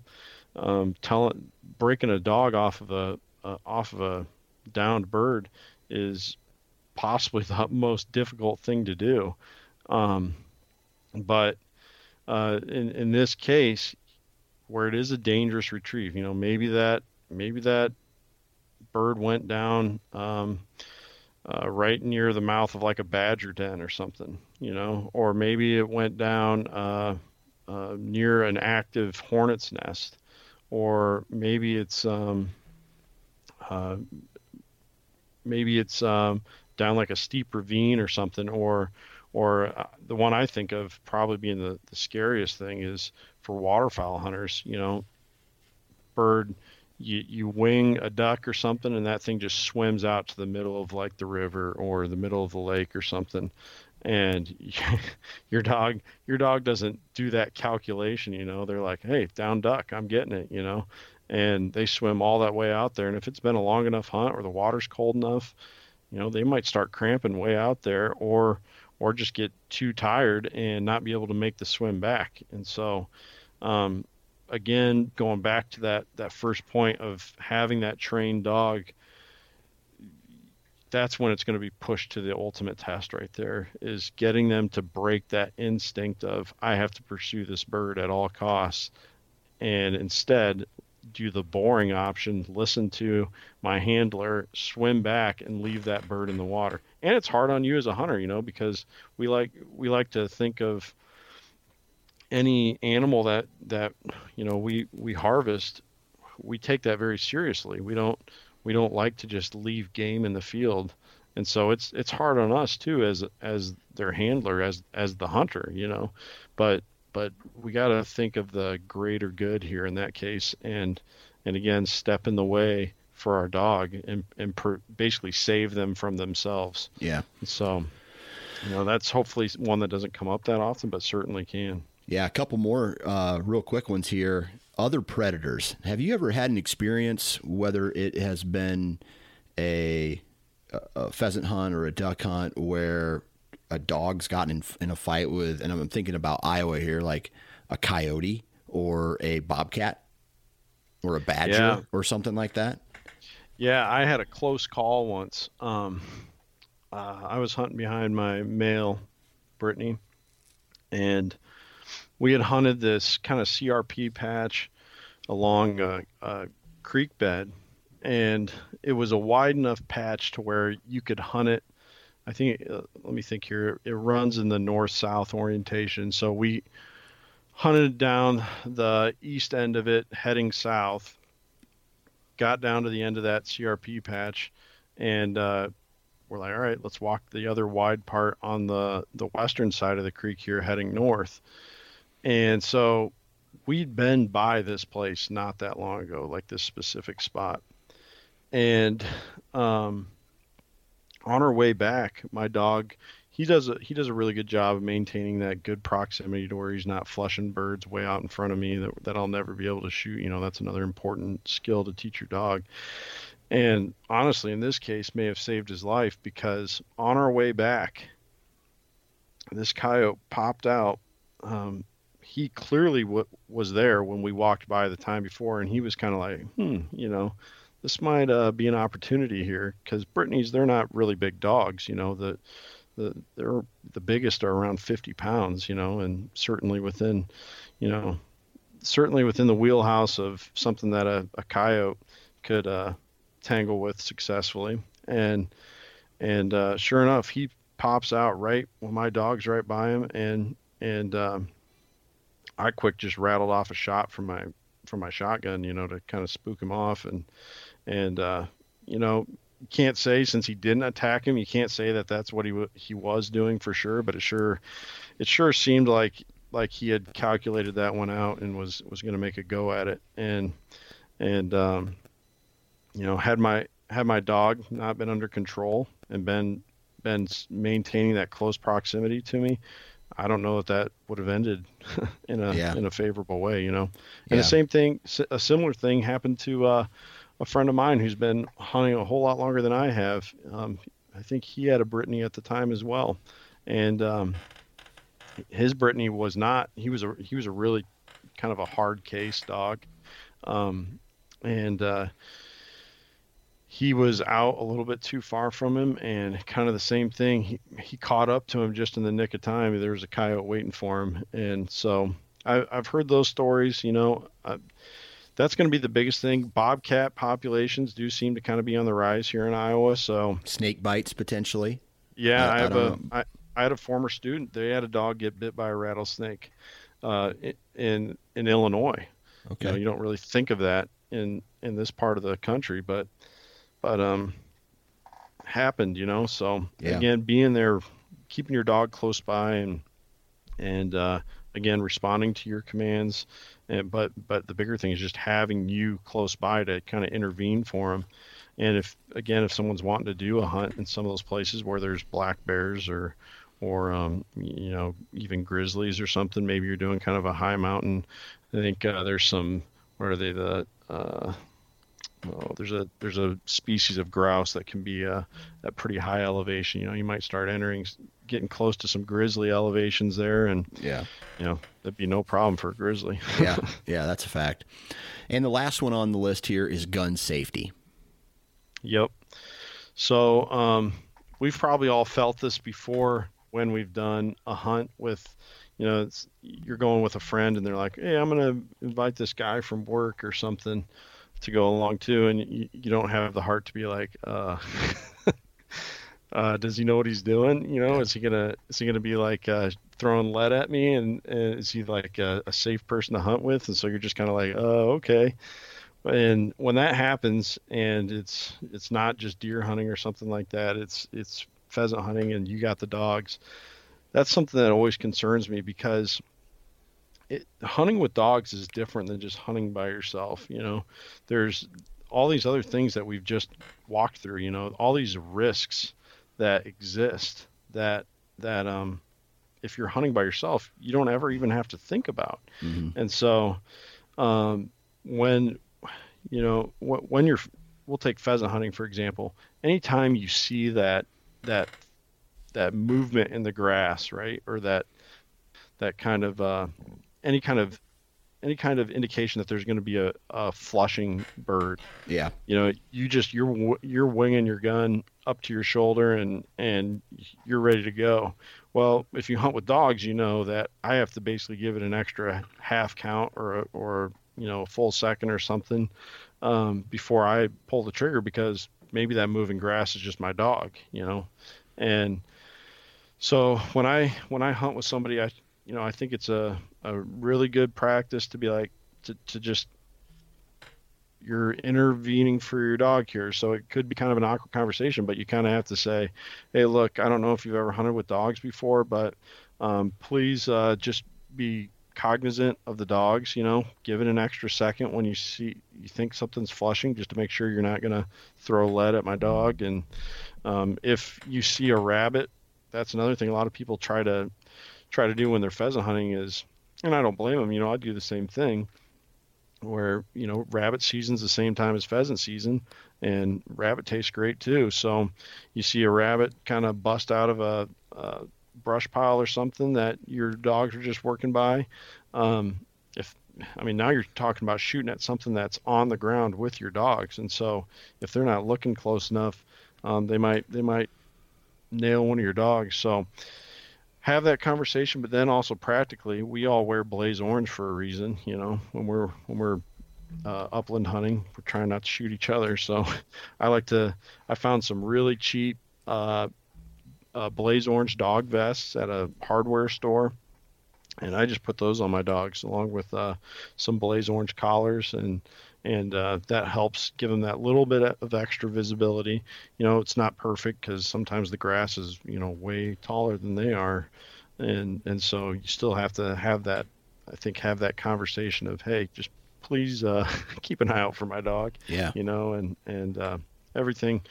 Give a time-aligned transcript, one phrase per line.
[0.57, 4.27] um, telling breaking a dog off of a uh, off of a
[4.73, 5.49] downed bird
[5.91, 6.37] is
[6.95, 9.35] possibly the most difficult thing to do.
[9.89, 10.35] Um,
[11.15, 11.57] but
[12.29, 13.95] uh, in in this case,
[14.69, 17.93] where it is a dangerous retrieve, you know, maybe that maybe that
[18.93, 20.61] bird went down um,
[21.53, 25.35] uh, right near the mouth of like a badger den or something, you know, or
[25.35, 27.17] maybe it went down uh,
[27.69, 30.19] uh near an active hornet's nest,
[30.71, 32.49] or maybe it's um,
[33.69, 33.97] uh,
[35.45, 36.43] maybe it's um,
[36.77, 38.91] down like a steep ravine or something, or
[39.33, 43.13] or uh, the one I think of probably being the, the scariest thing is
[43.43, 44.63] for waterfowl hunters.
[44.65, 45.05] You know,
[46.15, 46.55] bird,
[46.99, 50.47] you you wing a duck or something, and that thing just swims out to the
[50.47, 53.51] middle of like the river or the middle of the lake or something,
[54.03, 54.55] and
[55.51, 58.33] your dog your dog doesn't do that calculation.
[58.33, 60.49] You know, they're like, hey, down duck, I'm getting it.
[60.51, 60.87] You know,
[61.31, 64.09] and they swim all that way out there, and if it's been a long enough
[64.09, 65.55] hunt or the water's cold enough,
[66.11, 68.61] you know, they might start cramping way out there or
[68.99, 72.43] or just get too tired and not be able to make the swim back.
[72.51, 73.07] And so,
[73.63, 74.05] um,
[74.51, 78.83] again, going back to that that first point of having that trained dog,
[80.91, 84.49] that's when it's going to be pushed to the ultimate test right there is getting
[84.49, 88.91] them to break that instinct of I have to pursue this bird at all costs
[89.61, 90.65] and instead
[91.13, 93.29] do the boring option, listen to
[93.63, 96.81] my handler, swim back and leave that bird in the water.
[97.03, 98.87] And it's hard on you as a hunter, you know, because
[99.17, 100.95] we like we like to think of
[102.31, 103.93] any animal that that
[104.37, 105.83] you know we we harvest,
[106.43, 107.81] we take that very seriously.
[107.81, 108.19] We don't
[108.65, 110.95] we don't like to just leave game in the field.
[111.37, 115.29] And so it's it's hard on us too as as their handler as as the
[115.29, 116.11] hunter, you know.
[116.57, 116.83] But
[117.13, 121.01] but we got to think of the greater good here in that case and
[121.45, 125.95] and again step in the way for our dog and and per, basically save them
[125.95, 126.91] from themselves.
[126.99, 127.23] Yeah.
[127.45, 127.85] So
[128.65, 131.83] you know that's hopefully one that doesn't come up that often but certainly can.
[132.07, 134.51] Yeah a couple more uh, real quick ones here.
[134.79, 135.77] Other predators.
[135.85, 138.99] Have you ever had an experience whether it has been
[139.59, 140.23] a,
[140.97, 143.23] a pheasant hunt or a duck hunt where
[143.71, 147.31] a dog's gotten in, in a fight with, and I'm thinking about Iowa here, like
[147.69, 150.03] a coyote or a bobcat
[151.03, 151.81] or a badger yeah.
[151.93, 152.81] or something like that?
[153.57, 155.51] Yeah, I had a close call once.
[155.61, 156.01] Um,
[156.93, 159.01] uh, I was hunting behind my male,
[159.59, 159.99] Brittany,
[160.91, 161.37] and
[162.19, 164.71] we had hunted this kind of CRP patch
[165.29, 166.49] along a, a
[166.83, 167.53] creek bed,
[168.03, 168.51] and
[168.83, 171.63] it was a wide enough patch to where you could hunt it
[172.27, 173.81] I think uh, let me think here.
[173.85, 176.63] It runs in the north-south orientation, so we
[177.53, 181.19] hunted down the east end of it, heading south.
[182.37, 184.53] got down to the end of that CRP patch,
[184.97, 185.69] and uh,
[186.29, 189.99] we're like, all right, let's walk the other wide part on the the western side
[189.99, 191.41] of the creek here, heading north.
[192.25, 193.13] And so
[193.67, 197.63] we'd been by this place not that long ago, like this specific spot.
[198.53, 199.05] And
[199.55, 200.09] um,
[201.25, 202.95] on our way back, my dog
[203.41, 206.57] he does a he does a really good job of maintaining that good proximity to
[206.57, 209.55] where he's not flushing birds way out in front of me that, that I'll never
[209.55, 210.21] be able to shoot.
[210.21, 212.65] You know, that's another important skill to teach your dog.
[213.51, 218.09] And honestly, in this case, may have saved his life because on our way back,
[219.53, 220.99] this coyote popped out.
[221.43, 221.85] Um,
[222.21, 225.97] he clearly w- was there when we walked by the time before, and he was
[225.97, 227.33] kind of like, hmm, you know,
[227.83, 231.95] this might uh, be an opportunity here because Brittany's they're not really big dogs, you
[231.95, 232.39] know, the
[232.97, 233.63] the they're
[233.93, 237.27] the biggest are around 50 pounds, you know, and certainly within,
[237.79, 238.19] you know,
[238.83, 241.99] certainly within the wheelhouse of something that a, a coyote
[242.43, 242.93] could uh,
[243.43, 244.81] tangle with successfully.
[245.09, 245.49] And
[246.21, 250.57] and uh, sure enough, he pops out right when my dog's right by him, and
[250.81, 251.49] and um,
[252.59, 254.45] I quick just rattled off a shot from my
[254.87, 257.25] from my shotgun, you know, to kind of spook him off, and
[257.87, 258.47] and uh,
[258.87, 259.27] you know,
[259.69, 262.71] can't say since he didn't attack him, you can't say that that's what he w-
[262.75, 264.61] he was doing for sure, but it sure
[265.19, 266.23] it sure seemed like
[266.53, 269.73] like he had calculated that one out and was was going to make a go
[269.73, 270.53] at it, and
[271.19, 271.97] and um,
[272.95, 276.63] you know, had my had my dog not been under control and been
[277.03, 279.59] been maintaining that close proximity to me,
[280.17, 281.65] I don't know if that would have ended
[282.29, 282.75] in a yeah.
[282.75, 283.85] in a favorable way, you know.
[283.85, 283.91] And
[284.31, 284.37] yeah.
[284.39, 285.01] the same thing,
[285.31, 286.87] a similar thing happened to uh,
[287.41, 290.33] a friend of mine who's been hunting a whole lot longer than I have.
[290.53, 290.79] Um,
[291.17, 293.19] I think he had a Brittany at the time as well,
[293.67, 294.35] and um,
[295.49, 296.71] his Brittany was not.
[296.77, 297.85] He was a he was a really
[298.37, 299.81] kind of a hard case dog,
[300.45, 301.01] um,
[301.43, 302.07] and uh,
[303.73, 307.09] he was out a little bit too far from him and kind of the same
[307.09, 310.03] thing he, he caught up to him just in the nick of time there was
[310.03, 312.13] a coyote waiting for him and so
[312.45, 314.27] I, have heard those stories you know
[315.37, 316.43] that's going to be the biggest thing.
[316.43, 320.39] Bobcat populations do seem to kind of be on the rise here in iowa so.
[320.45, 321.81] Snake bites potentially.
[322.17, 323.25] Yeah i, I have a I,
[323.57, 326.51] I had a former student they had a dog get bit by a rattlesnake
[327.03, 327.33] uh,
[327.75, 329.07] in in illinois.
[329.51, 332.37] Okay you, know, you don't really think of that in in this part of the
[332.37, 333.07] country but
[333.83, 334.35] but um,
[335.51, 336.27] happened, you know.
[336.27, 336.97] So yeah.
[336.97, 337.81] again, being there,
[338.29, 339.81] keeping your dog close by, and
[340.59, 341.21] and uh,
[341.55, 343.27] again responding to your commands.
[343.69, 347.11] And but but the bigger thing is just having you close by to kind of
[347.11, 348.05] intervene for them.
[348.59, 351.65] And if again, if someone's wanting to do a hunt in some of those places
[351.65, 353.15] where there's black bears or
[353.61, 357.57] or um, you know even grizzlies or something, maybe you're doing kind of a high
[357.57, 358.05] mountain.
[358.53, 359.63] I think uh, there's some.
[359.99, 360.33] Where are they?
[360.33, 361.33] The uh,
[362.27, 365.23] oh, there's a there's a species of grouse that can be uh,
[365.65, 366.81] at pretty high elevation.
[366.81, 367.87] You know, you might start entering,
[368.31, 371.05] getting close to some grizzly elevations there, and yeah,
[371.39, 373.21] you know, that'd be no problem for a grizzly.
[373.41, 374.65] yeah, yeah, that's a fact.
[375.29, 377.73] And the last one on the list here is gun safety.
[378.83, 379.11] Yep.
[379.95, 380.95] So um,
[381.41, 385.27] we've probably all felt this before when we've done a hunt with
[385.77, 386.09] you know,
[386.43, 389.61] you're going with a friend and they're like, "Hey, I'm going to invite this guy
[389.61, 390.87] from work or something."
[391.41, 394.57] to go along too, and you, you don't have the heart to be like, uh,
[396.33, 397.69] uh, does he know what he's doing?
[397.69, 400.95] You know, is he gonna is he gonna be like uh, throwing lead at me,
[400.95, 403.67] and, and is he like a, a, safe person to hunt with?
[403.67, 405.35] And so you're just kind of like, oh, okay.
[406.05, 410.77] And when that happens, and it's it's not just deer hunting or something like that,
[410.77, 413.39] it's it's pheasant hunting, and you got the dogs.
[414.13, 416.21] That's something that always concerns me because
[417.29, 420.47] it, hunting with dogs is different than just hunting by yourself.
[420.49, 420.85] You know,
[421.27, 421.69] there's
[422.09, 423.51] all these other things that we've just
[423.89, 424.39] walked through.
[424.39, 425.93] You know, all these risks
[426.41, 428.07] that exist that
[428.39, 429.01] that um,
[429.63, 432.41] if you're hunting by yourself, you don't ever even have to think about.
[432.63, 432.99] Mm-hmm.
[432.99, 433.59] And so,
[434.17, 434.71] um,
[435.05, 435.59] when
[436.31, 437.39] you know when you're,
[437.87, 439.35] we'll take pheasant hunting for example.
[439.63, 441.07] Anytime you see that
[441.43, 441.69] that
[442.55, 444.87] that movement in the grass, right, or that
[445.79, 446.67] that kind of uh,
[447.23, 447.79] any kind of
[448.43, 451.81] any kind of indication that there's going to be a, a flushing bird.
[452.07, 452.31] Yeah.
[452.47, 457.03] You know, you just you're you're winging your gun up to your shoulder and and
[457.45, 458.35] you're ready to go.
[458.73, 461.83] Well, if you hunt with dogs, you know that I have to basically give it
[461.83, 465.89] an extra half count or or you know a full second or something
[466.41, 470.73] um, before I pull the trigger because maybe that moving grass is just my dog.
[470.93, 471.27] You know,
[471.77, 472.21] and
[473.19, 475.31] so when I when I hunt with somebody, I
[475.71, 478.73] you know, I think it's a, a really good practice to be like
[479.05, 479.69] to, to just
[481.25, 485.07] you're intervening for your dog here, so it could be kind of an awkward conversation.
[485.07, 486.11] But you kind of have to say,
[486.53, 489.15] "Hey, look, I don't know if you've ever hunted with dogs before, but
[489.61, 491.05] um, please uh, just
[491.37, 493.37] be cognizant of the dogs.
[493.37, 497.11] You know, give it an extra second when you see you think something's flushing, just
[497.11, 498.09] to make sure you're not gonna
[498.39, 499.63] throw lead at my dog.
[499.63, 499.85] And
[500.45, 502.29] um, if you see a rabbit,
[502.73, 503.29] that's another thing.
[503.29, 504.33] A lot of people try to
[504.91, 506.45] try to do when they're pheasant hunting is,
[506.83, 507.53] and I don't blame them.
[507.53, 508.69] You know, I'd do the same thing
[509.63, 512.61] where you know rabbit season's the same time as pheasant season
[513.03, 515.11] and rabbit tastes great too so
[515.55, 518.21] you see a rabbit kind of bust out of a, a,
[518.65, 521.65] brush pile or something that your dogs are just working by
[522.15, 522.59] um,
[522.97, 523.15] if
[523.57, 526.71] i mean now you're talking about shooting at something that's on the ground with your
[526.71, 527.65] dogs and so
[528.01, 529.45] if they're not looking close enough
[529.85, 530.91] um, they might they might
[531.71, 533.07] nail one of your dogs so
[534.01, 538.19] have that conversation, but then also practically, we all wear blaze orange for a reason.
[538.25, 539.61] You know, when we're when we're
[540.25, 542.57] uh, upland hunting, we're trying not to shoot each other.
[542.57, 542.85] So,
[543.41, 543.95] I like to.
[544.29, 546.29] I found some really cheap uh,
[547.15, 550.13] uh, blaze orange dog vests at a hardware store,
[551.01, 553.15] and I just put those on my dogs along with uh,
[553.57, 555.21] some blaze orange collars and
[555.65, 559.23] and uh, that helps give them that little bit of extra visibility.
[559.59, 563.35] You know, it's not perfect because sometimes the grass is you know way taller than
[563.35, 563.89] they are,
[564.39, 566.67] and and so you still have to have that.
[567.13, 569.11] I think have that conversation of hey, just
[569.43, 570.09] please uh,
[570.43, 571.55] keep an eye out for my dog.
[571.67, 571.93] Yeah.
[571.95, 573.19] You know, and and uh,
[573.55, 574.03] everything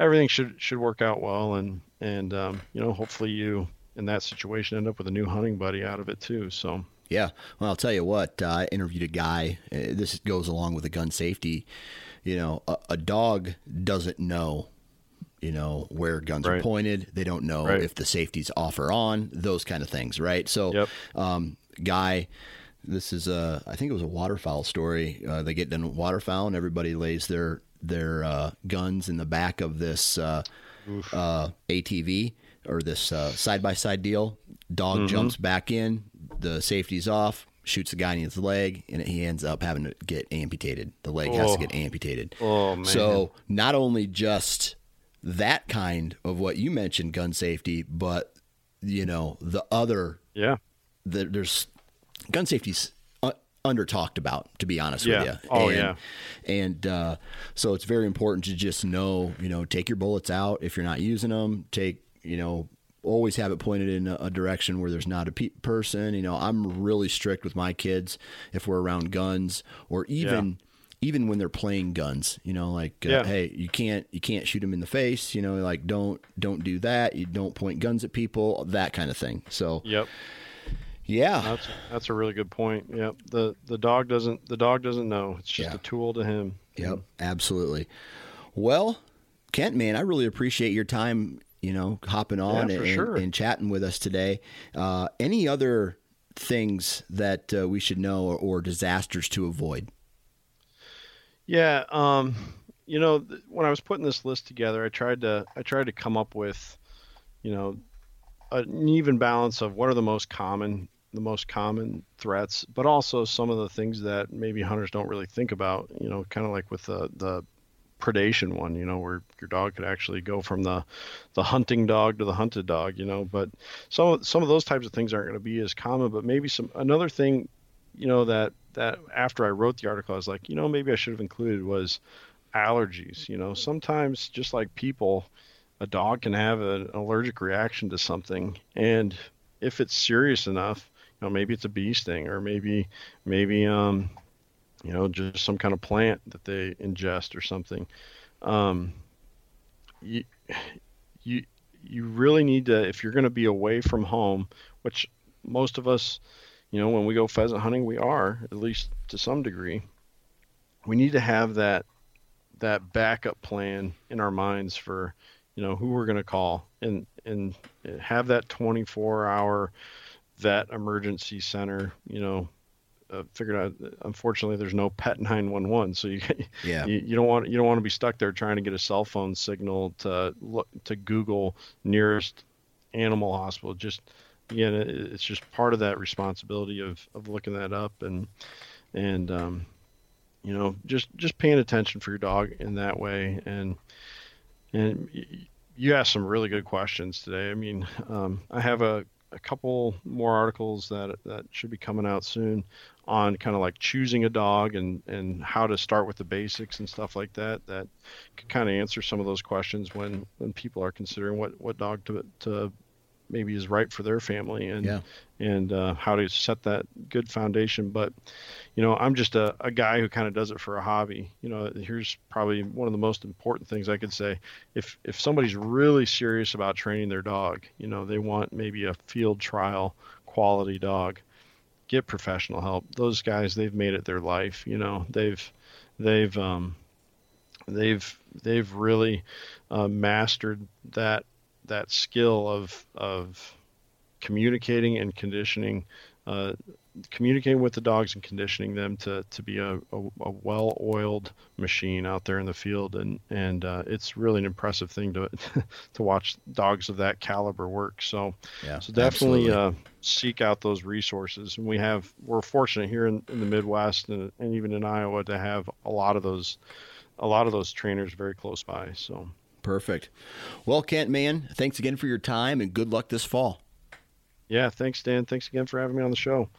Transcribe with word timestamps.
everything 0.00 0.28
should 0.28 0.54
should 0.58 0.78
work 0.78 1.02
out 1.02 1.20
well, 1.20 1.54
and 1.54 1.80
and 2.00 2.34
um, 2.34 2.60
you 2.72 2.80
know 2.80 2.92
hopefully 2.92 3.30
you 3.30 3.68
in 3.96 4.06
that 4.06 4.22
situation 4.22 4.78
end 4.78 4.88
up 4.88 4.98
with 4.98 5.06
a 5.06 5.10
new 5.10 5.26
hunting 5.26 5.56
buddy 5.56 5.84
out 5.84 6.00
of 6.00 6.08
it 6.08 6.20
too. 6.20 6.50
So 6.50 6.84
yeah. 7.12 7.30
Well, 7.58 7.70
I'll 7.70 7.76
tell 7.76 7.92
you 7.92 8.04
what, 8.04 8.40
uh, 8.42 8.48
I 8.48 8.68
interviewed 8.72 9.02
a 9.02 9.08
guy. 9.08 9.58
Uh, 9.70 9.92
this 9.92 10.18
goes 10.20 10.48
along 10.48 10.74
with 10.74 10.84
the 10.84 10.90
gun 10.90 11.10
safety. 11.10 11.66
You 12.24 12.36
know, 12.36 12.62
a, 12.66 12.76
a 12.90 12.96
dog 12.96 13.50
doesn't 13.84 14.18
know, 14.18 14.68
you 15.40 15.52
know, 15.52 15.86
where 15.90 16.20
guns 16.20 16.46
right. 16.46 16.58
are 16.58 16.62
pointed. 16.62 17.08
They 17.12 17.24
don't 17.24 17.44
know 17.44 17.66
right. 17.66 17.82
if 17.82 17.94
the 17.94 18.04
safety's 18.04 18.50
off 18.56 18.78
or 18.78 18.92
on, 18.92 19.30
those 19.32 19.64
kind 19.64 19.82
of 19.82 19.88
things, 19.88 20.18
right? 20.18 20.48
So, 20.48 20.72
yep. 20.72 20.88
um, 21.14 21.56
guy, 21.82 22.28
this 22.84 23.12
is 23.12 23.28
a, 23.28 23.62
I 23.66 23.76
think 23.76 23.90
it 23.90 23.94
was 23.94 24.02
a 24.02 24.08
waterfowl 24.08 24.64
story. 24.64 25.24
Uh, 25.28 25.42
they 25.42 25.54
get 25.54 25.70
done 25.70 25.86
with 25.86 25.96
waterfowl 25.96 26.46
and 26.46 26.56
everybody 26.56 26.94
lays 26.94 27.26
their, 27.26 27.62
their 27.82 28.24
uh, 28.24 28.50
guns 28.66 29.08
in 29.08 29.16
the 29.16 29.24
back 29.26 29.60
of 29.60 29.78
this 29.78 30.16
uh, 30.18 30.42
uh, 31.12 31.48
ATV 31.68 32.34
or 32.66 32.80
this 32.80 33.00
side 33.00 33.62
by 33.62 33.74
side 33.74 34.02
deal. 34.02 34.38
Dog 34.72 34.98
mm-hmm. 34.98 35.06
jumps 35.06 35.36
back 35.36 35.70
in, 35.70 36.04
the 36.42 36.60
safety's 36.60 37.08
off, 37.08 37.46
shoots 37.64 37.90
the 37.90 37.96
guy 37.96 38.14
in 38.14 38.20
his 38.20 38.36
leg, 38.36 38.84
and 38.88 39.02
he 39.02 39.24
ends 39.24 39.44
up 39.44 39.62
having 39.62 39.84
to 39.84 39.94
get 40.06 40.26
amputated. 40.30 40.92
The 41.02 41.12
leg 41.12 41.30
oh. 41.32 41.36
has 41.36 41.52
to 41.52 41.58
get 41.58 41.74
oh. 41.74 41.78
amputated. 41.78 42.34
Oh 42.40 42.76
man! 42.76 42.84
So 42.84 43.32
not 43.48 43.74
only 43.74 44.06
just 44.06 44.76
that 45.22 45.68
kind 45.68 46.16
of 46.24 46.38
what 46.38 46.56
you 46.56 46.70
mentioned, 46.70 47.12
gun 47.12 47.32
safety, 47.32 47.82
but 47.82 48.34
you 48.82 49.06
know 49.06 49.38
the 49.40 49.64
other. 49.70 50.20
Yeah. 50.34 50.56
The, 51.04 51.24
there's 51.24 51.66
gun 52.30 52.46
safety's 52.46 52.92
under 53.64 53.84
talked 53.84 54.18
about, 54.18 54.48
to 54.58 54.66
be 54.66 54.80
honest 54.80 55.06
yeah. 55.06 55.18
with 55.18 55.28
you. 55.28 55.48
Oh 55.50 55.68
and, 55.68 55.76
yeah. 55.76 55.94
And 56.46 56.86
uh, 56.86 57.16
so 57.54 57.74
it's 57.74 57.84
very 57.84 58.06
important 58.06 58.44
to 58.44 58.54
just 58.54 58.84
know, 58.84 59.32
you 59.40 59.48
know, 59.48 59.64
take 59.64 59.88
your 59.88 59.96
bullets 59.96 60.30
out 60.30 60.58
if 60.62 60.76
you're 60.76 60.84
not 60.84 61.00
using 61.00 61.30
them. 61.30 61.66
Take, 61.70 62.02
you 62.22 62.36
know, 62.36 62.68
always 63.02 63.36
have 63.36 63.52
it 63.52 63.58
pointed 63.58 63.88
in 63.88 64.06
a, 64.08 64.30
direction 64.30 64.80
where 64.80 64.90
there's 64.90 65.06
not 65.06 65.28
a 65.28 65.32
pe- 65.32 65.48
person. 65.48 66.14
You 66.14 66.22
know, 66.22 66.36
I'm 66.36 66.82
really 66.82 67.08
strict 67.08 67.44
with 67.44 67.56
my 67.56 67.72
kids 67.72 68.18
if 68.52 68.66
we're 68.66 68.80
around 68.80 69.10
guns 69.10 69.62
or 69.88 70.04
even. 70.06 70.48
Yeah. 70.48 70.66
Even 71.04 71.26
when 71.26 71.36
they're 71.38 71.48
playing 71.48 71.94
guns, 71.94 72.38
you 72.44 72.52
know, 72.52 72.70
like 72.70 73.04
uh, 73.04 73.08
yeah. 73.08 73.24
hey, 73.24 73.50
you 73.52 73.68
can't 73.68 74.06
you 74.12 74.20
can't 74.20 74.46
shoot 74.46 74.60
them 74.60 74.72
in 74.72 74.78
the 74.78 74.86
face, 74.86 75.34
you 75.34 75.42
know, 75.42 75.56
like 75.56 75.84
don't 75.84 76.20
don't 76.38 76.62
do 76.62 76.78
that. 76.78 77.16
You 77.16 77.26
don't 77.26 77.56
point 77.56 77.80
guns 77.80 78.04
at 78.04 78.12
people, 78.12 78.64
that 78.66 78.92
kind 78.92 79.10
of 79.10 79.16
thing. 79.16 79.42
So, 79.48 79.82
yep, 79.84 80.06
yeah, 81.04 81.40
that's 81.40 81.68
that's 81.90 82.08
a 82.08 82.14
really 82.14 82.34
good 82.34 82.52
point. 82.52 82.86
Yep 82.94 83.16
the 83.32 83.56
the 83.66 83.78
dog 83.78 84.06
doesn't 84.06 84.48
the 84.48 84.56
dog 84.56 84.82
doesn't 84.82 85.08
know. 85.08 85.36
It's 85.40 85.50
just 85.50 85.70
yeah. 85.70 85.74
a 85.74 85.78
tool 85.78 86.12
to 86.14 86.22
him. 86.22 86.60
Yep, 86.76 87.00
absolutely. 87.18 87.88
Well, 88.54 88.98
Kent, 89.50 89.74
man, 89.74 89.96
I 89.96 90.00
really 90.00 90.26
appreciate 90.26 90.72
your 90.72 90.84
time 90.84 91.40
you 91.62 91.72
know, 91.72 91.98
hopping 92.04 92.40
on 92.40 92.68
yeah, 92.68 92.76
and, 92.76 92.86
sure. 92.88 93.16
and, 93.16 93.32
chatting 93.32 93.70
with 93.70 93.84
us 93.84 93.98
today. 93.98 94.40
Uh, 94.74 95.08
any 95.20 95.46
other 95.46 95.96
things 96.34 97.04
that 97.08 97.54
uh, 97.54 97.68
we 97.68 97.78
should 97.78 97.98
know 97.98 98.24
or, 98.24 98.36
or, 98.36 98.60
disasters 98.60 99.28
to 99.30 99.46
avoid? 99.46 99.88
Yeah, 101.46 101.84
um, 101.90 102.34
you 102.86 102.98
know, 102.98 103.20
th- 103.20 103.42
when 103.48 103.64
I 103.64 103.70
was 103.70 103.80
putting 103.80 104.04
this 104.04 104.24
list 104.24 104.48
together, 104.48 104.84
I 104.84 104.88
tried 104.88 105.20
to 105.20 105.44
I 105.56 105.62
tried 105.62 105.86
to 105.86 105.92
come 105.92 106.16
up 106.16 106.34
with, 106.34 106.76
you 107.42 107.52
know, 107.52 107.76
an 108.50 108.88
even 108.88 109.18
balance 109.18 109.62
of 109.62 109.74
what 109.74 109.88
are 109.88 109.94
the 109.94 110.02
most 110.02 110.28
common 110.28 110.88
the 111.14 111.20
most 111.20 111.46
common 111.46 112.02
threats, 112.16 112.64
but 112.64 112.86
also 112.86 113.24
some 113.24 113.50
of 113.50 113.58
the 113.58 113.68
things 113.68 114.00
that 114.00 114.32
maybe 114.32 114.62
hunters 114.62 114.90
don't 114.90 115.08
really 115.08 115.26
think 115.26 115.52
about. 115.52 115.90
You 116.00 116.08
know, 116.08 116.24
kind 116.28 116.46
of 116.46 116.52
like 116.52 116.70
with 116.70 116.82
the 116.82 117.08
the 117.16 117.44
predation 118.02 118.54
one, 118.54 118.74
you 118.74 118.84
know, 118.84 118.98
where 118.98 119.22
your 119.40 119.48
dog 119.48 119.76
could 119.76 119.84
actually 119.84 120.20
go 120.20 120.42
from 120.42 120.62
the 120.62 120.84
the 121.34 121.42
hunting 121.42 121.86
dog 121.86 122.18
to 122.18 122.24
the 122.24 122.34
hunted 122.34 122.66
dog, 122.66 122.98
you 122.98 123.06
know. 123.06 123.24
But 123.24 123.48
some 123.88 124.22
some 124.22 124.42
of 124.42 124.48
those 124.48 124.64
types 124.64 124.84
of 124.84 124.92
things 124.92 125.14
aren't 125.14 125.28
going 125.28 125.38
to 125.38 125.44
be 125.44 125.60
as 125.60 125.72
common. 125.72 126.10
But 126.10 126.24
maybe 126.24 126.48
some 126.48 126.70
another 126.74 127.08
thing, 127.08 127.48
you 127.96 128.08
know, 128.08 128.24
that 128.26 128.52
that 128.74 128.98
after 129.14 129.44
I 129.46 129.50
wrote 129.50 129.78
the 129.80 129.88
article, 129.88 130.14
I 130.14 130.16
was 130.16 130.28
like, 130.28 130.48
you 130.48 130.56
know, 130.56 130.68
maybe 130.68 130.92
I 130.92 130.96
should 130.96 131.12
have 131.12 131.20
included 131.20 131.62
was 131.62 132.00
allergies. 132.54 133.28
You 133.28 133.38
know, 133.38 133.54
sometimes 133.54 134.28
just 134.28 134.52
like 134.52 134.74
people, 134.74 135.24
a 135.80 135.86
dog 135.86 136.22
can 136.22 136.32
have 136.32 136.60
an 136.60 136.90
allergic 136.94 137.40
reaction 137.40 137.88
to 137.90 137.98
something, 137.98 138.58
and 138.76 139.16
if 139.60 139.80
it's 139.80 139.94
serious 139.94 140.48
enough, 140.48 140.90
you 141.20 141.26
know, 141.26 141.30
maybe 141.30 141.54
it's 141.54 141.64
a 141.64 141.68
bee 141.68 141.94
sting, 141.94 142.28
or 142.28 142.40
maybe 142.40 142.88
maybe 143.24 143.66
um 143.66 144.10
you 144.82 144.92
know, 144.92 145.08
just 145.08 145.44
some 145.44 145.58
kind 145.58 145.72
of 145.72 145.80
plant 145.80 146.20
that 146.26 146.44
they 146.44 146.74
ingest 146.74 147.36
or 147.36 147.40
something. 147.40 147.86
Um, 148.42 148.92
you, 150.00 150.24
you, 151.22 151.44
you 151.84 152.04
really 152.04 152.44
need 152.44 152.66
to, 152.66 152.88
if 152.88 153.02
you're 153.02 153.12
going 153.12 153.24
to 153.24 153.30
be 153.30 153.44
away 153.44 153.80
from 153.80 154.02
home, 154.02 154.48
which 154.82 155.08
most 155.44 155.78
of 155.78 155.88
us, 155.88 156.20
you 156.70 156.80
know, 156.80 156.88
when 156.88 157.06
we 157.06 157.14
go 157.14 157.26
pheasant 157.26 157.60
hunting, 157.60 157.84
we 157.84 157.98
are 157.98 158.40
at 158.44 158.56
least 158.56 158.90
to 159.08 159.18
some 159.18 159.42
degree. 159.42 159.82
We 160.86 160.96
need 160.96 161.12
to 161.12 161.20
have 161.20 161.54
that 161.54 161.86
that 162.58 162.92
backup 162.92 163.40
plan 163.42 163.92
in 164.08 164.20
our 164.20 164.30
minds 164.30 164.76
for, 164.76 165.14
you 165.56 165.64
know, 165.64 165.74
who 165.74 165.88
we're 165.88 166.06
going 166.06 166.16
to 166.16 166.24
call 166.24 166.66
and 166.80 167.06
and 167.24 167.54
have 168.00 168.28
that 168.28 168.48
24 168.48 169.26
hour 169.26 169.72
vet 170.38 170.70
emergency 170.70 171.40
center, 171.40 171.92
you 172.06 172.20
know, 172.20 172.48
uh, 173.12 173.22
figured 173.34 173.56
out. 173.56 173.74
Unfortunately, 174.02 174.56
there's 174.56 174.74
no 174.74 174.90
pet 174.90 175.20
911, 175.20 175.94
so 175.94 176.08
you, 176.08 176.20
yeah. 176.64 176.86
you 176.86 177.02
you 177.04 177.16
don't 177.16 177.26
want 177.26 177.48
you 177.48 177.56
don't 177.56 177.66
want 177.66 177.78
to 177.78 177.82
be 177.82 177.90
stuck 177.90 178.18
there 178.18 178.32
trying 178.32 178.56
to 178.56 178.62
get 178.62 178.72
a 178.72 178.78
cell 178.78 179.04
phone 179.04 179.34
signal 179.34 179.94
to 179.98 180.34
look 180.40 180.68
to 180.84 180.96
Google 180.96 181.56
nearest 181.84 182.44
animal 182.94 183.36
hospital. 183.36 183.74
Just 183.74 184.00
again, 184.50 184.74
it's 184.74 185.22
just 185.22 185.48
part 185.52 185.74
of 185.74 185.80
that 185.80 185.98
responsibility 185.98 186.80
of 186.80 187.06
of 187.14 187.28
looking 187.28 187.54
that 187.54 187.72
up 187.72 187.92
and 188.02 188.26
and 188.94 189.30
um, 189.30 189.66
you 190.42 190.54
know 190.54 190.74
just 190.86 191.08
just 191.16 191.36
paying 191.38 191.58
attention 191.58 192.00
for 192.00 192.10
your 192.10 192.18
dog 192.18 192.52
in 192.60 192.74
that 192.76 192.98
way 192.98 193.40
and 193.46 193.76
and 194.72 195.08
you 195.76 195.94
asked 195.94 196.12
some 196.12 196.24
really 196.24 196.48
good 196.48 196.64
questions 196.64 197.22
today. 197.22 197.50
I 197.50 197.54
mean, 197.54 197.86
um, 198.08 198.42
I 198.50 198.60
have 198.60 198.82
a 198.82 199.04
a 199.32 199.38
couple 199.38 199.94
more 200.04 200.36
articles 200.36 200.88
that 200.90 201.16
that 201.24 201.44
should 201.50 201.70
be 201.70 201.76
coming 201.76 202.06
out 202.06 202.24
soon 202.24 202.64
on 203.06 203.36
kind 203.36 203.54
of 203.56 203.60
like 203.60 203.78
choosing 203.78 204.24
a 204.24 204.28
dog 204.28 204.74
and 204.74 205.02
and 205.06 205.42
how 205.42 205.66
to 205.66 205.76
start 205.76 206.06
with 206.06 206.16
the 206.16 206.24
basics 206.24 206.78
and 206.78 206.88
stuff 206.88 207.16
like 207.16 207.32
that 207.32 207.64
that 207.66 207.88
could 208.36 208.48
kind 208.48 208.68
of 208.68 208.74
answer 208.74 209.02
some 209.02 209.18
of 209.18 209.26
those 209.26 209.42
questions 209.42 209.94
when 209.94 210.24
when 210.38 210.52
people 210.52 210.82
are 210.84 210.92
considering 210.92 211.36
what 211.36 211.60
what 211.60 211.76
dog 211.76 212.04
to 212.04 212.24
to 212.38 212.72
maybe 213.32 213.54
is 213.56 213.68
right 213.68 213.90
for 213.90 214.02
their 214.02 214.20
family 214.20 214.68
and 214.68 214.84
yeah. 214.84 215.00
and 215.40 215.72
uh, 215.72 215.94
how 215.94 216.14
to 216.14 216.28
set 216.28 216.62
that 216.62 216.86
good 217.08 217.28
foundation. 217.28 217.90
But 217.90 218.12
you 218.76 218.82
know, 218.82 218.94
I'm 218.94 219.14
just 219.14 219.34
a, 219.34 219.56
a 219.60 219.70
guy 219.70 219.98
who 219.98 220.08
kind 220.08 220.28
of 220.28 220.34
does 220.34 220.50
it 220.50 220.60
for 220.60 220.76
a 220.76 220.82
hobby. 220.82 221.30
You 221.40 221.48
know, 221.48 221.72
here's 221.74 222.16
probably 222.28 222.62
one 222.62 222.86
of 222.86 222.92
the 222.92 222.98
most 222.98 223.24
important 223.24 223.68
things 223.68 223.88
I 223.88 223.96
could 223.96 224.12
say. 224.12 224.38
If 224.74 224.98
if 225.02 225.18
somebody's 225.18 225.56
really 225.56 226.06
serious 226.06 226.54
about 226.54 226.76
training 226.76 227.08
their 227.08 227.22
dog, 227.22 227.64
you 227.78 227.88
know, 227.88 228.04
they 228.04 228.18
want 228.18 228.52
maybe 228.52 228.84
a 228.84 228.94
field 229.06 229.40
trial 229.40 229.96
quality 230.26 230.78
dog, 230.78 231.20
get 231.92 232.06
professional 232.06 232.62
help. 232.62 232.86
Those 232.96 233.20
guys, 233.20 233.54
they've 233.54 233.74
made 233.74 233.92
it 233.92 234.06
their 234.06 234.18
life. 234.18 234.66
You 234.66 234.78
know, 234.78 235.04
they've 235.10 235.52
they've 236.00 236.36
um, 236.38 236.74
they've 237.68 238.18
they've 238.42 238.72
really 238.72 239.22
uh, 239.70 239.88
mastered 239.88 240.66
that 240.92 241.24
that 241.66 241.90
skill 241.90 242.48
of 242.48 242.86
of 242.94 243.54
communicating 244.22 244.96
and 244.96 245.14
conditioning, 245.14 245.84
uh, 246.26 246.54
communicating 247.10 247.60
with 247.60 247.72
the 247.72 247.80
dogs 247.80 248.14
and 248.14 248.22
conditioning 248.22 248.74
them 248.74 248.96
to, 248.98 249.24
to 249.30 249.42
be 249.42 249.58
a, 249.58 249.74
a, 249.74 249.96
a 250.20 250.30
well-oiled 250.30 251.32
machine 251.56 252.06
out 252.06 252.24
there 252.24 252.38
in 252.38 252.46
the 252.46 252.54
field, 252.54 252.96
and 252.96 253.20
and 253.30 253.64
uh, 253.64 253.82
it's 253.86 254.16
really 254.16 254.38
an 254.40 254.44
impressive 254.44 254.90
thing 254.90 255.12
to 255.14 255.28
to 255.94 256.02
watch 256.02 256.36
dogs 256.52 256.88
of 256.88 256.96
that 256.98 257.20
caliber 257.20 257.68
work. 257.68 258.02
So, 258.02 258.34
yeah, 258.64 258.78
so 258.78 258.92
definitely 258.92 259.50
uh, 259.50 259.72
seek 260.00 260.40
out 260.40 260.60
those 260.60 260.84
resources, 260.84 261.56
and 261.58 261.66
we 261.66 261.78
have 261.78 262.12
we're 262.24 262.42
fortunate 262.42 262.88
here 262.88 263.06
in, 263.06 263.22
in 263.28 263.40
the 263.40 263.46
Midwest 263.46 264.08
and, 264.08 264.32
and 264.38 264.54
even 264.54 264.72
in 264.72 264.84
Iowa 264.84 265.24
to 265.24 265.38
have 265.38 265.68
a 265.84 265.90
lot 265.90 266.16
of 266.16 266.22
those 266.22 266.58
a 267.18 267.26
lot 267.26 267.46
of 267.46 267.52
those 267.52 267.72
trainers 267.72 268.12
very 268.14 268.34
close 268.34 268.62
by. 268.62 268.90
So. 268.94 269.28
Perfect. 269.62 270.08
Well, 270.66 270.82
Kent, 270.82 271.08
man, 271.08 271.48
thanks 271.54 271.78
again 271.78 271.94
for 271.94 272.08
your 272.08 272.18
time 272.18 272.60
and 272.60 272.74
good 272.74 272.92
luck 272.92 273.10
this 273.10 273.24
fall. 273.24 273.60
Yeah, 274.48 274.70
thanks, 274.70 275.02
Dan. 275.02 275.24
Thanks 275.24 275.48
again 275.48 275.66
for 275.66 275.80
having 275.80 275.96
me 275.96 276.02
on 276.02 276.10
the 276.10 276.16
show. 276.16 276.50